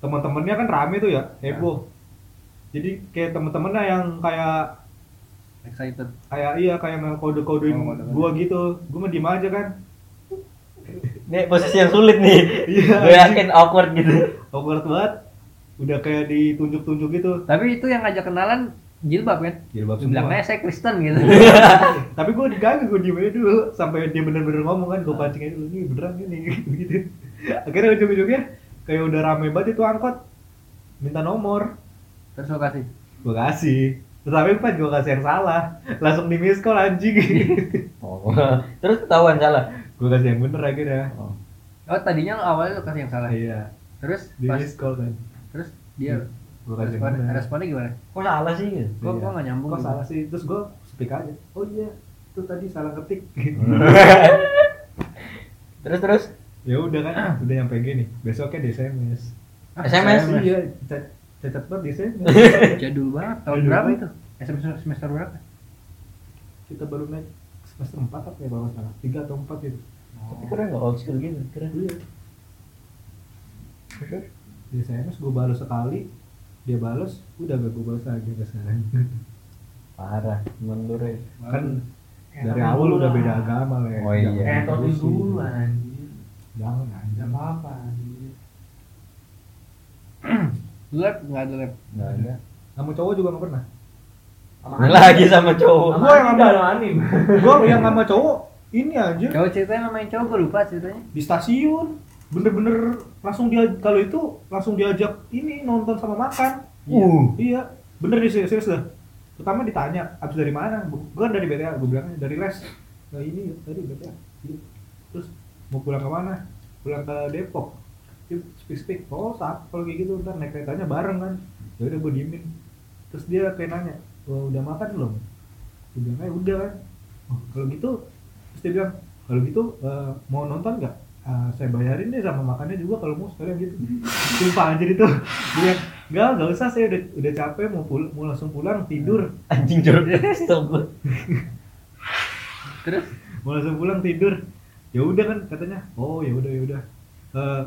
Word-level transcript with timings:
teman-temannya 0.02 0.54
kan 0.58 0.68
rame 0.70 0.96
tuh 0.98 1.10
ya, 1.10 1.34
heboh. 1.42 1.86
Jadi 2.72 3.04
kayak 3.12 3.36
teman-temannya 3.36 3.82
yang 3.84 4.04
kayak 4.18 4.80
Excited. 5.62 6.08
kayak 6.26 6.52
iya 6.58 6.74
kayak 6.74 6.98
mau 6.98 7.14
kode-kodein 7.22 7.78
Oh, 7.78 7.94
gua 8.10 8.34
gitu. 8.34 8.82
Gua 8.90 9.06
mah 9.06 9.10
diem 9.12 9.26
aja 9.28 9.48
kan. 9.52 9.66
Nih 11.30 11.46
posisi 11.46 11.78
yang 11.78 11.92
sulit 11.94 12.18
nih. 12.18 12.66
Iya. 12.66 12.96
Gue 12.98 13.14
yakin 13.14 13.48
awkward 13.54 13.94
gitu. 13.94 14.42
Awkward 14.50 14.82
banget. 14.82 15.12
Udah 15.78 15.98
kayak 16.02 16.26
ditunjuk-tunjuk 16.28 17.08
gitu. 17.14 17.32
Tapi 17.46 17.78
itu 17.78 17.86
yang 17.86 18.02
ngajak 18.02 18.26
kenalan 18.26 18.74
jilbab 19.02 19.38
kan? 19.38 19.54
Jilbab 19.70 19.98
Lu 19.98 20.06
bilang 20.06 20.26
semua. 20.26 20.38
aja 20.38 20.44
saya 20.46 20.58
Kristen 20.62 20.94
gitu. 20.98 21.18
Tapi 22.18 22.30
gua 22.32 22.46
diganggu, 22.46 22.86
gua 22.86 22.98
diem 22.98 23.18
aja 23.18 23.30
dulu 23.30 23.54
sampai 23.70 24.08
dia 24.08 24.22
bener-bener 24.22 24.62
ngomong 24.62 24.88
kan, 24.88 25.00
gua 25.02 25.16
pancing 25.18 25.42
aja 25.42 25.52
dulu 25.52 25.66
nih 25.68 25.82
beneran 25.86 26.12
ini 26.18 26.38
gitu. 26.80 26.96
Akhirnya 27.66 27.90
ujung-ujungnya 27.94 28.40
kayak 28.82 29.02
udah 29.02 29.20
rame 29.20 29.50
banget 29.50 29.74
itu 29.74 29.82
angkot. 29.82 30.16
Minta 30.98 31.20
nomor. 31.20 31.74
Terus 32.32 32.48
lo 32.48 32.58
kasih. 32.58 32.84
Gua 33.20 33.34
kasih. 33.42 33.82
Terus 34.22 34.32
tapi 34.32 34.54
pas 34.56 34.72
gua 34.72 34.90
kasih 34.94 35.10
yang 35.12 35.24
salah, 35.26 35.62
langsung 35.98 36.30
di 36.30 36.38
miss 36.38 36.62
call 36.62 36.78
anjing. 36.78 37.16
Oh. 38.02 38.34
Terus 38.78 39.02
ketahuan 39.02 39.38
salah. 39.38 39.70
gua 39.94 40.08
kasih 40.14 40.34
yang 40.34 40.40
bener 40.42 40.58
akhirnya. 40.60 41.10
Oh. 41.14 41.30
Oh 41.84 41.98
tadinya 41.98 42.38
awalnya 42.38 42.78
lo 42.78 42.82
kasih 42.82 43.06
yang 43.06 43.10
salah. 43.10 43.30
Iya. 43.30 43.70
Terus 43.98 44.30
Di 44.36 44.46
miss 44.46 44.74
call 44.74 44.94
kan. 44.94 45.12
terus 45.50 45.68
dia 45.94 46.18
Gua 46.18 46.26
kasih 46.62 46.78
yang 46.78 46.94
respon, 46.94 47.10
bener. 47.18 47.34
responnya 47.34 47.66
gimana? 47.66 47.90
Kok 48.14 48.22
salah 48.22 48.54
sih 48.54 48.66
gitu? 48.70 48.90
Kok 49.02 49.12
kok 49.18 49.30
nggak 49.34 49.46
nyambung? 49.50 49.70
Kok 49.70 49.78
gitu? 49.78 49.86
salah 49.86 50.04
sih? 50.06 50.20
Terus 50.30 50.44
gua 50.46 50.60
speak 50.86 51.10
aja. 51.10 51.34
Oh 51.58 51.64
iya, 51.66 51.88
itu 52.30 52.40
tadi 52.46 52.66
salah 52.70 52.92
ketik. 52.94 53.20
terus 55.82 55.98
terus 55.98 56.24
ya 56.62 56.78
udah 56.78 57.00
kan, 57.02 57.14
udah 57.42 57.54
nyampe 57.58 57.74
gini. 57.82 58.06
Besoknya 58.22 58.62
di 58.62 58.70
SMS. 58.70 59.34
Ah, 59.74 59.82
SMS? 59.82 60.22
Iya, 60.38 60.58
ca- 60.86 61.10
cacat 61.42 61.64
banget 61.66 61.82
di 61.82 61.90
SMS. 61.98 62.26
Jadul 62.82 63.10
banget. 63.10 63.36
Tahun 63.42 63.58
Jadul 63.58 63.70
berapa 63.70 63.88
itu? 63.90 64.08
Semester 64.42 64.74
semester 64.78 65.08
berapa? 65.10 65.36
Kita 66.70 66.84
baru 66.86 67.10
naik 67.10 67.26
semester 67.66 67.98
4 67.98 68.10
apa 68.14 68.38
ya 68.38 68.48
kalau 68.50 68.70
salah? 68.70 68.94
3 69.02 69.26
atau 69.26 69.34
4 69.38 69.66
gitu. 69.66 69.78
Tapi 70.22 70.44
keren 70.46 70.66
nggak 70.70 70.82
old 70.82 70.98
school 71.02 71.18
gitu 71.18 71.42
keren. 71.50 71.70
Iya. 71.74 71.94
Di 74.72 74.76
SMS 74.80 75.18
gua 75.18 75.32
balas 75.34 75.58
sekali, 75.58 76.06
dia 76.62 76.76
balas, 76.76 77.18
udah 77.36 77.54
gak 77.54 77.72
gua 77.72 77.84
balas 77.88 78.04
lagi 78.04 78.30
ke 78.30 78.44
sekarang. 78.44 78.80
Parah, 79.98 80.40
menurut 80.58 81.18
kan 81.40 81.64
dari 82.32 82.60
awal 82.60 82.96
udah 82.96 83.10
beda 83.10 83.32
agama 83.38 83.76
lah 83.80 83.90
ya. 83.90 84.00
Oh 84.00 84.14
iya. 84.14 84.30
Eh, 84.32 84.60
terusin. 84.64 84.98
dulu 84.98 85.36
anjir. 85.36 86.08
Jangan 86.54 86.84
Enggak 86.84 87.02
anjing. 87.02 87.28
apa-apa 87.28 87.70
anjir. 87.82 88.32
Lab 90.92 91.16
nggak 91.24 91.42
ada 91.42 91.54
lab. 91.56 91.72
Nggak 91.90 92.10
ada. 92.14 92.32
Sama 92.72 92.90
cowok 92.92 93.12
juga 93.14 93.28
gak 93.30 93.42
pernah. 93.42 93.62
Sama 94.62 94.86
lagi 94.88 95.24
sama 95.26 95.52
cowok. 95.52 95.90
Sama 95.90 96.00
Gua 96.00 96.14
yang 96.14 96.26
sama- 96.30 96.46
sama 96.48 96.64
anim. 96.70 96.94
Gua 97.44 97.54
yang 97.64 97.82
sama 97.82 98.02
cowok 98.02 98.36
ini 98.72 98.94
aja 98.94 99.26
Cowok 99.28 99.50
ceritanya 99.52 99.80
namanya 99.86 100.06
cowok 100.08 100.24
gue 100.26 100.38
lupa 100.40 100.60
ceritanya. 100.64 101.02
di 101.06 101.20
stasiun 101.20 101.86
bener-bener 102.32 102.96
langsung 103.20 103.52
dia 103.52 103.68
kalau 103.84 104.00
itu 104.00 104.20
langsung 104.48 104.74
diajak 104.74 105.20
ini 105.28 105.62
nonton 105.68 106.00
sama 106.00 106.16
makan. 106.16 106.64
Uh. 106.88 107.36
Iya, 107.36 107.68
bener 108.00 108.24
nih 108.24 108.32
serius, 108.32 108.50
serius 108.50 108.72
dah. 108.72 108.82
Pertama 109.36 109.68
ditanya, 109.68 110.16
abis 110.18 110.40
dari 110.40 110.50
mana? 110.50 110.88
Gue 110.88 111.26
dari 111.28 111.44
BTA, 111.44 111.76
gue 111.76 111.88
bilangnya 111.88 112.16
dari 112.16 112.40
les. 112.40 112.56
Nah 113.12 113.20
ini 113.20 113.52
tadi 113.62 113.80
BTA. 113.84 114.12
Iya. 114.48 114.58
Terus 115.12 115.28
mau 115.68 115.84
pulang 115.84 116.00
ke 116.00 116.08
mana? 116.08 116.34
Pulang 116.80 117.04
ke 117.04 117.16
Depok. 117.36 117.76
Speak 118.64 118.80
speak. 118.80 119.00
Oh, 119.12 119.36
sap. 119.36 119.68
Kalau 119.68 119.84
kayak 119.84 120.08
gitu 120.08 120.24
ntar 120.24 120.40
naik 120.40 120.56
keretanya 120.56 120.88
bareng 120.88 121.20
kan. 121.20 121.34
Ya 121.76 121.92
udah 121.92 121.98
gue 122.00 122.12
diemin. 122.16 122.42
Terus 123.12 123.28
dia 123.28 123.52
kayak 123.52 123.76
nanya, 123.76 123.94
oh, 124.24 124.48
udah 124.48 124.62
makan 124.64 124.88
belum? 124.96 125.12
Gue 125.92 126.00
bilang, 126.00 126.20
eh 126.24 126.32
udah 126.32 126.56
kan. 126.64 126.72
Oh, 127.28 127.38
kalau 127.52 127.66
gitu, 127.68 127.90
terus 128.56 128.60
dia 128.64 128.72
bilang, 128.72 128.92
kalau 129.28 129.40
gitu 129.44 129.62
eh, 129.84 130.10
mau 130.32 130.48
nonton 130.48 130.80
nggak? 130.80 130.94
Ah, 131.22 131.46
saya 131.54 131.70
bayarin 131.70 132.10
deh 132.10 132.18
sama 132.18 132.42
makannya 132.42 132.82
juga 132.82 132.98
kalau 133.06 133.14
mau 133.14 133.30
sekalian 133.30 133.56
gitu. 133.62 133.74
Sumpah 134.42 134.74
anjir 134.74 134.90
itu. 134.98 135.06
Dia 135.62 135.74
Enggak, 136.12 136.28
enggak 136.36 136.50
usah 136.52 136.68
saya 136.68 136.84
udah 136.92 137.00
udah 137.16 137.32
capek 137.32 137.66
mau 137.72 137.88
pul 137.88 138.04
mau 138.12 138.28
langsung 138.28 138.52
pulang 138.52 138.84
tidur. 138.84 139.32
Anjing 139.54 139.80
jorok 139.80 140.12
stop 140.36 140.62
gua. 140.68 140.84
Terus 142.84 143.06
Mau 143.42 143.56
langsung 143.58 143.80
pulang 143.80 144.04
tidur. 144.04 144.38
Ya 144.92 145.00
udah 145.02 145.24
kan 145.24 145.38
katanya. 145.48 145.80
Oh, 145.96 146.20
ya 146.20 146.36
udah 146.36 146.50
ya 146.52 146.60
udah. 146.68 146.80
Eh, 147.32 147.62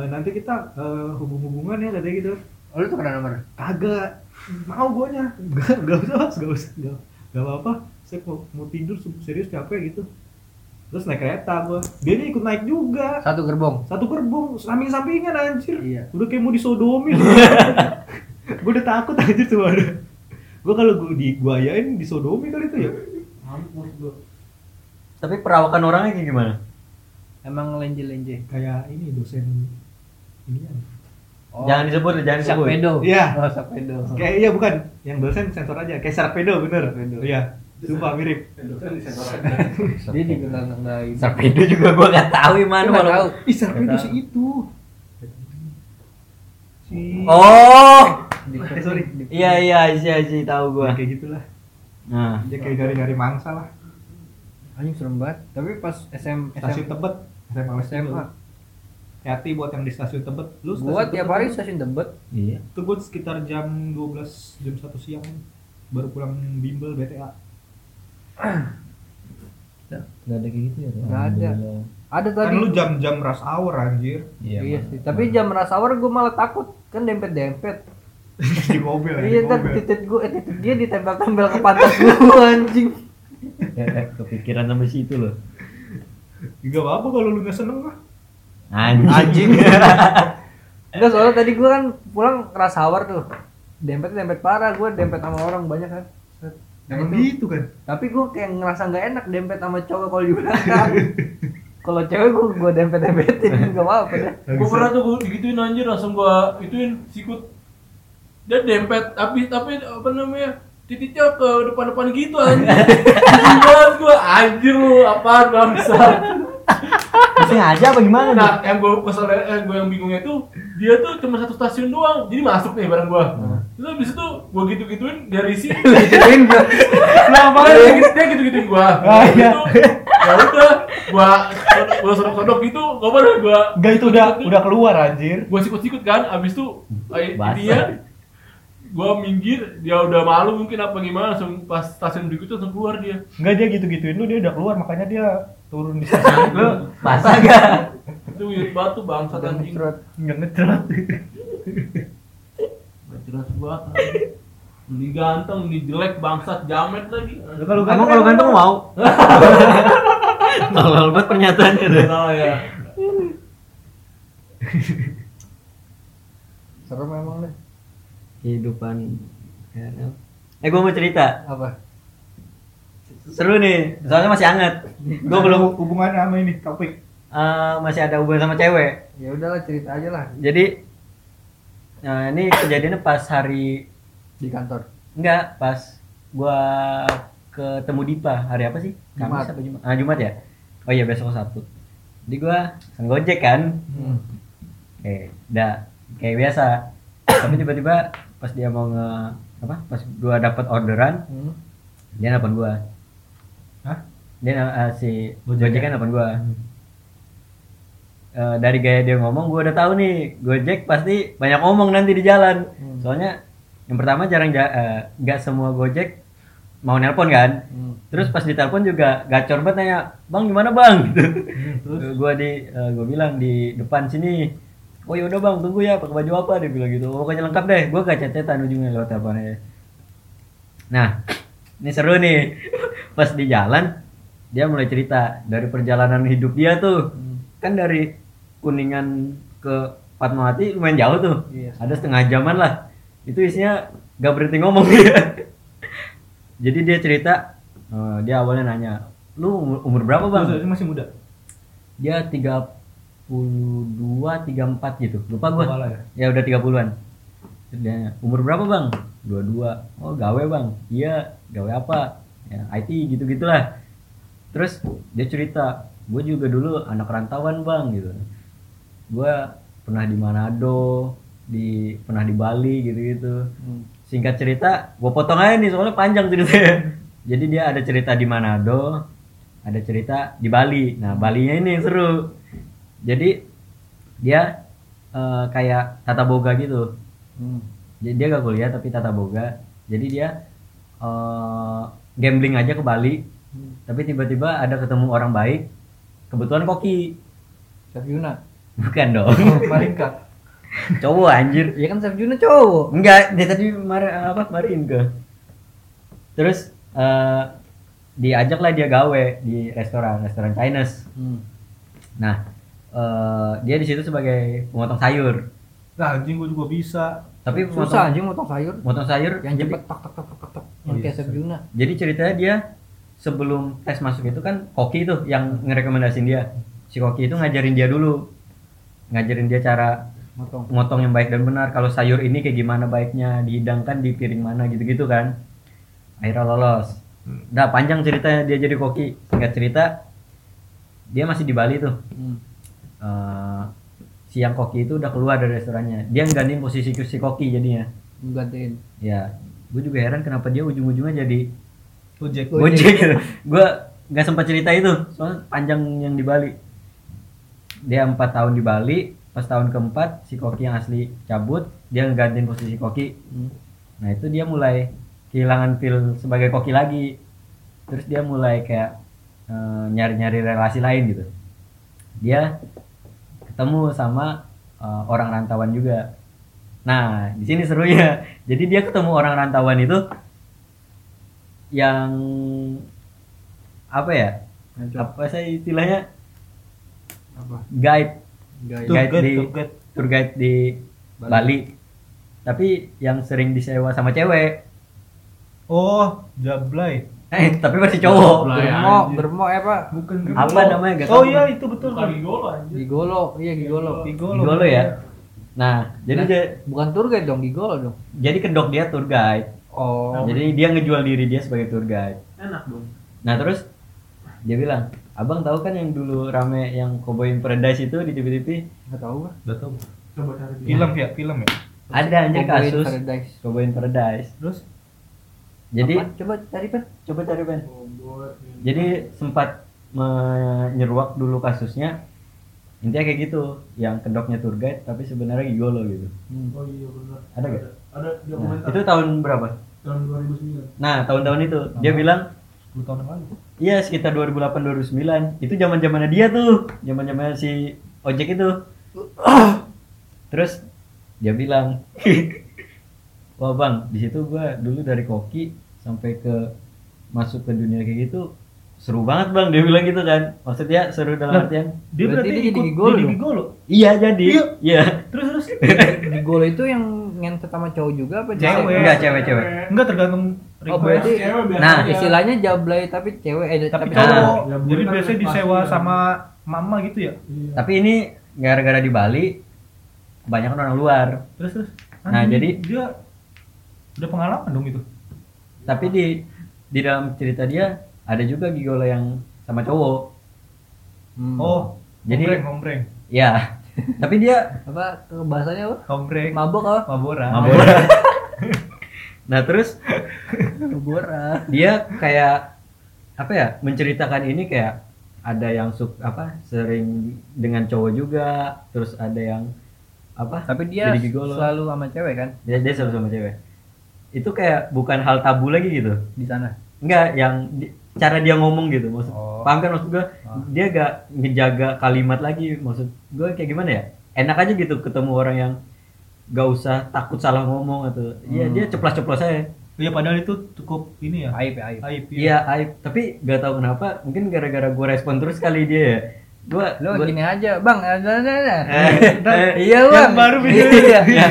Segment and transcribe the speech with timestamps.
[0.00, 2.32] eh, nanti kita eh, hubung-hubungan ya katanya gitu.
[2.72, 3.44] oh, lu tuh kena nomor.
[3.54, 4.24] Kagak
[4.64, 5.36] mau guanya.
[5.42, 6.34] Enggak, enggak usah, Mas.
[6.40, 6.70] enggak usah.
[6.80, 6.98] Enggak,
[7.30, 7.72] enggak apa-apa.
[8.08, 10.02] Saya mau, mau tidur serius capek gitu.
[10.90, 11.78] Terus naik kereta gua.
[12.02, 13.22] Dia ikut naik juga.
[13.22, 13.86] Satu gerbong.
[13.86, 15.78] Satu gerbong samping-sampingan anjir.
[15.78, 16.10] Iya.
[16.10, 17.14] Udah kayak mau disodomin.
[18.62, 20.02] gue udah takut anjir cuma ada.
[20.60, 22.90] Gue kalau gue diguayain disodomi kali itu ya.
[23.46, 24.12] Mampus gua.
[25.22, 26.52] Tapi perawakan orangnya kayak gimana?
[27.46, 28.50] Emang lenje-lenje.
[28.50, 29.70] Kayak ini dosen
[30.50, 30.72] ini ya.
[31.50, 31.66] Oh.
[31.66, 32.66] Jangan disebut, jangan disebut.
[32.66, 32.92] Sakpedo.
[33.02, 33.24] Iya.
[33.38, 33.96] Oh, Sakpedo.
[34.14, 34.72] Kayak iya bukan,
[35.02, 36.94] yang dosen sensor aja, kayak Sarpedo bener.
[36.94, 37.18] Sarpedo.
[37.22, 37.58] Iya.
[37.80, 38.40] Sumpah mirip.
[40.12, 41.16] Dia juga nggak nggak ini.
[41.16, 43.10] Sarpedo juga gua nggak tahu gimana kalau.
[43.10, 43.26] tahu.
[43.46, 44.46] Ih, Sarpedo sih itu.
[46.82, 48.04] Si Oh,
[48.50, 49.02] Eh, sorry.
[49.30, 50.90] iya iya iya sih tahu gua.
[50.90, 51.42] Ya, kayak gitulah.
[52.06, 53.68] Nah, Dia kayak dari-dari mangsa lah.
[54.74, 55.38] Anjing serem banget.
[55.50, 57.14] Tapi pas SM Stasiun Tebet,
[57.48, 58.22] SMA SMA.
[59.20, 60.48] Hati buat yang di stasiun Tebet.
[60.60, 61.54] Lu stasiun tiap Tebet hari kan?
[61.54, 62.08] stasiun Tebet.
[62.30, 62.58] iya.
[62.58, 64.26] Itu gue sekitar jam 12
[64.58, 65.24] jam 1 siang
[65.90, 67.28] baru pulang bimbel BTA.
[69.90, 70.90] Nggak ada kayak gitu ya?
[70.94, 71.48] Nggak ada.
[72.10, 72.54] Ada Kan tadi.
[72.58, 74.20] lu jam-jam rush hour anjir.
[74.40, 74.98] Iya, Iya sih.
[75.00, 76.74] Tapi jam rush hour gue malah takut.
[76.90, 77.86] Kan dempet-dempet.
[78.72, 79.74] di mobil ya, Iya kan mobil.
[79.76, 82.14] titik gue, eh, titik dia ditempel-tempel ke pantat gue
[82.50, 82.88] anjing.
[83.76, 85.34] Eh, eh, kepikiran sampai situ loh.
[86.64, 87.96] Gak apa-apa kalau lu gak seneng mah.
[88.72, 89.50] Anjing.
[90.90, 93.22] Enggak soalnya tadi gue kan pulang rush hour tuh.
[93.76, 96.04] Dempet dempet parah, gue dempet sama orang banyak kan.
[96.90, 97.14] Nah, itu.
[97.22, 97.62] gitu kan?
[97.86, 100.90] Tapi gue kayak ngerasa nggak enak dempet sama cowok kalau di belakang.
[101.86, 104.34] kalau cewek gue gue dempet dempetin nggak apa-apa deh.
[104.58, 107.46] Gue pernah tuh gue digituin anjir langsung gua ituin sikut.
[108.50, 110.58] Dia dempet tapi tapi apa namanya?
[110.90, 112.66] Titiknya ke depan-depan gitu anjir.
[112.74, 115.98] Gimana gua anjir lu apaan bangsa.
[117.46, 118.30] Sengaja apa gimana?
[118.34, 122.26] Nah, yang gue kesel eh, gue yang bingungnya tuh dia tuh cuma satu stasiun doang.
[122.26, 123.38] Jadi masuk nih bareng gua.
[123.80, 125.72] Terus habis itu gua gitu-gituin dia risih.
[126.04, 126.62] Gituin gue.
[127.32, 129.00] Nah, makanya dia, gitu- dia gitu-gituin gua.
[129.00, 129.50] Ah, Habis iya.
[129.50, 129.60] itu,
[130.20, 130.72] ya udah,
[131.08, 131.28] gua
[131.98, 135.48] gua sodok-sodok gitu, gak apa gua Enggak itu udah udah keluar anjir.
[135.48, 136.64] gua sikut-sikut kan, abis itu
[137.56, 138.04] dia
[138.90, 143.24] gua minggir, dia udah malu mungkin apa gimana, langsung pas stasiun berikutnya langsung keluar dia.
[143.40, 145.26] Enggak dia gitu-gituin lu dia udah keluar makanya dia
[145.66, 146.68] turun di stasiun Lu
[147.00, 147.64] basah gak?
[148.28, 149.72] Itu weird banget tuh bangsa anjing.
[150.20, 150.82] Enggak ngecerat.
[153.30, 153.82] Jelas banget.
[154.90, 157.38] Ini ganteng, ini jelek, bangsat, jamet lagi.
[157.62, 158.72] Kalau Kamu kalau ganteng mau?
[160.74, 162.04] Tolol banget pernyataannya tuh.
[162.10, 162.54] Salah ya.
[166.90, 167.54] Serem emang deh.
[168.42, 169.14] Kehidupan
[169.78, 170.10] ya,
[170.58, 171.46] Eh gua mau cerita.
[171.46, 171.78] Apa?
[173.30, 174.74] Seru nih, soalnya masih hangat.
[175.22, 176.98] Gua belum hubungannya sama ini topik.
[177.30, 179.14] eh, masih ada hubungan sama cewek.
[179.22, 180.82] Ya udahlah cerita aja lah Jadi
[182.00, 183.86] nah, ini kejadiannya pas hari
[184.40, 184.88] di kantor.
[185.16, 186.00] enggak pas
[186.32, 186.58] gua
[187.50, 188.94] ketemu Dipa hari apa sih?
[189.18, 189.44] Jumat.
[189.44, 189.80] Kamis apa Jumat?
[189.82, 190.30] Ah Jumat ya.
[190.86, 191.60] Oh iya besok Sabtu.
[192.24, 193.82] Jadi gua sang gojek kan.
[193.90, 194.16] Hmm.
[195.00, 195.84] Oke, udah
[196.20, 196.66] kayak biasa.
[197.26, 199.08] Tapi tiba-tiba pas dia mau nge
[199.60, 199.76] apa?
[199.90, 201.52] Pas gua dapat orderan, Hmm.
[202.16, 202.80] dia nelpon gua.
[203.84, 203.98] Hah?
[204.40, 205.10] Dia eh, si
[205.44, 206.38] Gojek Gojek kan nelpon gua.
[208.30, 212.22] Eh, dari gaya dia ngomong gua udah tahu nih Gojek pasti banyak ngomong nanti di
[212.22, 212.62] jalan.
[212.78, 212.98] Hmm.
[213.02, 213.42] Soalnya
[213.90, 216.22] yang pertama jarang ja- eh, nggak semua Gojek
[216.80, 217.66] mau nelpon kan.
[217.66, 217.98] Hmm.
[218.06, 219.98] Terus pas ditelepon juga gacor banget nanya,
[220.30, 221.22] "Bang, gimana, Bang?" gitu.
[221.82, 224.50] Terus Eh, gua di eh, gua bilang di depan sini
[225.08, 227.82] oh ya udah bang tunggu ya pakai baju apa dia bilang gitu pokoknya lengkap deh
[227.90, 229.58] gua gak cecetan ujungnya lewat teleponnya
[230.86, 231.24] nah
[231.82, 232.54] ini seru nih
[233.16, 233.96] pas di jalan
[234.50, 237.29] dia mulai cerita dari perjalanan hidup dia tuh Hmm.
[237.60, 238.16] Kan dari
[238.64, 241.36] kuningan ke Fatmawati lumayan jauh tuh.
[241.52, 241.72] Iya.
[241.80, 242.92] ada setengah jaman lah.
[243.24, 243.88] Itu isinya
[244.20, 244.84] gak berhenti ngomong.
[244.88, 245.16] Dia
[246.64, 247.56] jadi dia cerita
[247.88, 249.08] eh, dia awalnya nanya
[249.40, 250.44] lu umur, umur berapa bang?
[250.44, 251.08] Terus, masih muda.
[251.96, 252.68] dia 32
[253.28, 255.18] 34 gitu.
[255.32, 255.64] Lupa gua.
[255.88, 256.00] Ya.
[256.16, 256.88] ya udah 30-an
[257.70, 258.92] Terus dia umur berapa bang?
[259.24, 260.66] 22 oh gawe bang.
[260.92, 261.36] Iya.
[261.48, 262.20] Gawe apa?
[262.52, 263.80] Ya IT gitu gitulah
[264.50, 264.82] terus
[265.14, 268.10] dia cerita gue juga dulu anak rantauan bang gitu.
[269.14, 269.32] Gue
[269.86, 271.14] pernah di Manado
[271.50, 273.34] di pernah di Bali gitu gitu
[273.66, 273.82] Hmm.
[274.06, 276.74] singkat cerita gue potong aja nih soalnya panjang ceritanya.
[277.30, 279.06] Jadi dia ada cerita di Manado
[279.62, 280.98] ada cerita di Bali.
[280.98, 282.32] Nah Balinya ini yang seru.
[283.06, 283.44] Jadi
[284.20, 284.66] dia
[285.14, 286.94] eh, kayak tata boga gitu.
[287.40, 287.64] Hmm.
[288.04, 289.60] jadi dia gak kuliah tapi tata boga.
[289.88, 290.44] Jadi dia
[291.02, 291.82] eh,
[292.18, 293.14] gambling aja ke Bali.
[293.50, 293.74] Hmm.
[293.82, 295.66] tapi tiba-tiba ada ketemu orang baik
[296.30, 297.18] kebetulan koki
[297.90, 298.38] Chef Yuna.
[298.78, 299.34] bukan dong
[299.66, 300.24] Marinka.
[301.02, 302.94] cowok anjir Iya kan Chef Yuna cowok.
[302.94, 305.00] Enggak, dia tadi mar apa kemarin ke.
[306.38, 307.42] Terus eh
[308.14, 311.10] diajaklah dia gawe di restoran, restoran Chinese.
[311.18, 311.42] Hmm.
[312.16, 312.46] Nah,
[312.94, 315.50] eh dia di situ sebagai pemotong sayur.
[315.98, 317.04] Nah, anjing gua juga bisa.
[317.40, 318.74] Tapi Susah pemotong, anjing motong sayur.
[318.84, 320.50] motong sayur Yang cepet tak tak tak tak tak.
[320.54, 320.64] tak.
[320.86, 321.58] Yang kayak Chef Yuna.
[321.74, 322.54] jadi ceritanya dia
[323.20, 326.56] sebelum tes masuk itu kan koki tuh yang ngerekomendasin dia.
[326.88, 328.26] Si koki itu ngajarin dia dulu.
[329.12, 330.72] Ngajarin dia cara Motong.
[330.72, 334.64] motong yang baik dan benar kalau sayur ini kayak gimana baiknya dihidangkan di piring mana
[334.66, 335.36] gitu-gitu kan
[336.16, 336.96] akhirnya lolos
[337.52, 339.84] udah panjang ceritanya dia jadi koki singkat cerita
[341.06, 342.40] dia masih di Bali tuh Hmm.
[343.00, 343.62] Eh,
[344.28, 347.84] siang koki itu udah keluar dari restorannya dia nggantiin posisi si koki jadinya
[348.22, 348.80] Gantiin.
[348.96, 349.36] ya
[349.68, 351.52] gue juga heran kenapa dia ujung-ujungnya jadi
[352.20, 352.52] Gojek.
[352.52, 352.96] gojek.
[353.50, 353.66] Gue
[354.12, 356.52] nggak sempat cerita itu soalnya panjang yang di Bali.
[357.80, 358.98] Dia empat tahun di Bali
[359.30, 363.16] pas tahun keempat si koki yang asli cabut dia ngegantiin posisi koki.
[363.16, 363.50] Hmm.
[364.02, 364.90] nah itu dia mulai
[365.32, 367.16] kehilangan feel sebagai koki lagi.
[367.88, 369.00] Terus dia mulai kayak
[369.48, 371.24] eh, nyari-nyari relasi lain gitu.
[372.20, 372.60] Dia
[373.48, 374.44] ketemu sama
[374.76, 376.12] eh, orang rantauan juga.
[376.84, 378.28] Nah di sini serunya.
[378.50, 380.04] Jadi dia ketemu orang rantauan itu
[381.70, 382.10] yang
[383.86, 384.30] apa ya
[384.92, 386.10] apa saya istilahnya
[387.36, 387.62] Apa?
[387.70, 388.12] guide.
[388.60, 389.72] Tour guide guide, di tour guide.
[389.94, 390.52] tour guide di
[391.16, 391.30] Bali.
[391.30, 391.58] Bali.
[392.40, 392.66] Tapi
[392.98, 394.64] yang sering disewa sama cewek.
[395.68, 397.06] Oh, Jablay.
[397.30, 398.50] Eh, tapi masih cowok.
[398.50, 399.94] Bermo, bermo eh apa?
[399.94, 401.06] Bukan Apa namanya?
[401.06, 402.16] Gak Oh iya itu betul Bukan kan.
[402.18, 402.74] gigolo anjir.
[402.74, 403.92] Gigolo, iya gigolo.
[404.02, 404.40] Gigolo.
[404.42, 404.84] Gigolo ya.
[405.54, 407.94] Nah, jadi Nah, dia Bukan tour guide dong, gigolo dong.
[408.18, 409.59] jadi kedok dia tour guide.
[409.80, 410.28] Oh.
[410.28, 412.20] Jadi dia ngejual diri dia sebagai tour guide.
[412.36, 412.84] Enak dong.
[413.20, 413.64] Nah, terus
[414.42, 418.48] dia bilang, "Abang tahu kan yang dulu rame yang Cowboy in Paradise itu di TV-TV?
[418.86, 419.28] Enggak tahu.
[420.10, 421.48] Coba cari di- Film ya, film ya.
[421.88, 423.30] Ada anjir Cowboy in kasus Paradise.
[423.40, 424.28] Cowboy in Paradise.
[424.36, 424.58] Terus
[425.70, 426.10] Jadi Apaan?
[426.18, 426.82] coba cari pen.
[427.06, 427.60] coba cari pen.
[427.62, 429.48] Cowboy in- Jadi sempat
[429.92, 432.04] menyeruak dulu kasusnya.
[432.80, 433.42] Intinya kayak gitu,
[433.76, 436.08] yang kedoknya tour guide tapi sebenarnya gigolo gitu.
[436.26, 436.48] Hmm.
[436.50, 437.20] Oh iya benar.
[437.30, 437.62] Ada nggak?
[437.90, 438.66] Ada Nah, dokumenter.
[438.66, 439.46] itu tahun berapa?
[439.80, 440.76] Tahun 2009.
[440.76, 442.20] Nah, tahun-tahun itu dia bilang
[442.70, 443.24] 10 tahun yang lalu.
[443.58, 445.40] iya sekitar 2008 2009.
[445.40, 447.50] Itu zaman-zamannya dia tuh, zaman-zamannya si
[448.02, 448.48] ojek itu.
[450.30, 450.62] Terus
[451.18, 451.82] dia bilang,
[453.38, 456.52] "Wah, Bang, di situ gua dulu dari koki sampai ke
[457.10, 458.36] masuk ke dunia kayak gitu
[458.76, 462.28] seru banget bang dia bilang gitu kan maksudnya seru dalam Lah, artian Dia Berarti berarti,
[462.30, 463.12] dia jadi ikut gigolo jadi dong?
[463.12, 463.42] gigolo.
[463.68, 464.42] iya jadi Iya.
[464.62, 465.46] iya Terus terus.
[466.16, 466.84] Gigolo itu yang
[467.20, 468.74] ngentot sama cowok juga apa Cewek.
[468.74, 470.24] enggak cewek-cewek Enggak tergantung
[470.60, 470.82] Oh, request.
[470.82, 474.04] berarti Cewek Nah, istilahnya jablay tapi cewek eh tapi tapi Nah.
[474.06, 474.40] cowok.
[474.42, 475.66] Ya, Jadi kan biasanya pasti disewa ya.
[475.66, 475.96] sama
[476.42, 477.12] mama gitu ya.
[477.22, 477.52] Iya.
[477.54, 477.94] tapi ini
[478.34, 479.24] gara-gara di Bali
[480.22, 481.70] banyak orang luar Terus terus.
[482.00, 482.84] Nah, Anjing, jadi- dia
[483.94, 484.80] udah pengalaman dong itu.
[485.62, 486.04] tapi di
[486.66, 490.00] di dalam cerita dia ada juga gigolo yang sama cowok
[491.12, 491.36] Hmm.
[491.36, 492.80] Oh, Jadi- hombreng, hombreng.
[493.08, 493.59] ya
[493.98, 495.76] tapi dia apa bahasanya apa?
[495.86, 496.32] Hombreng.
[496.32, 496.80] Mabok apa?
[496.88, 497.28] Mabora.
[497.30, 497.56] mabuk
[499.30, 499.78] nah terus
[500.58, 501.46] Mabora.
[501.46, 502.58] dia kayak
[503.14, 504.82] apa ya menceritakan ini kayak
[505.20, 508.28] ada yang suk apa sering dengan cowok juga
[508.70, 509.52] terus ada yang
[510.16, 513.34] apa Tapi dia jadi gigolo selalu sama cewek kan dia, dia selalu sama cewek
[514.10, 516.56] itu kayak bukan hal tabu lagi gitu di sana.
[516.80, 519.42] enggak yang di- cara dia ngomong gitu maksud Oh.
[519.42, 520.38] paham kan maksud gue Ah.
[520.46, 523.82] dia gak ngejaga kalimat lagi maksud gue kayak gimana ya
[524.14, 525.52] enak aja gitu ketemu orang yang
[526.28, 528.54] gak usah takut salah ngomong atau iya Hmm.
[528.54, 531.32] dia ceplas-ceplos aja Iya padahal itu cukup ini ya.
[531.32, 531.80] Aib ya aib.
[531.80, 532.02] Aib.
[532.06, 532.18] ya.
[532.20, 535.98] iya aib tapi gak tahu kenapa mungkin gara-gara gue respon terus kali dia ya
[536.42, 537.80] gue Lo gini aja, Bang.
[537.80, 538.56] Ada ada ada.
[538.64, 539.92] Eh, eh, Iya, Bang.
[539.92, 540.64] yang baru video.
[541.04, 541.26] Iya.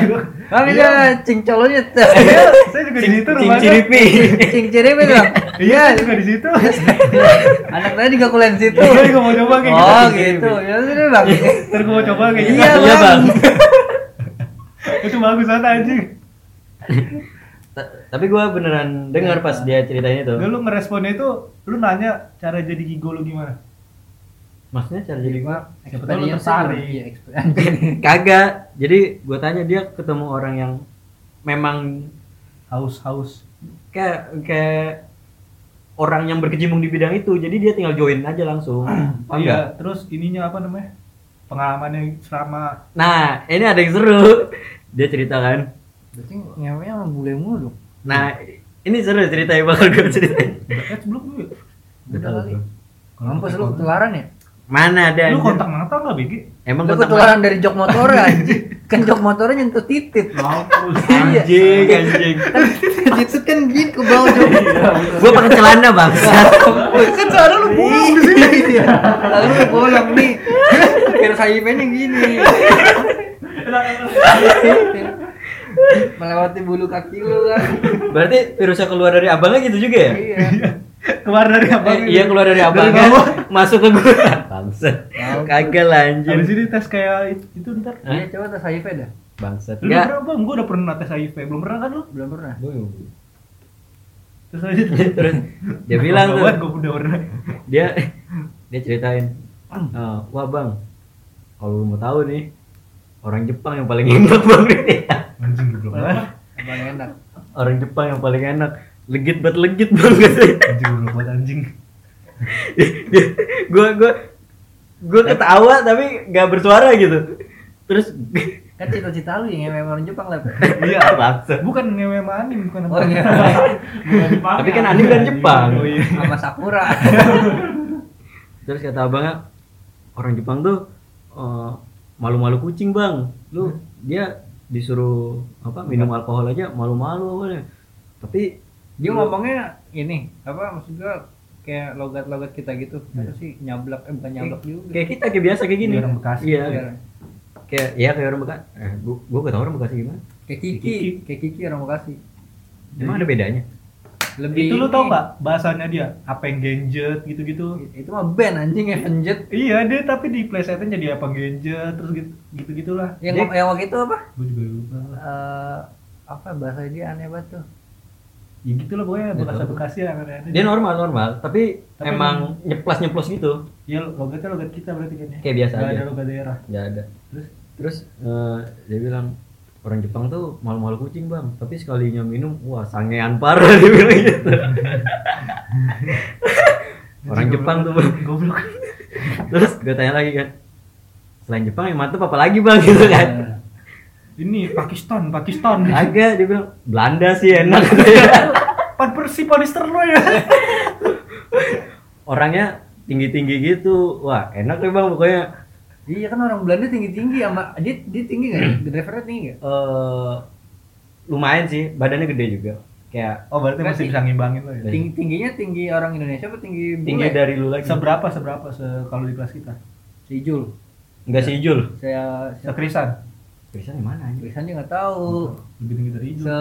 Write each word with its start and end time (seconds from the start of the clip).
Bang, 0.46 0.64
itu 0.66 0.86
cing 1.24 1.40
colonnya. 1.42 1.82
Saya 1.92 2.82
juga 2.84 2.98
di 2.98 3.08
situ 3.12 3.26
rumahnya. 3.28 3.58
ciripi 3.60 4.00
Cing 4.48 4.66
ciripi 4.70 5.02
Bang. 5.04 5.26
Iya, 5.60 5.82
juga 5.94 6.12
di 6.14 6.24
situ. 6.24 6.48
Anak 7.76 7.92
tadi 7.92 8.10
juga 8.10 8.28
kuliah 8.28 8.50
di 8.50 8.60
situ. 8.62 8.80
Iya, 8.80 9.02
juga 9.04 9.20
mau 9.20 9.32
coba 9.34 9.54
kayak 9.58 9.74
Oh, 9.76 10.04
gitu. 10.08 10.20
gitu. 10.40 10.50
Ya 10.58 10.74
sudah, 10.80 11.06
Bang. 11.10 11.26
Ntar 11.68 11.80
gua 11.82 11.92
mau 11.92 12.04
coba 12.06 12.24
kayak 12.32 12.46
gitu. 12.46 12.56
Iya, 12.56 12.70
iya 12.78 12.94
bang 12.96 13.20
Itu 15.02 15.16
bagus 15.18 15.46
banget 15.46 15.64
anjing. 15.66 16.02
Ta- 17.70 17.90
tapi 18.08 18.24
gue 18.26 18.42
beneran 18.50 18.88
dengar 19.08 19.38
pas 19.38 19.62
dia 19.62 19.84
ceritain 19.84 20.26
itu 20.26 20.34
Dulu 20.34 20.56
ngeresponnya 20.60 21.14
itu 21.14 21.28
lu 21.62 21.76
nanya 21.76 22.10
cara 22.36 22.58
jadi 22.60 22.80
gigolo 22.80 23.20
gimana? 23.20 23.60
maksudnya 24.70 25.02
cara 25.04 25.18
jadi 25.18 25.38
gue 25.40 25.56
Siapa 25.84 26.14
lu 26.14 26.26
tertarik. 26.30 26.78
Iya, 26.80 27.02
experience. 27.04 27.54
kagak 28.06 28.48
jadi 28.74 28.98
gue 29.18 29.38
tanya 29.38 29.62
dia 29.62 29.82
ketemu 29.84 30.24
orang 30.26 30.54
yang 30.56 30.72
memang 31.42 32.06
Haus 32.66 32.98
haus. 33.00 33.42
kayak 33.90 34.30
kayak 34.40 35.09
orang 36.00 36.24
yang 36.26 36.40
berkecimpung 36.40 36.80
di 36.80 36.88
bidang 36.88 37.12
itu 37.14 37.36
jadi 37.36 37.52
dia 37.52 37.72
tinggal 37.72 37.92
join 37.92 38.24
aja 38.24 38.42
langsung 38.42 38.88
nggak? 39.28 39.36
Iya, 39.36 39.76
terus 39.76 40.08
ininya 40.08 40.48
apa 40.48 40.58
namanya? 40.58 40.96
Pengalamannya 41.46 42.16
selama 42.20 42.88
nah 42.92 43.44
ini 43.44 43.64
ada 43.64 43.76
yang 43.76 43.92
seru 43.92 44.48
dia 44.90 45.06
cerita 45.06 45.36
kan 45.36 45.76
Berarti 46.10 46.34
ngewenya 46.56 46.94
sama 46.96 47.06
bule 47.06 47.32
mulu 47.34 47.56
dong. 47.60 47.74
nah 48.00 48.32
ini 48.80 48.98
seru 48.98 49.20
cerita 49.26 49.52
yang 49.52 49.68
bakal 49.68 49.86
gue 49.86 50.08
ceritain 50.08 50.50
eh 50.64 50.96
sebelum 50.96 51.22
lu 51.22 51.34
ya? 51.38 51.48
Udah 52.08 52.20
kali. 52.24 52.52
Mampus 53.20 53.52
lu 53.54 53.64
ketularan 53.70 54.10
ya? 54.10 54.24
mana 54.64 55.10
ada 55.10 55.34
Lu 55.34 55.42
kontak 55.42 55.66
mata 55.66 55.94
nggak 55.98 56.16
BG? 56.16 56.32
emang 56.64 56.86
Lu 56.86 56.94
kontak 56.94 57.06
ketularan 57.06 57.38
dari 57.40 57.56
jok 57.58 57.74
motor 57.76 58.08
anjing. 58.08 58.62
Kan 58.90 59.06
jok 59.06 59.22
motornya 59.22 59.62
nyentuh 59.62 59.86
titit. 59.86 60.34
Mampus. 60.34 60.98
Iya. 61.30 61.42
anjing 61.46 61.86
anjing 61.86 62.36
Titit 63.00 63.42
kan 63.44 63.58
gini 63.64 63.86
ke 63.88 64.02
bawah 64.02 64.26
jok. 64.26 64.48
gue 65.16 65.30
pakai 65.30 65.50
celana 65.52 65.88
bang 65.90 66.10
Kan 67.14 67.26
sekarang 67.28 67.58
lu 67.60 67.68
bolong 67.72 68.08
di 68.10 68.22
sini. 68.26 68.58
Iya. 68.72 68.84
Lalu 69.22 69.46
lu 69.48 69.66
bolong 69.70 70.08
nih. 70.12 70.30
Virus 71.16 71.38
HIV-nya 71.38 71.86
gini. 71.86 72.32
Melewati 76.18 76.60
bulu 76.60 76.86
kaki 76.86 77.18
lu 77.18 77.46
kan. 77.46 77.62
berarti 78.10 78.38
virusnya 78.58 78.86
keluar 78.86 79.14
dari 79.14 79.30
abangnya 79.30 79.62
gitu 79.64 79.78
juga 79.80 79.98
ya 80.00 80.12
Iya. 80.12 80.36
Keluar 81.00 81.46
dari 81.46 81.68
apa 81.68 81.88
Eh, 81.94 82.00
iya 82.08 82.22
keluar 82.24 82.44
dari 82.44 82.60
abangnya 82.60 83.08
bawah. 83.08 83.26
masuk 83.48 83.78
ke 83.78 83.88
gua. 83.90 84.12
Bangsat. 84.46 84.96
Tahu. 85.08 85.40
kagak 85.44 85.86
lah 85.86 86.02
anjir 86.06 86.30
habis 86.30 86.48
ini 86.48 86.64
tes 86.66 86.84
kayak 86.86 87.18
itu, 87.32 87.44
itu 87.54 87.68
ntar. 87.78 87.96
Iya, 88.02 88.28
coba 88.28 88.46
tes 88.48 88.60
HIV 88.60 88.86
dah. 88.94 89.10
bangsat. 89.36 89.76
Lu 89.78 89.88
pernah 89.88 90.20
bang 90.22 90.38
gue 90.38 90.54
udah 90.54 90.66
pernah 90.66 90.94
tes 90.94 91.08
HIV. 91.08 91.36
Belum 91.42 91.60
pernah 91.60 91.78
kan 91.78 91.90
lu? 91.90 92.02
Belum 92.10 92.28
pernah. 92.28 92.54
terus 94.50 94.66
aja 94.66 94.82
terus 95.14 95.34
dia 95.86 95.94
bilang 95.96 96.34
tuh 96.34 96.42
gue 96.42 96.70
udah 96.80 96.92
pernah. 96.92 97.18
dia 97.64 97.94
dia 98.66 98.80
ceritain 98.80 99.30
"Eh, 99.70 100.18
wah 100.26 100.44
bang 100.44 100.74
kalau 101.54 101.72
lu 101.76 101.84
mau 101.86 101.94
tahu 101.96 102.26
nih 102.26 102.50
orang 103.22 103.46
Jepang 103.46 103.78
yang 103.78 103.86
paling 103.86 104.10
enak 104.10 104.42
bang. 104.42 104.64
Anjing 105.38 105.66
belum 105.72 105.92
pernah 105.92 106.34
Abang 106.56 106.80
enak. 106.90 107.10
orang 107.52 107.76
Jepang 107.78 108.06
yang 108.08 108.20
paling 108.20 108.42
enak 108.44 108.70
legit 109.10 109.38
banget 109.42 109.58
legit 109.58 109.90
bang 109.90 110.14
katanya. 110.22 110.56
anjing 110.70 110.94
buat 111.10 111.28
anjing. 111.28 111.60
Gue 113.68 113.88
gue 113.98 114.12
gue 115.00 115.22
ketawa 115.26 115.82
tapi 115.82 116.30
nggak 116.30 116.46
bersuara 116.48 116.94
gitu. 116.94 117.42
Terus 117.90 118.14
Kan 118.80 118.88
cita-cita 118.88 119.44
lu 119.44 119.52
yang 119.52 119.68
ngewe 119.76 119.92
orang 119.92 120.08
Jepang 120.08 120.32
lah. 120.32 120.40
iya 120.88 121.12
bangsat 121.12 121.60
bukan 121.60 121.84
ngewe 122.00 122.24
sama 122.24 122.32
anim 122.48 122.64
bukan. 122.72 122.88
Oh 122.88 123.04
iya. 123.04 123.22
tapi 124.40 124.70
kan 124.72 124.84
anime 124.88 125.10
kan 125.12 125.22
Jepang. 125.28 125.68
Oh 125.76 125.84
iya 125.84 126.00
Sama 126.06 126.36
Sakura. 126.40 126.88
terus 128.64 128.80
kata 128.80 129.04
abangnya 129.04 129.50
orang 130.16 130.32
Jepang 130.32 130.64
tuh 130.64 130.88
eh, 131.36 131.70
malu-malu 132.16 132.56
kucing 132.62 132.96
bang. 132.96 133.28
Lu 133.52 133.76
dia 134.00 134.48
disuruh 134.72 135.42
apa 135.60 135.84
minum 135.84 136.08
alkohol 136.16 136.48
aja 136.48 136.72
malu-malu 136.72 137.26
awalnya. 137.36 137.68
Tapi 138.24 138.64
Dia 139.00 139.10
ngomongnya 139.10 139.58
ini, 139.90 140.18
apa 140.42 140.76
maksud 140.76 140.94
gua 140.94 141.24
kayak 141.60 141.92
logat-logat 141.94 142.52
kita 142.52 142.76
gitu. 142.76 143.00
Apa 143.10 143.32
sih 143.34 143.56
nyablak 143.58 144.04
eh 144.04 144.12
bukan 144.12 144.30
nyablak 144.30 144.60
juga. 144.62 144.88
kayak 144.90 145.08
kita 145.10 145.24
kayak 145.26 145.44
biasa 145.46 145.62
kayak 145.64 145.80
gini 145.80 145.94
orang 145.96 146.14
Bekasi. 146.14 146.44
iya 146.46 146.62
Iya. 146.66 146.82
kayak 147.66 147.88
iya 147.96 148.10
kayak 148.12 148.28
orang 148.28 148.40
Bekasi 148.42 148.62
eh, 148.76 148.92
gua 149.00 149.16
gua 149.24 149.38
gak 149.40 149.52
tau 149.52 149.62
orang 149.62 149.74
Bekasi 149.74 149.94
gimana 149.96 150.20
Kayak 150.42 150.60
Kiki, 150.60 150.78
Kiki. 150.80 151.10
kayak 151.22 151.40
Kiki 151.40 151.60
orang 151.64 151.80
Bekasi. 151.82 152.12
emang 152.94 153.16
ada 153.16 153.24
bedanya 153.24 153.62
Lebih 154.32 154.62
itu 154.64 154.74
lu 154.74 154.86
tau 154.86 155.04
nggak 155.04 155.26
bahasanya 155.38 155.86
dia 155.86 156.06
apa 156.24 156.44
yang 156.44 156.58
genjet 156.60 157.20
gitu-gitu 157.24 157.66
Itu 157.92 158.08
mah 158.08 158.24
band 158.26 158.56
anjing 158.58 158.88
Avenged. 158.90 159.38
iya 159.50 159.82
dia 159.82 160.00
tapi 160.02 160.26
di 160.28 160.44
playsetnya 160.44 160.86
jadi 160.92 161.06
apa 161.14 161.26
genjet 161.30 161.94
terus 161.94 162.10
gitu 162.12 162.30
gitu 162.52 162.70
gitulah 162.74 163.14
Yang 163.18 163.48
yang 163.48 163.68
waktu 163.68 163.84
itu 163.84 163.96
apa? 163.96 164.16
gue 164.32 164.46
juga 164.46 164.62
lupa 164.66 164.96
Eh 165.14 165.78
apa 166.26 166.48
bahasa 166.52 166.86
dia 166.86 167.10
aneh 167.10 167.26
banget 167.26 167.46
tuh. 167.52 167.64
Ya 168.60 168.72
gitu 168.76 168.92
lah 168.92 169.04
pokoknya 169.04 169.26
Nggak 169.26 169.40
bekasi 169.42 169.58
tahu. 169.58 169.70
bekasi 169.72 169.98
lah 170.00 170.12
aneh-aneh. 170.14 170.50
dia 170.50 170.62
normal 170.62 170.92
normal. 170.94 171.28
Tapi, 171.38 171.62
Tapi 171.94 172.06
emang 172.06 172.34
nyeplas 172.60 172.98
nyeplos 172.98 173.28
gitu. 173.28 173.52
Ya 173.84 173.98
logatnya 174.00 174.48
logat 174.50 174.70
kita 174.70 174.92
berarti 174.92 175.14
kan 175.16 175.28
ya? 175.30 175.38
Kayak 175.40 175.56
biasa 175.56 175.74
Nggak 175.74 175.86
aja. 175.86 175.96
ada 175.96 176.04
logat 176.06 176.26
daerah. 176.26 176.56
Nggak 176.66 176.84
ada. 176.86 177.02
Terus? 177.30 177.46
Terus 177.74 177.96
eh, 178.20 178.58
dia 178.86 178.98
bilang 178.98 179.26
orang 179.80 179.98
Jepang 179.98 180.28
tuh 180.28 180.60
malu-malu 180.60 181.00
kucing 181.00 181.26
bang. 181.26 181.56
Tapi 181.56 181.74
sekalinya 181.74 182.20
minum 182.20 182.60
wah 182.62 182.84
sangean 182.84 183.36
parah 183.36 183.64
dia 183.80 183.90
bilang 183.90 184.18
gitu. 184.18 184.50
Orang 187.22 187.48
Jepang 187.48 187.78
tuh 187.82 187.92
goblok. 188.22 188.60
Terus 189.50 189.72
gue 189.78 189.94
tanya 189.94 190.14
lagi 190.14 190.32
kan 190.32 190.48
selain 191.42 191.64
Jepang 191.64 191.86
yang 191.86 191.98
mantep 191.98 192.16
apa 192.18 192.36
lagi 192.38 192.60
bang? 192.60 192.78
Gitu 192.78 193.06
kan 193.06 193.28
ini 194.40 194.72
Pakistan 194.72 195.28
Pakistan. 195.28 195.84
Agak 195.92 196.40
dia 196.40 196.46
bilang 196.48 196.72
Belanda 196.88 197.36
sih 197.36 197.52
enak. 197.52 197.84
Pan 198.98 199.12
persi 199.16 199.44
panister 199.44 199.84
lo 199.88 200.00
ya 200.04 200.20
orangnya 202.30 202.86
tinggi-tinggi 203.10 203.54
gitu. 203.58 204.22
Wah 204.22 204.54
enak 204.54 204.78
deh 204.78 204.90
bang 204.94 205.06
pokoknya. 205.10 205.42
Iya 206.06 206.26
kan 206.30 206.38
orang 206.46 206.62
Belanda 206.62 206.86
tinggi-tinggi 206.86 207.38
sama 207.42 207.74
dia 207.82 207.94
dia 208.06 208.24
tinggi 208.24 208.46
nggak? 208.54 208.86
Drivernya 208.86 209.24
tinggi 209.26 209.40
nggak? 209.50 209.58
eh 209.60 210.34
lumayan 211.30 211.66
sih 211.66 211.90
badannya 211.94 212.30
gede 212.30 212.46
juga. 212.58 212.72
Kayak 213.10 213.50
oh 213.50 213.58
berarti 213.58 213.82
masih 213.82 214.04
bisa 214.06 214.22
ngimbangin 214.22 214.62
lo 214.62 214.72
ya. 214.72 214.82
Tinggi. 214.86 215.10
Tingginya 215.18 215.50
tinggi 215.58 215.84
orang 215.90 216.12
Indonesia 216.14 216.46
apa 216.46 216.58
tinggi 216.62 217.00
bule? 217.02 217.06
tinggi 217.10 217.26
dari 217.34 217.54
lu 217.58 217.66
lagi? 217.74 217.84
Seberapa 217.86 218.26
seberapa 218.30 218.66
se 218.70 218.86
kalau 219.10 219.26
di 219.26 219.34
kelas 219.34 219.52
kita? 219.52 219.74
Si 220.30 220.38
Jul. 220.46 220.70
enggak 221.28 221.44
si 221.44 221.60
Ijul 221.60 222.00
Saya 222.00 222.48
saya 222.56 222.72
sekrisan 222.72 223.08
Krisan 223.70 223.94
di 223.96 224.04
mana 224.04 224.22
aja 224.26 224.38
dia 224.40 224.74
nggak 224.74 224.90
tahu. 224.90 225.54
lebih 225.78 225.94
tinggi 225.94 226.10
dari 226.10 226.26
Ijul 226.34 226.44
Se 226.44 226.56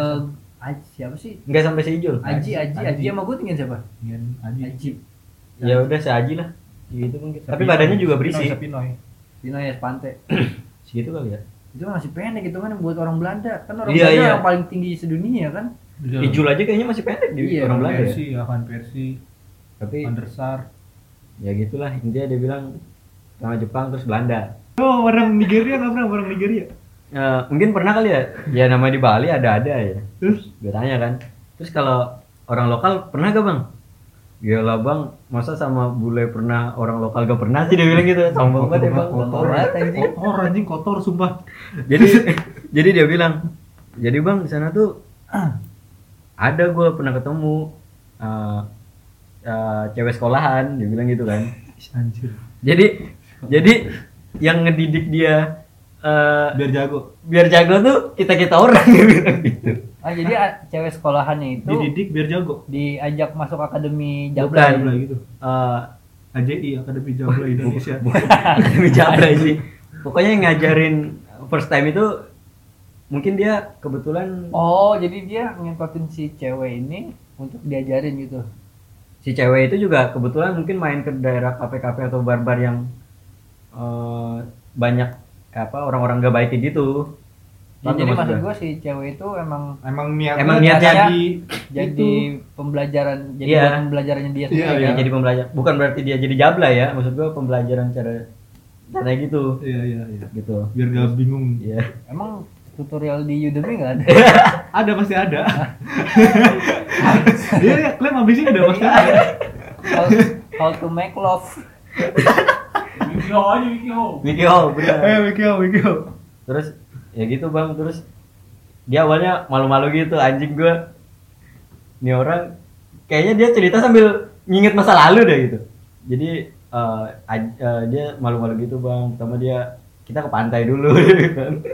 Aji 0.60 0.84
siapa 0.92 1.16
sih? 1.16 1.34
enggak 1.44 1.64
sampai 1.64 1.82
si 1.82 1.92
Ijul 1.98 2.16
Aji 2.20 2.52
Aji 2.52 2.76
Aji 2.76 2.86
Aji. 2.86 3.04
sama 3.08 3.22
gue 3.24 3.36
tinggi 3.40 3.54
siapa? 3.56 3.78
Tinggian 3.98 4.24
Aji 4.40 4.62
Aji. 4.62 4.90
ya 5.60 5.76
udah 5.78 6.00
seaji 6.00 6.34
lah 6.36 6.50
gitu 6.90 7.16
mungkin 7.18 7.42
tapi 7.44 7.64
badannya 7.64 7.98
juga 7.98 8.16
berisi 8.16 8.46
Sepinoy. 8.46 8.94
Dino 9.40 9.58
ya 9.58 9.74
Spante. 9.74 10.20
segitu 10.84 11.10
kali 11.10 11.32
ya 11.32 11.42
Itu 11.70 11.86
masih 11.86 12.10
pendek 12.10 12.50
gitu 12.50 12.58
kan 12.58 12.74
buat 12.76 12.98
orang 12.98 13.22
Belanda. 13.22 13.62
Kan 13.64 13.78
orang 13.78 13.94
Iya, 13.94 14.10
Belanda 14.10 14.18
iya. 14.20 14.30
yang 14.34 14.42
paling 14.42 14.64
tinggi 14.66 14.92
sedunia 14.98 15.48
kan? 15.50 15.66
Ijul 16.02 16.46
aja 16.46 16.58
kayaknya 16.60 16.88
masih 16.88 17.04
pendek 17.04 17.30
di 17.32 17.42
orang 17.60 17.78
Belanda 17.78 17.94
ya. 17.96 18.02
Persi 18.06 18.24
ya 18.32 18.42
Van 18.44 18.62
Persi 18.64 19.08
tapi 19.78 19.98
Van 20.04 20.14
der 20.14 20.28
Sar 20.28 20.60
ya 21.40 21.52
gitulah 21.54 21.92
intinya 21.96 22.28
dia 22.28 22.38
bilang 22.38 22.64
sama 23.38 23.56
Jepang 23.56 23.96
terus 23.96 24.04
Belanda 24.04 24.60
oh 24.76 25.08
orang 25.08 25.40
Nigeria 25.40 25.80
nggak 25.80 25.92
pernah 25.94 26.08
orang 26.10 26.28
Nigeria 26.28 26.66
Eh, 27.10 27.42
mungkin 27.50 27.74
pernah 27.74 27.98
kali 27.98 28.10
ya? 28.14 28.22
Ya 28.54 28.66
nama 28.70 28.86
di 28.94 29.02
Bali 29.02 29.34
ada 29.34 29.58
ada 29.58 29.74
ya. 29.82 29.98
Terus? 30.22 30.46
Gue 30.62 30.70
tanya 30.70 31.02
kan. 31.02 31.14
Terus 31.58 31.74
kalau 31.74 32.22
orang 32.46 32.70
lokal 32.70 33.10
pernah 33.10 33.34
gak 33.34 33.46
bang? 33.46 33.60
Gila 34.40 34.76
bang, 34.80 35.02
masa 35.28 35.58
sama 35.58 35.90
bule 35.92 36.30
pernah 36.30 36.78
orang 36.78 37.02
lokal 37.02 37.26
gak 37.26 37.42
pernah 37.42 37.66
sih 37.66 37.76
dia 37.82 37.90
bilang 37.90 38.06
gitu. 38.06 38.24
Sombong 38.38 38.70
banget 38.70 38.88
ya 38.88 38.92
bang. 38.94 39.10
Kotor 39.10 39.44
banget, 39.50 39.70
anjing. 39.74 40.04
kotor 40.14 40.36
anjing 40.46 40.66
kotor 40.70 40.98
sumpah. 41.02 41.32
Jadi 41.90 42.06
jadi 42.70 42.90
dia 43.02 43.06
bilang 43.10 43.58
Jadi 44.00 44.18
bang 44.22 44.38
di 44.46 44.50
sana 44.50 44.70
tuh 44.70 45.02
Ada 46.48 46.72
gue 46.72 46.88
pernah 46.94 47.12
ketemu 47.18 47.74
eh, 48.22 48.60
eh, 49.50 49.84
Cewek 49.98 50.14
sekolahan, 50.14 50.78
dia 50.78 50.88
bilang 50.88 51.10
gitu 51.10 51.26
kan. 51.26 51.42
Anjir. 51.98 52.38
Jadi 52.62 52.86
jadi 53.50 53.74
yang 54.38 54.62
ngedidik 54.62 55.10
dia 55.10 55.59
eh, 56.00 56.50
biar 56.56 56.70
jago 56.72 57.00
biar 57.24 57.48
jago 57.48 57.76
tuh 57.80 57.98
kita 58.16 58.34
kita 58.36 58.56
orang 58.56 58.88
gitu 58.96 59.72
Ah 60.00 60.16
jadi 60.16 60.32
ah, 60.32 60.52
cewek 60.72 60.96
sekolahannya 60.96 61.60
itu 61.60 61.68
dididik 61.70 62.16
biar 62.16 62.28
jago 62.28 62.64
diajak 62.66 63.36
masuk 63.36 63.60
akademi 63.60 64.32
Bukan. 64.32 64.56
Jabla 64.56 64.92
gitu 64.96 65.16
Eh, 65.44 65.80
AJI 66.30 66.70
Akademi 66.80 67.12
Jabla 67.14 67.44
Indonesia 67.44 68.00
Akademi 68.00 68.90
Jabra 68.90 69.28
sih. 69.36 69.60
Pokoknya 70.00 70.30
yang 70.32 70.44
ngajarin 70.46 70.96
first 71.46 71.68
time 71.68 71.92
itu 71.92 72.06
mungkin 73.08 73.36
dia 73.36 73.76
kebetulan 73.80 74.48
Oh, 74.52 74.96
jadi 74.96 75.18
dia 75.26 75.44
ngentotin 75.58 76.08
si 76.08 76.32
cewek 76.32 76.80
ini 76.80 77.12
untuk 77.36 77.60
diajarin 77.62 78.16
gitu. 78.20 78.40
si 79.20 79.36
cewek 79.36 79.68
itu 79.68 79.84
juga 79.84 80.16
kebetulan 80.16 80.56
mungkin 80.56 80.80
main 80.80 81.04
ke 81.04 81.12
daerah 81.12 81.60
kafe-kafe 81.60 82.08
atau 82.08 82.24
bar-bar 82.24 82.56
yang 82.56 82.88
eh, 83.74 84.38
banyak 84.74 85.12
apa 85.52 85.78
orang-orang 85.80 86.20
gak 86.20 86.32
baik 86.32 86.50
kayak 86.50 86.64
gitu. 86.70 87.18
Ya, 87.80 87.90
Paham 87.90 87.98
jadi 87.98 88.12
maksud 88.12 88.38
gua 88.40 88.54
si 88.54 88.68
cewek 88.78 89.16
itu 89.16 89.28
emang 89.40 89.80
emang 89.82 90.08
niat 90.14 90.36
Emang 90.36 90.60
niatnya 90.60 90.92
jadi 91.00 91.22
jadi 91.72 92.12
pembelajaran 92.52 93.40
jadi 93.40 93.48
Iya. 93.48 93.62
buat 93.64 93.80
pembelajarannya 93.80 94.32
dia 94.32 94.40
Iya, 94.42 94.48
sendiri. 94.52 94.68
Ya, 94.76 94.90
kan? 94.92 94.98
jadi 95.00 95.10
pembelajar 95.10 95.46
bukan 95.50 95.74
berarti 95.80 96.00
dia 96.04 96.16
jadi 96.20 96.36
jabla 96.36 96.68
ya 96.68 96.88
maksud 96.92 97.16
gua 97.16 97.32
pembelajaran 97.32 97.88
cara 97.90 98.28
cara 98.92 99.10
gitu 99.16 99.64
iya 99.64 99.82
iya 99.86 100.04
iya 100.12 100.26
gitu 100.28 100.68
biar 100.76 100.88
gak 100.92 101.16
bingung 101.16 101.56
ya 101.64 101.80
Emang 102.06 102.44
tutorial 102.76 103.24
di 103.24 103.48
Udemy 103.48 103.74
nggak 103.76 103.92
ada? 103.96 104.06
ada 104.84 104.92
pasti 104.96 105.14
ada 105.16 105.42
dia 107.64 107.76
ya 107.86 107.90
klaim 107.96 108.16
abis 108.18 108.38
ini 108.38 108.50
udah 108.50 108.64
pasti 108.68 108.84
ada 108.84 109.16
how, 109.88 110.06
how 110.58 110.70
to 110.74 110.88
make 110.90 111.16
love. 111.16 111.48
Wikiho 113.10 113.42
aja 113.42 113.68
Wikiho. 113.68 114.04
Wiki 114.22 114.46
Hall 114.46 114.66
bener 114.74 114.98
eh 115.02 115.18
Wikio 115.26 115.52
Wikio 115.58 115.94
terus 116.46 116.74
ya 117.12 117.24
gitu 117.26 117.50
bang. 117.50 117.74
Terus 117.74 118.02
dia 118.86 119.06
awalnya 119.06 119.46
malu-malu 119.48 119.94
gitu 119.94 120.18
anjing 120.18 120.54
gua. 120.54 120.94
Ini 122.00 122.12
orang 122.14 122.56
kayaknya 123.06 123.34
dia 123.36 123.48
cerita 123.52 123.78
sambil 123.80 124.32
nginget 124.46 124.74
masa 124.74 124.96
lalu 124.96 125.22
deh 125.26 125.38
gitu. 125.46 125.60
Jadi 126.10 126.30
eh, 126.50 127.04
aj- 127.26 127.58
eh, 127.58 127.82
dia 127.90 128.06
malu-malu 128.18 128.64
gitu 128.64 128.80
bang. 128.80 129.14
Pertama 129.14 129.36
dia 129.36 129.78
kita 130.06 130.26
ke 130.26 130.30
pantai 130.30 130.66
dulu. 130.66 130.90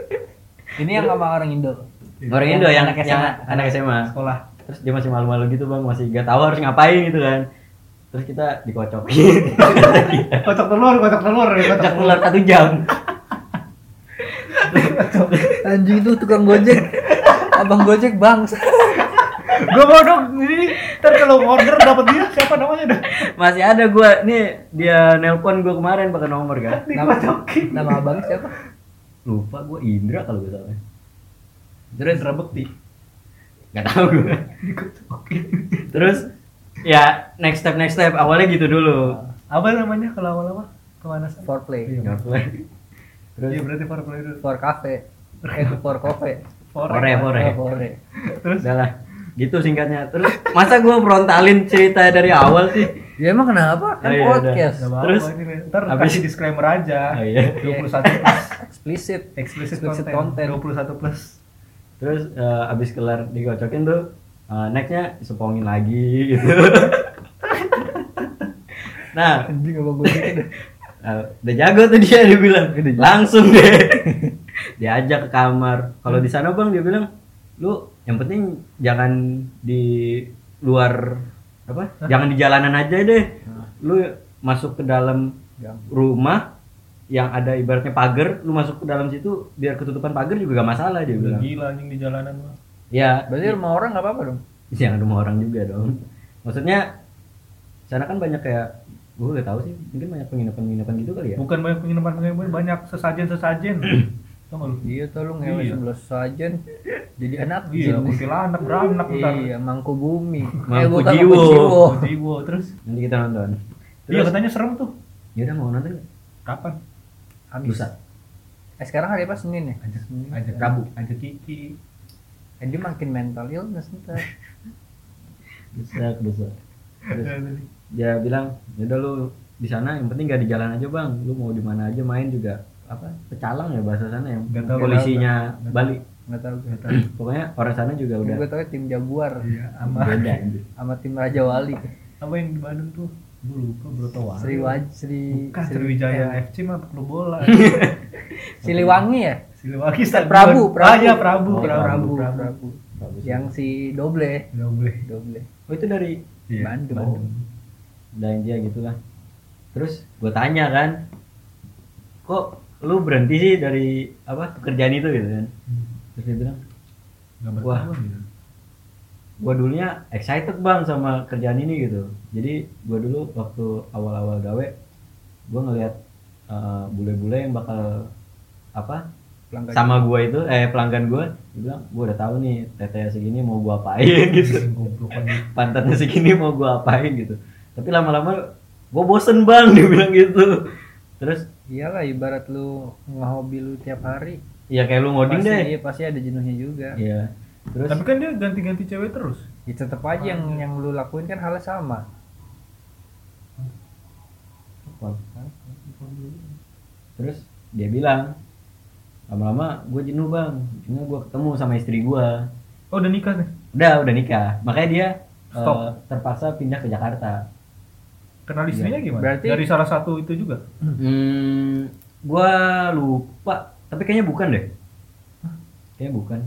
Ini 0.82 0.90
yang 0.92 1.06
sama 1.08 1.40
orang 1.40 1.50
Indo. 1.52 1.72
orang 2.26 2.48
Indo 2.48 2.68
yang 2.68 2.84
Anak 2.90 3.00
yang 3.00 3.08
SMA. 3.08 3.30
anak 3.48 3.64
SMA 3.70 3.98
sekolah. 4.12 4.36
Terus 4.66 4.78
dia 4.82 4.92
masih 4.92 5.08
malu-malu 5.08 5.48
gitu 5.48 5.64
bang. 5.64 5.80
Masih 5.80 6.10
gak 6.10 6.26
tahu 6.26 6.40
harus 6.42 6.58
ngapain 6.58 7.06
gitu 7.06 7.20
kan 7.22 7.40
terus 8.16 8.24
kita 8.32 8.64
dikocokin 8.64 9.60
kocok 10.48 10.66
telur 10.72 10.94
kocok 11.04 11.20
telur 11.20 11.48
ya 11.52 11.64
kocok 11.76 11.92
ular 12.00 12.18
satu 12.24 12.40
jam 12.48 12.88
Anjing 15.68 16.02
itu 16.02 16.12
tukang 16.18 16.42
gojek. 16.48 16.80
Abang 17.54 17.84
gojek 17.86 18.16
bangsa. 18.16 18.58
Gua 19.72 19.84
mau 19.88 20.02
dong 20.04 20.36
ini 20.36 20.68
ntar 21.00 21.16
kalau 21.16 21.40
order 21.40 21.80
dapat 21.80 22.04
dia 22.12 22.24
siapa 22.34 22.60
namanya 22.60 22.96
dah? 22.96 23.00
Masih 23.40 23.62
ada 23.64 23.84
gua 23.88 24.20
nih 24.20 24.68
dia 24.68 25.16
nelpon 25.16 25.64
gua 25.64 25.74
kemarin 25.76 26.12
pakai 26.12 26.28
nomor 26.28 26.56
kan. 26.60 26.84
Nama. 26.98 27.14
Nama 27.72 27.90
abang 27.96 28.20
siapa? 28.24 28.48
Lupa 29.24 29.64
gua 29.64 29.80
Indra 29.80 30.28
kalau 30.28 30.44
gak 30.44 30.52
salah. 30.52 30.78
Terus 31.96 32.16
Indra 32.20 32.32
Bekti. 32.36 32.64
Gak 33.72 33.84
tahu 33.88 34.06
gua. 34.12 34.36
Terus 35.94 36.18
ya 36.86 37.02
next 37.36 37.60
step 37.60 37.74
next 37.74 37.94
step 37.94 38.14
awalnya 38.14 38.46
gitu 38.46 38.66
dulu. 38.66 39.18
Apa 39.46 39.74
namanya 39.74 40.10
kalau 40.12 40.38
awal-awal? 40.38 40.66
Ke 40.96 41.06
mana 41.06 41.26
sih? 41.26 41.42
For 41.42 41.60
play. 41.60 41.90
Iya. 41.92 42.14
Terus 43.34 43.50
Iya 43.50 43.60
berarti 43.60 43.84
for 43.84 44.00
play 44.00 44.18
dulu. 44.22 44.36
For 44.38 44.56
cafe. 44.56 44.94
Eh 45.44 45.66
for 45.76 45.98
coffee. 45.98 46.36
For 46.70 46.88
Fore, 46.88 47.12
fore. 47.16 47.42
Oh, 47.42 47.54
fore. 47.68 47.88
Terus 48.38 48.60
Udah 48.60 48.74
lah. 48.74 48.90
Gitu 49.34 49.56
singkatnya. 49.60 50.08
Terus 50.08 50.28
masa 50.50 50.78
gua 50.78 50.96
frontalin 50.98 51.64
cerita 51.64 52.08
dari 52.08 52.28
awal 52.30 52.68
sih? 52.70 52.88
Ya 53.16 53.32
emang 53.32 53.48
kenapa? 53.48 53.96
Kan 53.96 54.08
Oh, 54.08 54.12
iya, 54.12 54.24
udah. 54.24 54.32
podcast. 54.44 54.76
Apa-apa, 54.82 55.02
Terus? 55.02 55.22
ntar 55.66 55.82
Habis- 55.86 56.04
kasih 56.10 56.22
disclaimer 56.22 56.64
aja. 56.66 57.00
Oh, 57.16 57.24
iya. 57.24 57.42
21 57.56 57.88
plus 57.88 58.40
Explicit. 58.62 59.22
explicit, 59.34 59.76
Explicit 59.78 60.04
content. 60.04 60.16
content. 60.36 60.48
21 60.52 61.00
plus. 61.00 61.20
Terus 61.96 62.22
eh, 62.30 62.64
abis 62.68 62.88
kelar 62.92 63.20
digocokin 63.26 63.82
tuh 63.84 64.00
eh, 64.50 64.66
nextnya 64.72 65.04
sepongin 65.22 65.64
lagi 65.64 66.34
gitu. 66.34 66.46
nah, 69.16 69.46
Anjing 69.48 69.76
apa 69.80 69.90
gue 69.90 70.06
eh, 71.06 71.22
udah 71.42 71.54
jago 71.54 71.82
tuh 71.88 72.00
dia 72.02 72.18
dia 72.26 72.38
bilang 72.38 72.74
langsung 72.98 73.50
deh 73.50 73.74
diajak 74.80 75.26
ke 75.26 75.28
kamar. 75.30 75.96
Kalau 76.00 76.18
di 76.18 76.30
sana 76.30 76.52
bang 76.52 76.72
dia 76.72 76.82
bilang 76.82 77.12
lu 77.56 77.88
yang 78.04 78.20
penting 78.20 78.60
jangan 78.78 79.42
di 79.64 80.24
luar 80.62 81.20
apa? 81.66 82.06
Jangan 82.06 82.28
di 82.32 82.36
jalanan 82.38 82.74
aja 82.74 82.96
deh. 83.02 83.24
Lu 83.82 84.00
masuk 84.40 84.78
ke 84.78 84.82
dalam 84.86 85.34
Gang. 85.58 85.80
rumah 85.88 86.56
yang 87.06 87.30
ada 87.30 87.54
ibaratnya 87.54 87.94
pagar, 87.94 88.42
lu 88.42 88.50
masuk 88.50 88.82
ke 88.82 88.86
dalam 88.86 89.06
situ 89.06 89.50
biar 89.54 89.78
ketutupan 89.78 90.10
pagar 90.10 90.34
juga 90.36 90.62
gak 90.62 90.70
masalah 90.74 91.00
dia 91.06 91.16
bilang. 91.16 91.38
Gila 91.38 91.64
anjing 91.74 91.88
di 91.90 91.96
jalanan 92.02 92.34
mah. 92.34 92.54
Ya, 92.88 93.26
Berarti 93.26 93.46
rumah 93.50 93.72
orang 93.72 93.90
nggak 93.92 94.04
apa-apa 94.04 94.22
dong? 94.24 94.38
Jangan 94.70 94.98
rumah 95.04 95.16
orang 95.20 95.36
juga 95.38 95.60
dong. 95.66 96.00
Maksudnya 96.42 97.02
sana 97.86 98.04
kan 98.04 98.18
banyak 98.18 98.40
kayak 98.40 98.82
gue 99.16 99.32
gak 99.32 99.48
tahu 99.48 99.58
sih, 99.64 99.72
mungkin 99.90 100.08
banyak 100.12 100.28
penginapan-penginapan 100.28 100.94
gitu 101.00 101.12
kali 101.12 101.28
ya. 101.32 101.36
Bukan 101.36 101.58
banyak 101.58 101.80
penginapan 101.80 102.12
penginapan 102.14 102.48
banyak 102.52 102.78
sesajen-sesajen. 102.86 103.76
Tau 104.46 104.62
nggak 104.62 104.68
lu? 104.68 104.76
Iya 104.86 105.04
tuh 105.10 105.20
lu 105.24 105.32
ngewe 105.42 105.58
Iya. 105.58 105.72
sebelah 105.74 105.98
sajen. 105.98 106.52
Jadi 107.16 107.34
anak 107.34 107.66
Iya, 107.72 107.98
kuntilanak 107.98 108.60
beranak 108.62 109.06
ntar. 109.10 109.32
Iya, 109.34 109.56
mangku 109.58 109.90
bumi. 109.90 110.46
Mangku 110.46 111.02
bukan 111.02 111.12
jiwo. 111.12 111.34
jiwo. 111.34 111.84
Jiwo 111.98 112.34
terus. 112.46 112.70
Nanti 112.86 113.00
kita 113.02 113.16
nonton. 113.18 113.58
Iya 114.06 114.22
Terus, 114.22 114.26
katanya 114.30 114.50
serem 114.52 114.70
tuh. 114.76 114.90
ya 115.34 115.42
udah 115.42 115.56
mau 115.56 115.74
nonton 115.74 115.98
nggak? 115.98 116.06
Kapan? 116.44 116.72
Habis. 117.50 117.68
Lusa. 117.74 117.86
Eh 118.76 118.86
sekarang 118.86 119.08
hari 119.10 119.24
apa 119.24 119.34
Senin 119.34 119.64
ya? 119.66 119.76
Ajak 119.82 120.02
Senin. 120.04 120.28
ajak 120.30 120.54
Rabu, 120.56 120.82
ajak 120.94 121.16
Kiki. 121.18 121.74
Dia 122.58 122.80
makin 122.80 123.08
mental 123.10 123.46
illness 123.48 123.92
ntar. 123.92 124.16
Lusa, 125.76 126.16
lusa. 126.20 126.48
Terus 127.04 127.26
dia 127.92 128.16
bilang, 128.18 128.56
ya 128.74 128.88
udah 128.88 128.98
lu 128.98 129.12
di 129.56 129.68
sana 129.68 129.94
yang 129.94 130.08
penting 130.08 130.26
gak 130.26 130.42
di 130.42 130.48
jalan 130.48 130.74
aja 130.74 130.86
bang, 130.86 131.10
lu 131.22 131.32
mau 131.32 131.52
di 131.52 131.60
mana 131.60 131.88
aja 131.88 132.00
main 132.00 132.28
juga 132.28 132.64
apa 132.86 133.10
pecalang 133.26 133.74
ya 133.74 133.82
bahasa 133.82 134.06
sana 134.06 134.30
yang 134.30 134.46
Nggak 134.46 134.64
tahu, 134.64 134.78
polisinya 134.78 135.58
nggak 135.58 135.64
tahu. 135.64 135.74
Bali. 135.74 135.96
Nggak 136.26 136.40
tahu 136.42 136.54
gue. 136.58 136.74
Pokoknya 137.18 137.44
orang 137.54 137.74
sana 137.74 137.92
juga 137.94 138.14
udah 138.18 138.34
Gue 138.36 138.48
tau 138.48 138.62
tim 138.66 138.84
Jaguar 138.86 139.32
Iya, 139.42 139.64
sama 139.76 139.98
beda. 140.02 140.32
anjir. 140.32 140.62
sama 140.78 140.94
tim 140.98 141.12
Raja 141.14 141.42
Wali. 141.44 141.74
apa 142.16 142.32
yang 142.34 142.48
di 142.50 142.60
Bandung 142.62 142.90
tuh? 142.96 143.08
Gue 143.42 143.58
lupa 143.62 143.86
Brotowali. 143.92 144.38
Sri 144.40 144.56
Waj 144.58 144.82
Sri 144.90 145.22
Bukan 145.52 145.64
Sriwijaya 145.68 146.26
eh, 146.32 146.42
FC 146.46 146.56
mah 146.64 146.78
klub 146.82 147.06
bola. 147.06 147.38
Siliwangi 148.64 149.20
ya? 149.22 149.34
Siliwangi 149.66 150.04
Stadion. 150.06 150.30
Prabu, 150.30 150.62
Prabu. 150.70 150.86
Ah, 150.86 150.96
iya, 150.96 151.14
Prabu, 151.14 151.50
Oh, 151.50 151.58
Prabu, 151.58 151.82
Prabu, 151.82 152.10
Prabu. 152.14 152.34
Prabu. 152.38 152.66
Bagus. 152.96 153.22
Yang 153.22 153.42
si 153.52 153.66
Doble, 153.92 154.46
boleh. 154.54 154.96
Doble. 155.04 155.40
Oh 155.66 155.74
itu 155.74 155.84
dari 155.84 156.12
Iya, 156.46 156.62
Bandung. 156.62 157.26
dan 158.14 158.40
dia 158.40 158.56
gitu 158.56 158.80
lah 158.80 158.94
terus 159.74 160.06
gue 160.16 160.30
tanya 160.30 160.70
kan 160.70 161.04
kok 162.22 162.62
lu 162.80 163.02
berhenti 163.02 163.36
sih 163.36 163.54
dari 163.58 163.86
apa 164.24 164.56
pekerjaan 164.56 164.94
itu 164.94 165.04
gitu 165.10 165.28
kan 165.28 165.46
terus 166.14 166.24
dia 166.24 166.36
bilang 166.38 166.58
Nggak 167.42 167.60
Wah. 167.60 167.82
gitu. 167.92 168.18
gue 169.36 169.52
dulunya 169.52 170.06
excited 170.08 170.56
bang 170.56 170.80
sama 170.82 171.26
kerjaan 171.26 171.60
ini 171.60 171.84
gitu 171.84 172.08
jadi 172.30 172.64
gue 172.64 172.98
dulu 173.00 173.28
waktu 173.34 173.64
awal-awal 173.90 174.40
gawe 174.40 174.66
gue 175.44 175.60
ngelihat 175.60 175.94
eh, 176.46 176.84
bule-bule 176.88 177.36
yang 177.36 177.52
bakal 177.52 178.08
apa 178.72 179.12
Pelanggan. 179.46 179.74
sama 179.78 180.02
gue 180.02 180.18
itu 180.26 180.40
eh 180.50 180.66
pelanggan 180.74 181.06
gue 181.06 181.24
dia 181.54 181.60
bilang 181.62 181.82
gue 181.86 182.02
udah 182.02 182.18
tahu 182.18 182.34
nih 182.42 182.66
tetenya 182.74 183.08
segini 183.14 183.38
mau 183.46 183.62
gue 183.62 183.74
apain 183.78 184.26
gitu 184.42 184.58
pantatnya 185.54 185.94
segini 185.94 186.34
mau 186.34 186.50
gue 186.50 186.66
apain 186.66 187.14
gitu 187.14 187.38
tapi 187.78 187.88
lama-lama 187.94 188.58
gue 188.90 189.04
bosen 189.06 189.46
bang 189.46 189.70
dia 189.78 189.86
bilang 189.86 190.10
gitu 190.10 190.66
terus 191.22 191.46
Iyalah 191.66 192.06
ibarat 192.06 192.46
lu 192.46 192.94
ngehobi 193.10 193.58
lu 193.58 193.74
tiap 193.82 193.98
hari. 194.06 194.38
ya 194.70 194.86
kayak 194.86 195.02
lu 195.02 195.18
ngoding 195.18 195.42
pasti, 195.42 195.50
deh 195.50 195.62
iya, 195.66 195.78
pasti 195.82 196.02
ada 196.06 196.18
jenuhnya 196.22 196.54
juga. 196.54 196.94
iya 196.94 197.34
terus 197.74 197.90
Tapi 197.90 198.02
kan 198.06 198.16
dia 198.22 198.30
ganti-ganti 198.38 198.86
cewek 198.86 199.10
terus. 199.10 199.42
Ya 199.66 199.74
tetap 199.74 199.98
aja 200.06 200.22
yang 200.22 200.54
yang 200.62 200.78
lu 200.78 200.94
lakuin 200.94 201.26
kan 201.26 201.42
halnya 201.42 201.58
sama. 201.58 202.06
terus 207.18 207.42
dia 207.74 207.88
bilang 207.90 208.38
lama-lama 209.26 209.82
gue 209.86 210.02
jenuh 210.04 210.28
bang. 210.28 210.54
Cuma 210.82 211.00
gue 211.02 211.18
ketemu 211.26 211.48
sama 211.54 211.74
istri 211.74 212.00
gue 212.00 212.26
Oh, 212.86 212.96
udah 212.96 213.10
nikah 213.10 213.34
nih. 213.34 213.48
udah 213.74 213.92
udah 214.00 214.14
nikah. 214.14 214.48
Makanya 214.62 214.88
dia 214.88 215.06
eh, 215.50 215.58
Stop. 215.58 216.06
terpaksa 216.06 216.54
pindah 216.54 216.78
ke 216.78 216.86
Jakarta. 216.86 217.50
Kenal 218.44 218.70
istrinya 218.70 218.98
gimana? 218.98 219.22
Berarti- 219.22 219.48
dari 219.48 219.64
salah 219.64 219.84
satu 219.84 220.16
itu 220.16 220.32
juga. 220.36 220.62
hmm, 220.78 221.90
gue 222.22 222.52
lupa. 222.94 223.74
Tapi 223.86 224.02
kayaknya 224.02 224.22
bukan 224.24 224.46
deh. 224.50 224.64
Kayaknya 225.96 226.12
bukan. 226.12 226.40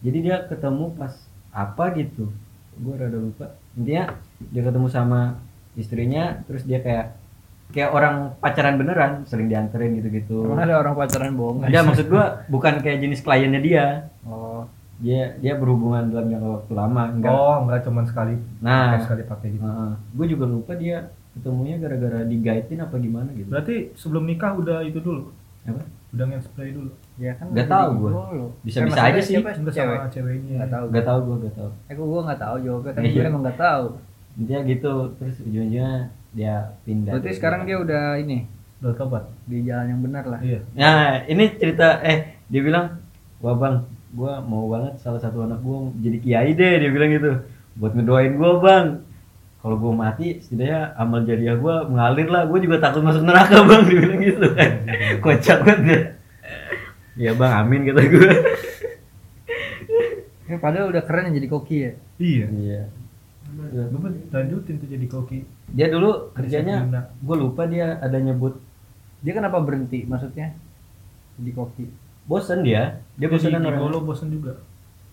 Jadi 0.00 0.18
dia 0.20 0.36
ketemu 0.44 0.84
pas 0.94 1.12
apa 1.50 1.84
gitu? 1.94 2.28
Gue 2.76 2.94
rada 2.94 3.16
lupa. 3.16 3.56
Intinya 3.72 4.12
dia 4.42 4.62
ketemu 4.62 4.88
sama 4.88 5.40
istrinya 5.72 6.42
terus 6.44 6.64
dia 6.64 6.80
kayak 6.80 7.16
kayak 7.70 7.90
orang 7.90 8.14
pacaran 8.36 8.74
beneran 8.74 9.12
sering 9.24 9.46
dianterin 9.46 9.94
gitu-gitu 9.94 10.42
Emang 10.42 10.60
ada 10.60 10.76
orang 10.76 10.94
pacaran 10.94 11.32
bohongan. 11.32 11.66
Enggak 11.66 11.84
maksud 11.84 12.06
gua 12.06 12.24
bukan 12.46 12.78
kayak 12.78 12.98
jenis 12.98 13.20
kliennya 13.20 13.58
dia 13.58 13.86
Oh, 14.22 14.66
dia 14.98 15.32
dia 15.36 15.54
berhubungan 15.54 16.06
dalam 16.06 16.28
jangka 16.28 16.48
waktu 16.58 16.72
lama 16.72 17.02
enggak 17.08 17.30
Oh, 17.30 17.56
enggak 17.62 17.80
cuman 17.82 18.04
sekali. 18.04 18.34
nah 18.58 18.92
pakai 18.92 19.02
sekali 19.02 19.22
pakai 19.24 19.48
gitu. 19.50 19.64
gue 20.12 20.26
juga 20.28 20.44
lupa 20.44 20.72
dia 20.74 20.98
ketemunya 21.30 21.78
gara-gara 21.78 22.20
digaitin 22.22 22.78
apa 22.78 22.94
gimana 22.96 23.30
gitu 23.32 23.48
Berarti 23.48 23.94
sebelum 23.94 24.24
nikah 24.24 24.52
udah 24.52 24.82
itu 24.82 24.98
dulu. 24.98 25.30
apa 25.62 25.80
Udah 26.10 26.26
nge-spray 26.26 26.70
dulu. 26.70 26.90
ya 27.16 27.32
kan 27.32 27.46
Nggak 27.48 27.64
udah 27.64 27.72
tahu 27.72 27.88
gua. 27.96 28.10
Bisa-bisa 28.60 28.98
Eh, 28.98 29.08
aja 29.08 29.20
sih. 29.20 29.34
siapa 29.36 29.54
Enggak 29.54 29.72
cewek? 29.72 29.94
sama 29.96 30.10
ceweknya. 30.10 30.54
Nggak 30.58 30.70
tahu. 30.70 30.84
nggak 30.90 31.06
tahu 31.06 31.18
gue 31.20 31.36
nggak 31.38 31.54
tahu 31.54 31.70
Eh 31.86 31.94
gua 31.94 32.06
gua 32.08 32.20
nggak 32.26 32.40
tahu 32.40 32.56
jawabnya, 32.60 32.92
tapi 32.92 33.06
Iya. 33.06 33.14
gue 33.14 33.24
emang 33.24 33.42
nggak 33.42 33.58
tahu. 33.58 33.84
intinya 34.32 34.60
gitu 34.64 34.94
terus 35.16 35.36
ujung-ujungnya 35.40 35.88
dia 36.30 36.54
pindah 36.82 37.12
Berarti 37.14 37.30
sekarang 37.32 37.62
dia 37.64 37.76
udah 37.76 38.16
ini 38.16 38.46
Udah 38.80 38.94
tobat. 38.94 39.24
di 39.44 39.60
jalan 39.60 39.86
yang 39.88 40.00
benar 40.00 40.24
lah. 40.24 40.40
Iya. 40.40 40.60
nah 40.72 41.20
ini 41.24 41.44
cerita 41.54 42.00
eh 42.00 42.38
dia 42.46 42.60
bilang 42.60 42.96
wah 43.38 43.52
bang 43.52 43.76
gua 44.10 44.40
mau 44.40 44.66
banget 44.66 44.96
salah 44.96 45.18
satu 45.18 45.42
anak 45.42 45.60
gua 45.60 45.90
jadi 45.96 46.18
kiai 46.18 46.50
deh 46.52 46.74
dia 46.78 46.90
bilang 46.90 47.10
gitu 47.10 47.30
buat 47.74 47.92
ngedoain 47.92 48.34
gua 48.34 48.52
bang 48.58 48.86
kalau 49.60 49.76
gua 49.76 49.92
mati 49.92 50.38
setidaknya 50.38 50.94
amal 50.94 51.22
jariah 51.22 51.54
gua 51.54 51.84
mengalir 51.84 52.26
lah 52.26 52.42
gua 52.44 52.58
juga 52.58 52.80
takut 52.80 53.00
masuk 53.00 53.20
neraka 53.20 53.60
bang 53.68 53.82
dia 53.84 53.98
bilang 53.98 54.20
gitu 54.20 54.46
kan 54.50 54.70
kocak 55.22 55.58
banget 55.60 55.80
dia 55.84 56.00
ya 57.20 57.30
bang 57.34 57.52
amin 57.58 57.80
kata 57.84 58.00
gua 58.06 58.30
Ya, 60.46 60.58
padahal 60.58 60.90
udah 60.90 61.06
keren 61.06 61.30
yang 61.30 61.38
jadi 61.38 61.46
koki 61.48 61.76
ya. 61.78 61.92
Iya. 62.18 62.46
iya 62.50 62.82
Gue 63.86 64.10
lanjutin 64.30 64.82
tuh 64.82 64.88
jadi 64.88 65.06
koki. 65.06 65.46
Dia 65.70 65.86
dulu 65.86 66.30
kerjanya 66.32 66.82
gua 67.20 67.36
lupa 67.36 67.62
dia 67.64 67.98
ada 67.98 68.16
nyebut 68.16 68.58
Dia 69.20 69.32
kenapa 69.32 69.58
berhenti 69.58 70.02
maksudnya? 70.02 70.56
Jadi 71.36 71.50
koki. 71.52 71.84
bosen 72.22 72.60
dia 72.60 73.00
dia 73.14 73.26
Jadi 73.26 73.32
bosenan 73.32 73.60
Gigolo 73.62 73.84
orang 73.92 74.06
bosen 74.06 74.28
juga. 74.28 74.52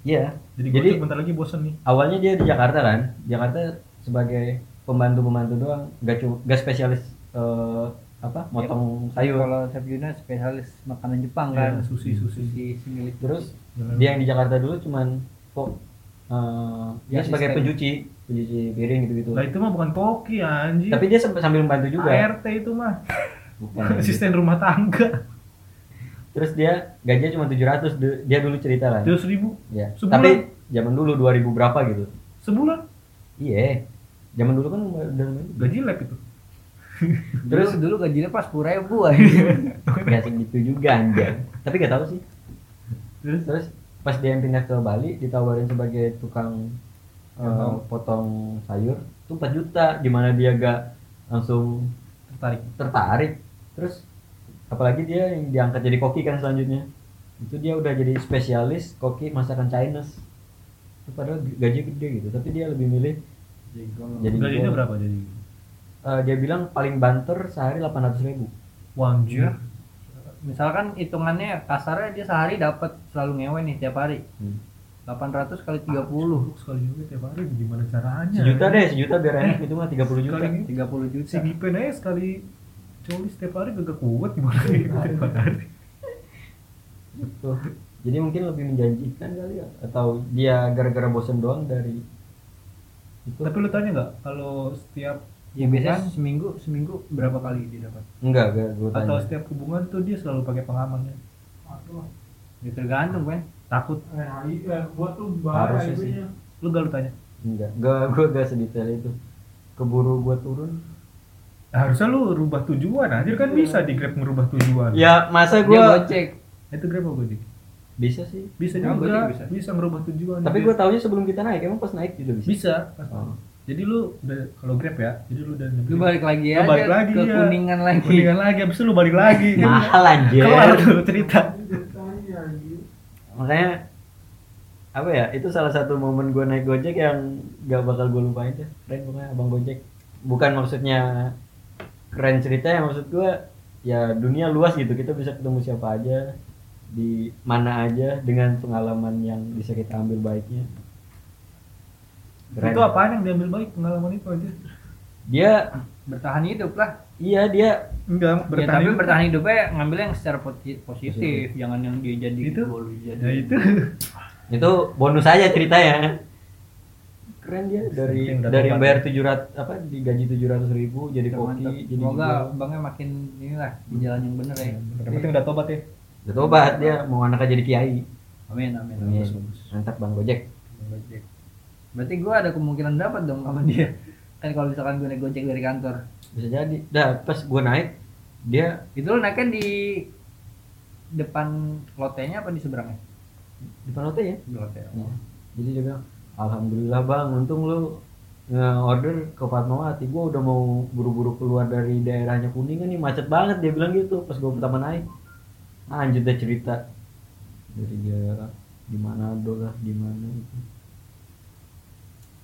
iya 0.02 0.32
Jadi, 0.56 0.68
Jadi- 0.70 0.92
gue 0.92 1.02
bentar 1.02 1.18
lagi 1.18 1.32
bosen 1.32 1.60
nih. 1.62 1.74
awalnya 1.84 2.18
dia 2.18 2.34
di 2.34 2.44
Jakarta 2.44 2.80
kan 2.80 3.00
Jakarta 3.26 3.60
sebagai 4.00 4.46
pembantu 4.84 5.20
pembantu 5.22 5.54
doang 5.58 5.84
gak 6.00 6.18
cuma 6.18 6.40
gak 6.42 6.60
spesialis 6.60 7.04
eh, 7.32 7.86
apa 8.18 8.48
motong 8.50 9.12
sayur 9.12 9.38
Kalau 9.38 9.62
Chef 9.68 9.84
Yuna 9.84 10.10
spesialis 10.12 10.70
makanan 10.84 11.22
Jepang 11.22 11.52
Iya, 11.52 11.60
kan. 11.70 11.74
sushi, 11.82 12.12
sushi. 12.14 12.40
Sushi 12.42 12.66
si 12.76 12.88
milik 12.88 13.16
terus 13.18 13.52
dia 13.98 14.12
yang 14.12 14.20
di 14.20 14.26
Jakarta 14.26 14.56
dulu 14.56 14.80
cuman 14.80 15.20
kok 15.52 15.76
eh, 16.28 16.88
Ya, 17.08 17.20
dia 17.20 17.22
sebagai 17.24 17.48
pencuci. 17.54 17.92
Pencuci 18.24 18.60
piring 18.72 19.00
gitu 19.04 19.14
gitu 19.18 19.30
Lah 19.32 19.44
itu 19.44 19.56
mah 19.56 19.70
bukan 19.70 19.90
koki 19.92 20.40
anjing. 20.40 20.90
tapi 20.90 21.06
dia 21.06 21.18
sambil 21.18 21.40
sambil 21.40 21.62
membantu 21.62 21.88
juga. 21.90 22.10
ART 22.10 22.44
itu 22.46 22.72
mah. 22.72 23.04
Bukan. 23.58 23.84
Asisten 24.00 24.32
rumah 24.32 24.58
tangga. 24.58 25.24
terus 26.30 26.54
dia 26.54 26.94
gajinya 27.02 27.34
cuma 27.34 27.46
700 27.48 27.98
Du- 27.98 28.22
dia 28.24 28.38
dulu 28.38 28.56
cerita 28.58 28.88
lah. 28.88 29.02
Tujuh 29.02 29.26
ribu? 29.26 29.58
Ya 29.70 29.90
Sebulan? 29.96 30.14
tapi 30.14 30.30
zaman 30.70 30.94
dulu 30.94 31.18
2000 31.18 31.50
berapa 31.50 31.80
gitu. 31.88 32.06
Sebulan? 32.40 32.86
Iya. 33.38 33.90
Zaman 34.34 34.54
dulu 34.54 34.68
kan 34.70 34.82
udah 34.86 35.28
gaji 35.58 35.78
lab 35.82 35.98
itu. 35.98 36.14
Terus? 37.50 37.74
Dulu 37.74 37.98
gajinya 37.98 38.30
pas 38.30 38.46
sepuluh 38.46 38.68
ribu 38.68 39.02
aja. 39.08 39.26
nggak 39.98 40.22
segitu 40.24 40.58
juga 40.68 40.90
anjir 40.94 41.42
tapi 41.60 41.76
gak 41.78 41.90
tahu 41.92 42.04
sih. 42.08 42.22
Terus? 43.20 43.42
Terus 43.44 43.66
pas 44.08 44.18
dia 44.24 44.40
pindah 44.40 44.64
ke 44.70 44.76
Bali 44.88 45.10
ditawarin 45.22 45.68
sebagai 45.68 46.06
tukang 46.24 46.52
eh, 47.40 47.44
Potong. 47.44 47.76
potong 47.92 48.28
sayur 48.68 48.98
tuh 49.28 49.36
4 49.40 49.58
juta 49.58 49.86
di 50.04 50.10
mana 50.16 50.30
dia 50.40 50.52
gak 50.56 50.80
langsung 51.32 51.66
tertarik. 52.32 52.62
tertarik 52.80 53.32
terus 53.76 53.96
apalagi 54.74 55.04
dia 55.10 55.24
yang 55.36 55.44
diangkat 55.54 55.82
jadi 55.88 55.98
koki 56.04 56.22
kan 56.28 56.40
selanjutnya 56.42 56.82
itu 57.44 57.56
dia 57.64 57.74
udah 57.78 57.94
jadi 57.94 58.14
spesialis 58.18 58.98
koki 58.98 59.30
masakan 59.30 59.68
Chinese 59.74 60.12
Itu 61.06 61.10
padahal 61.16 61.40
gaji 61.44 61.80
gede 61.94 62.08
gitu 62.22 62.28
tapi 62.36 62.48
dia 62.56 62.66
lebih 62.74 62.88
milih 62.90 63.16
jadi 64.24 64.36
Gajinya 64.42 64.72
berapa 64.74 64.94
jadi? 64.98 65.20
Eh, 66.08 66.22
dia 66.26 66.36
bilang 66.40 66.72
paling 66.72 66.98
banter 67.04 67.38
sehari 67.52 67.78
800 67.84 68.24
ribu 68.26 68.48
Wah, 68.98 69.14
anjir. 69.14 69.54
Misalkan 70.46 70.94
hitungannya 70.94 71.66
kasarnya 71.66 72.14
dia 72.14 72.26
sehari 72.26 72.56
dapat 72.58 72.94
selalu 73.10 73.32
ngewe 73.42 73.60
nih 73.66 73.76
tiap 73.82 73.96
hari. 73.98 74.22
Hmm. 74.38 74.60
800 75.08 75.64
kali 75.64 75.80
30. 75.88 76.60
sekali 76.60 76.84
juga 76.84 77.02
tiap 77.08 77.24
hari 77.32 77.48
gimana 77.56 77.84
caranya? 77.88 78.40
sejuta 78.44 78.66
deh 78.68 78.86
sejuta 78.92 79.16
biar 79.24 79.36
enak 79.40 79.58
itu 79.64 79.74
mah 79.74 79.88
30 79.88 80.04
juta 80.20 80.36
Sekali 80.36 80.60
30 80.68 81.14
juta. 81.16 81.28
si 81.32 81.38
Gipen 81.40 81.74
aja 81.80 81.92
sekali 81.96 82.30
coli 83.08 83.28
setiap 83.32 83.54
hari 83.56 83.70
gak 83.72 83.98
kuat 84.04 84.32
gimana 84.36 84.60
gitu 84.68 84.92
tiap 84.92 85.32
hari. 85.32 85.64
Gitu. 87.18 87.50
jadi 88.04 88.18
mungkin 88.20 88.42
lebih 88.52 88.64
menjanjikan 88.68 89.30
kali 89.34 89.64
ya 89.64 89.68
atau 89.80 90.22
dia 90.30 90.70
gara-gara 90.76 91.08
bosen 91.08 91.40
doang 91.40 91.66
dari 91.66 92.04
itu 93.24 93.40
Tapi 93.40 93.58
lu 93.58 93.72
tanya 93.72 93.90
nggak 93.96 94.12
kalau 94.22 94.76
setiap 94.76 95.24
Ya 95.58 95.66
biasanya 95.66 95.98
hubungan 95.98 96.14
seminggu 96.14 96.48
seminggu 96.56 96.94
berapa 97.10 97.38
kali 97.40 97.66
dia 97.68 97.82
dapat? 97.84 98.04
enggak 98.22 98.46
enggak 98.52 98.70
gue 98.72 98.88
tanya 98.88 99.04
atau 99.04 99.18
setiap 99.18 99.44
hubungan 99.50 99.82
tuh 99.88 100.02
dia 100.02 100.14
selalu 100.14 100.42
pakai 100.44 100.64
pengamannya? 100.64 101.16
Ya 102.60 102.72
tergantung 102.72 103.26
kan. 103.26 103.42
Takut 103.68 104.00
Eh, 104.12 104.24
iya, 104.56 104.88
gua 104.94 105.12
tuh 105.12 105.28
Harusnya 105.36 105.44
bahaya 105.44 105.92
sih. 105.92 106.14
ibunya. 106.14 106.26
lu 106.58 106.68
gak 106.68 106.84
lu 106.84 106.92
tanya? 106.92 107.12
enggak 107.40 107.70
enggak 107.74 108.02
gue 108.12 108.26
enggak 108.28 108.46
sedetail 108.48 108.90
itu 108.92 109.12
keburu 109.74 110.22
gua 110.22 110.38
turun 110.38 110.74
Nah, 111.68 111.84
harusnya 111.84 112.08
lu 112.08 112.32
rubah 112.32 112.64
tujuan 112.64 113.10
aja 113.12 113.28
kan 113.34 113.50
bisa 113.52 113.84
di 113.84 113.94
Grab 113.94 114.16
ngerubah 114.16 114.48
tujuan. 114.50 114.96
ya 114.96 115.28
masa 115.30 115.60
Dia 115.60 115.68
gua 115.68 115.84
gocek. 115.98 116.28
Itu 116.70 116.86
Grab 116.88 117.04
apa 117.04 117.14
Gojek? 117.20 117.42
bisa 117.98 118.22
sih 118.24 118.46
Bisa 118.56 118.78
juga, 118.78 119.26
bisa. 119.28 119.46
bisa? 119.50 119.70
ngerubah 119.72 120.06
tujuan. 120.06 120.40
tapi 120.40 120.62
gua 120.62 120.74
taunya 120.74 120.98
sebelum 120.98 121.26
kita 121.26 121.42
naik 121.42 121.62
emang 121.62 121.78
pas 121.78 121.92
naik 121.92 122.14
juga 122.16 122.34
bisa 122.36 122.48
bisa. 122.48 122.76
Oh. 123.10 123.34
Jadi 123.68 123.84
lu 123.84 124.16
udah 124.24 124.48
kalau 124.56 124.80
Grab 124.80 124.96
ya, 124.96 125.12
jadi 125.28 125.42
lu 125.44 125.60
udah 125.60 125.68
Lu 125.92 125.96
balik 126.00 126.24
lagi 126.24 126.56
Lu 126.56 126.60
aja 126.64 126.70
balik 126.72 126.88
lagi, 126.88 127.12
ke 127.12 127.22
ya. 127.22 127.36
kuningan 127.44 127.80
lagi. 127.84 128.00
Kuningan 128.08 128.38
lagi, 128.40 128.60
abis 128.64 128.78
itu 128.80 128.84
lu 128.88 128.94
balik 128.96 129.12
lagi. 129.12 129.50
mahal 129.68 130.04
anjir 130.08 130.42
Kelar 130.48 130.70
tuh 130.80 131.04
cerita. 131.04 131.40
makanya 133.38 133.86
apa 134.90 135.10
ya 135.14 135.26
itu 135.30 135.46
salah 135.54 135.70
satu 135.70 135.94
momen 135.94 136.34
gua 136.34 136.50
naik 136.50 136.66
gojek 136.66 136.98
yang 136.98 137.38
gak 137.70 137.86
bakal 137.86 138.10
gue 138.10 138.22
lupain 138.26 138.50
deh 138.58 138.66
keren 138.90 139.06
pokoknya 139.06 139.30
abang 139.30 139.50
gojek 139.54 139.78
bukan 140.26 140.58
maksudnya 140.58 141.00
keren 142.10 142.42
ceritanya 142.42 142.82
maksud 142.82 143.06
gua 143.14 143.46
ya 143.86 144.18
dunia 144.18 144.50
luas 144.50 144.74
gitu 144.74 144.90
kita 144.98 145.14
bisa 145.14 145.38
ketemu 145.38 145.62
siapa 145.62 146.02
aja 146.02 146.34
di 146.90 147.30
mana 147.46 147.86
aja 147.86 148.18
dengan 148.26 148.58
pengalaman 148.58 149.22
yang 149.22 149.38
bisa 149.54 149.78
kita 149.78 150.02
ambil 150.02 150.18
baiknya 150.34 150.66
Keren. 152.54 152.72
Itu 152.72 152.80
apaan 152.80 153.10
yang 153.12 153.24
diambil 153.24 153.48
baik 153.52 153.70
pengalaman 153.74 154.12
itu 154.14 154.28
aja? 154.30 154.50
dia 155.28 155.52
Bertahan 156.08 156.44
hidup 156.46 156.72
lah. 156.74 157.04
iya 157.20 157.52
dia 157.52 157.92
Enggak, 158.08 158.48
ya, 158.48 158.64
tapi 158.66 158.88
bertahan 158.96 159.28
hidupnya 159.28 159.76
ngambil 159.76 159.98
yang 160.00 160.14
secara 160.16 160.40
poti- 160.40 160.80
positif, 160.80 161.52
jangan 161.52 161.84
yang 161.84 162.00
dia 162.00 162.16
jadi 162.22 162.42
Itu? 162.48 162.64
gol 162.64 162.88
jadi. 162.96 163.20
Ya 163.20 163.32
itu. 163.36 163.56
itu 164.56 164.70
bonus 164.96 165.28
aja 165.28 165.52
ceritanya 165.52 166.24
keren 167.44 167.68
dia 167.68 167.84
dari 167.88 168.32
udah 168.34 168.48
dari 168.48 168.68
yang 168.68 168.80
bayar 168.80 169.00
tujuh 169.02 169.20
ratus 169.20 169.48
apa 169.56 169.80
digaji 169.82 170.24
tujuh 170.26 170.48
ratus 170.48 170.70
ribu 170.70 171.12
jadi 171.12 171.32
Mantap. 171.32 171.52
koki 171.68 171.76
jadi 171.86 172.00
Semoga 172.02 172.28
bangnya 172.52 172.80
makin 172.82 173.08
inilah 173.38 173.72
di 173.84 173.96
jalan 173.98 174.20
yang 174.22 174.36
bener 174.36 174.56
ya. 174.58 174.68
Yang 175.00 175.12
penting 175.14 175.32
udah 175.32 175.44
tobat 175.44 175.68
ya. 175.68 175.80
udah 176.24 176.34
tobat 176.34 176.72
dia 176.80 176.96
mau 177.04 177.24
anaknya 177.24 177.48
jadi 177.50 177.64
kiai 177.64 177.98
Amin 178.48 178.72
amin. 178.74 178.96
Amin. 179.00 179.24
Bagus. 179.24 179.60
mantap 179.68 179.96
bang 179.96 180.12
gojek 180.14 180.40
Gojek. 180.88 181.24
Berarti 181.98 182.16
gua 182.22 182.46
ada 182.46 182.54
kemungkinan 182.54 182.94
dapat 183.02 183.26
dong 183.26 183.42
sama 183.42 183.66
dia. 183.66 183.98
Kan 184.38 184.54
kalau 184.54 184.70
misalkan 184.70 185.02
gue 185.02 185.10
naik 185.10 185.22
gojek 185.26 185.50
dari 185.50 185.66
kantor. 185.66 186.06
bisa 186.38 186.48
jadi 186.54 186.78
dah 186.94 187.26
pas 187.26 187.40
gua 187.50 187.66
naik 187.66 187.98
dia 188.46 188.86
Itu 188.94 189.10
lo 189.10 189.18
naiknya 189.18 189.58
di 189.58 189.66
depan 191.10 191.82
lotenya 191.98 192.46
apa 192.46 192.54
di 192.54 192.62
seberangnya? 192.62 193.00
di 193.58 193.90
panote 193.90 194.22
ya 194.22 194.38
Di 194.46 194.54
lote. 194.54 194.78
Iya. 194.78 195.10
jadi 195.58 195.70
dia 195.74 195.84
bilang 195.90 196.04
alhamdulillah 196.38 197.02
bang 197.02 197.28
untung 197.34 197.62
lu 197.66 197.80
nge-order 198.54 199.34
ke 199.34 199.44
Fatmawati 199.50 200.06
gua 200.14 200.30
udah 200.30 200.42
mau 200.46 200.86
buru-buru 200.94 201.42
keluar 201.42 201.66
dari 201.66 202.06
daerahnya 202.06 202.54
kuningan 202.54 202.94
nih 202.94 203.02
macet 203.02 203.26
banget 203.26 203.58
dia 203.66 203.74
bilang 203.74 203.98
gitu 203.98 204.22
pas 204.30 204.38
gua 204.38 204.54
pertama 204.54 204.78
naik 204.78 205.10
lanjut 205.90 206.22
deh 206.22 206.38
cerita 206.38 206.86
dari 207.74 207.96
dia 208.06 208.52
di 208.86 208.98
Manado 209.02 209.58
lah 209.58 209.74
di 209.82 209.92
mana 209.98 210.28
gitu 210.30 210.77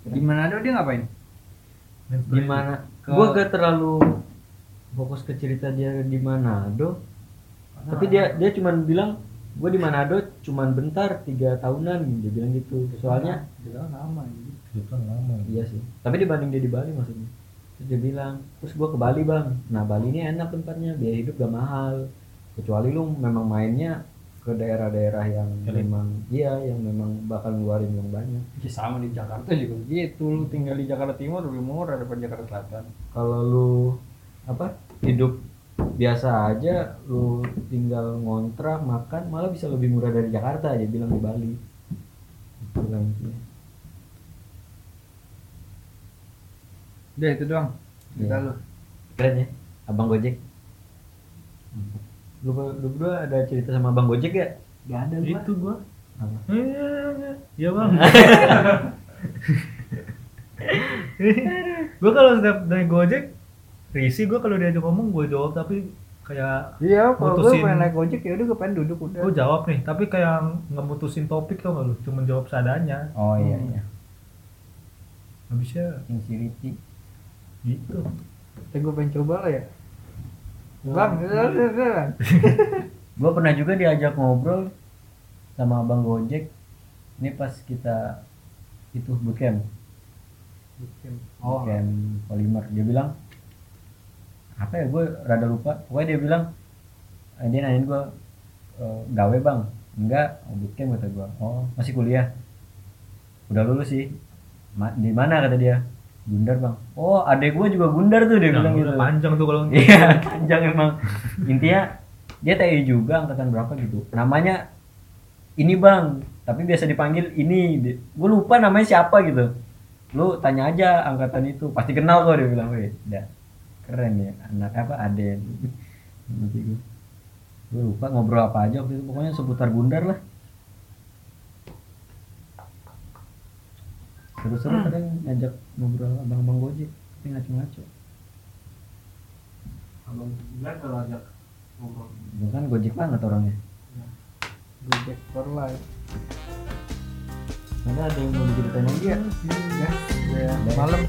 Di 0.04 0.20
Manado 0.20 0.60
dia 0.60 0.74
ngapain? 0.76 1.04
di 2.14 2.42
mana? 2.46 2.86
Ke- 3.02 3.10
gua 3.10 3.34
gak 3.34 3.50
terlalu 3.50 3.98
fokus 4.94 5.26
ke 5.26 5.34
cerita 5.34 5.74
dia 5.74 6.06
di 6.06 6.20
Manado 6.22 7.02
tapi 7.84 8.06
dia 8.08 8.32
dia 8.38 8.54
cuman 8.54 8.86
bilang 8.88 9.20
gue 9.54 9.70
di 9.70 9.80
Manado 9.82 10.16
cuman 10.46 10.72
bentar 10.72 11.20
tiga 11.28 11.60
tahunan 11.60 12.24
dia 12.24 12.32
bilang 12.32 12.52
gitu. 12.56 12.88
Soalnya 13.02 13.44
Dia 13.66 13.84
lama 13.86 14.24
gitu. 14.30 14.52
Itu 14.80 14.88
kan 14.90 15.02
lama. 15.04 15.34
iya 15.52 15.64
sih. 15.68 15.82
Tapi 16.00 16.16
dibanding 16.22 16.50
dia 16.54 16.62
di 16.64 16.72
Bali 16.72 16.96
maksudnya. 16.96 17.28
Terus 17.78 17.88
dia 17.92 18.00
bilang 18.00 18.40
terus 18.62 18.74
gua 18.78 18.88
ke 18.94 18.98
Bali 18.98 19.22
bang. 19.26 19.58
Nah 19.68 19.84
Bali 19.84 20.10
ini 20.16 20.22
enak 20.24 20.54
tempatnya 20.54 20.96
biaya 20.96 21.18
hidup 21.28 21.36
gak 21.38 21.52
mahal. 21.54 22.08
Kecuali 22.56 22.94
lu 22.94 23.10
memang 23.18 23.46
mainnya 23.50 24.06
ke 24.44 24.52
daerah-daerah 24.52 25.24
yang 25.26 25.50
Elit. 25.64 25.88
memang 25.88 26.08
iya 26.28 26.60
yang 26.60 26.76
memang 26.78 27.16
bakal 27.26 27.56
ngeluarin 27.56 27.96
uang 27.96 28.12
banyak 28.12 28.44
Ya 28.60 28.68
sama 28.68 29.00
di 29.00 29.08
Jakarta 29.10 29.48
juga 29.56 29.80
gitu. 29.88 30.28
Lu 30.28 30.44
tinggal 30.48 30.76
di 30.76 30.84
Jakarta 30.84 31.16
Timur 31.16 31.40
lebih 31.42 31.64
murah 31.64 31.96
daripada 31.96 32.20
Jakarta 32.20 32.44
Selatan. 32.46 32.84
kalau 33.12 33.40
lu 33.42 33.70
apa 34.44 34.76
hidup 35.00 35.40
biasa 35.96 36.28
aja 36.52 37.00
lu 37.08 37.40
tinggal 37.68 38.20
ngontrak 38.20 38.84
makan 38.84 39.32
malah 39.32 39.48
bisa 39.48 39.72
lebih 39.72 39.88
murah 39.90 40.12
dari 40.12 40.28
Jakarta 40.28 40.76
dia 40.76 40.86
bilang 40.86 41.08
di 41.08 41.20
Bali 41.20 41.54
itu 42.64 42.84
lah 42.92 43.00
intinya. 43.00 43.40
Udah 47.14 47.30
itu 47.32 47.44
doang. 47.46 47.68
Cerita 48.12 48.36
Iya. 48.36 48.44
lu. 48.44 48.54
keren 49.14 49.36
ya 49.38 49.48
abang 49.86 50.08
gojek 50.10 50.36
lu, 52.44 52.52
lu 52.52 52.88
berdua 52.90 53.24
ada 53.24 53.44
cerita 53.44 53.72
sama 53.72 53.90
abang 53.90 54.06
gojek 54.06 54.32
ya 54.32 54.48
Gak 54.84 55.00
ada 55.06 55.16
gua. 55.18 55.40
Itu 55.40 55.52
gua. 55.56 55.76
Apa? 56.14 56.38
Eh, 56.50 57.36
Ya 57.56 57.70
bang. 57.72 57.92
gue 62.00 62.12
kalau 62.12 62.32
setiap 62.36 62.58
naik 62.66 62.88
gojek, 62.88 63.24
risih 63.92 64.26
gue 64.26 64.38
kalau 64.38 64.56
diajak 64.56 64.80
ngomong 64.80 65.12
gue 65.12 65.26
jawab 65.28 65.54
tapi 65.54 65.92
kayak 66.22 66.80
Iya, 66.80 67.14
kalau 67.14 67.36
gue 67.38 67.44
Mutusin- 67.44 67.64
pengen 67.64 67.80
naik 67.80 67.94
gojek 67.94 68.22
ya 68.22 68.32
udah 68.34 68.46
gue 68.46 68.58
pengen 68.58 68.76
duduk 68.78 69.00
udah. 69.02 69.22
gue 69.22 69.34
jawab 69.34 69.62
nih, 69.66 69.80
tapi 69.82 70.04
kayak 70.06 70.34
nggak 70.68 70.86
mutusin 70.86 71.26
topik 71.26 71.60
tau 71.60 71.74
gak 71.74 71.86
lu, 71.86 71.96
cuma 72.02 72.24
jawab 72.24 72.46
seadanya. 72.46 73.12
Oh 73.14 73.36
iya 73.36 73.56
Hmm. 73.56 73.70
iya. 73.70 73.82
Habisnya 75.48 75.86
Insecurity 76.08 76.74
gitu. 77.64 77.98
Tapi 78.66 78.80
gue 78.80 78.94
pengen 78.94 79.12
coba 79.14 79.44
lah 79.44 79.52
ya. 79.52 79.64
Bang, 80.84 81.16
udah. 81.24 82.12
gue 83.16 83.32
pernah 83.32 83.54
juga 83.56 83.74
diajak 83.80 84.20
ngobrol 84.20 84.68
sama 85.56 85.80
abang 85.80 86.04
gojek. 86.04 86.52
Ini 87.22 87.30
pas 87.40 87.54
kita 87.64 88.26
itu 88.92 89.16
bootcamp. 89.24 89.64
Oh, 91.40 91.64
bootcamp 91.64 92.20
polimer 92.28 92.64
dia 92.76 92.84
bilang 92.84 93.10
apa 94.60 94.74
ya 94.84 94.86
gue 94.92 95.04
rada 95.24 95.46
lupa. 95.48 95.72
Pokoknya 95.88 96.08
dia 96.16 96.20
bilang 96.20 96.44
eh, 97.40 97.48
dia 97.48 97.60
nanyain 97.64 97.86
gue 97.88 98.02
"Eh, 98.84 99.00
gawe 99.16 99.38
bang? 99.40 99.60
Enggak 99.96 100.28
oh, 100.52 100.56
bootcamp 100.60 100.90
kata 101.00 101.08
gue 101.08 101.28
oh 101.40 101.64
masih 101.80 101.94
kuliah? 101.96 102.28
Udah 103.48 103.64
lulus 103.64 103.88
sih. 103.94 104.12
Ma- 104.76 104.96
di 104.98 105.16
mana? 105.16 105.40
kata 105.46 105.56
dia 105.56 105.86
Gundar 106.24 106.56
bang. 106.56 106.76
Oh 106.96 107.20
adek 107.22 107.52
gue 107.52 107.68
juga 107.76 107.92
Gundar 107.92 108.24
tuh 108.26 108.40
dia 108.40 108.50
Nah, 108.50 108.64
bilang 108.64 108.76
gitu. 108.80 108.92
panjang 108.96 109.34
tuh 109.36 109.46
kalau 109.46 109.62
iya 109.76 110.20
panjang 110.20 110.62
emang. 110.72 110.90
Intinya 111.44 111.82
dia 112.40 112.54
TI 112.56 112.84
juga 112.84 113.24
angkatan 113.24 113.52
berapa 113.52 113.72
gitu. 113.76 114.08
Namanya 114.10 114.72
ini 115.56 115.76
bang. 115.76 116.24
Tapi 116.44 116.64
biasa 116.64 116.88
dipanggil 116.88 117.32
ini. 117.34 117.80
Gue 118.16 118.30
lupa 118.30 118.56
namanya 118.56 118.88
siapa 118.88 119.20
gitu. 119.24 119.52
Lu 120.14 120.40
tanya 120.40 120.70
aja 120.70 121.04
angkatan 121.06 121.44
itu. 121.50 121.72
Pasti 121.72 121.92
kenal 121.92 122.24
kok 122.24 122.36
dia 122.36 122.48
bilang. 122.48 122.72
Weh 122.72 122.92
udah 123.08 123.26
keren 123.84 124.14
ya. 124.18 124.32
Anak 124.48 124.76
apa 124.78 124.96
Aden 124.98 125.40
nanti 126.24 126.60
gue 126.68 126.78
gue 127.68 127.84
lupa 127.84 128.08
ngobrol 128.08 128.48
apa 128.48 128.72
aja 128.72 128.80
waktu 128.80 128.96
itu. 128.96 129.04
Pokoknya 129.04 129.32
seputar 129.32 129.68
Gundar 129.68 130.04
lah 130.06 130.20
seru-seru 134.44 134.76
kadang 134.84 135.24
ngajak 135.24 135.56
ngobrol 135.80 136.20
abang-abang 136.20 136.60
gojek 136.60 136.92
tapi 136.92 137.28
ngaco-ngaco. 137.32 137.84
Abang 140.04 140.36
bilang 140.60 140.78
kalau 140.84 140.98
ajak 141.08 141.24
ngobrol. 141.80 142.12
Gue 142.12 142.50
kan 142.52 142.68
gojek 142.68 142.92
banget 142.92 143.24
orangnya. 143.24 143.56
Gojek 144.84 145.18
for 145.32 145.48
life. 145.56 145.80
ada 147.84 148.02
ada 148.04 148.20
yang 148.20 148.32
mau 148.36 148.48
diceritain 148.52 148.86
lagi 148.88 149.08
ya? 149.08 149.18
Ya, 150.36 150.56
malam. 150.76 151.02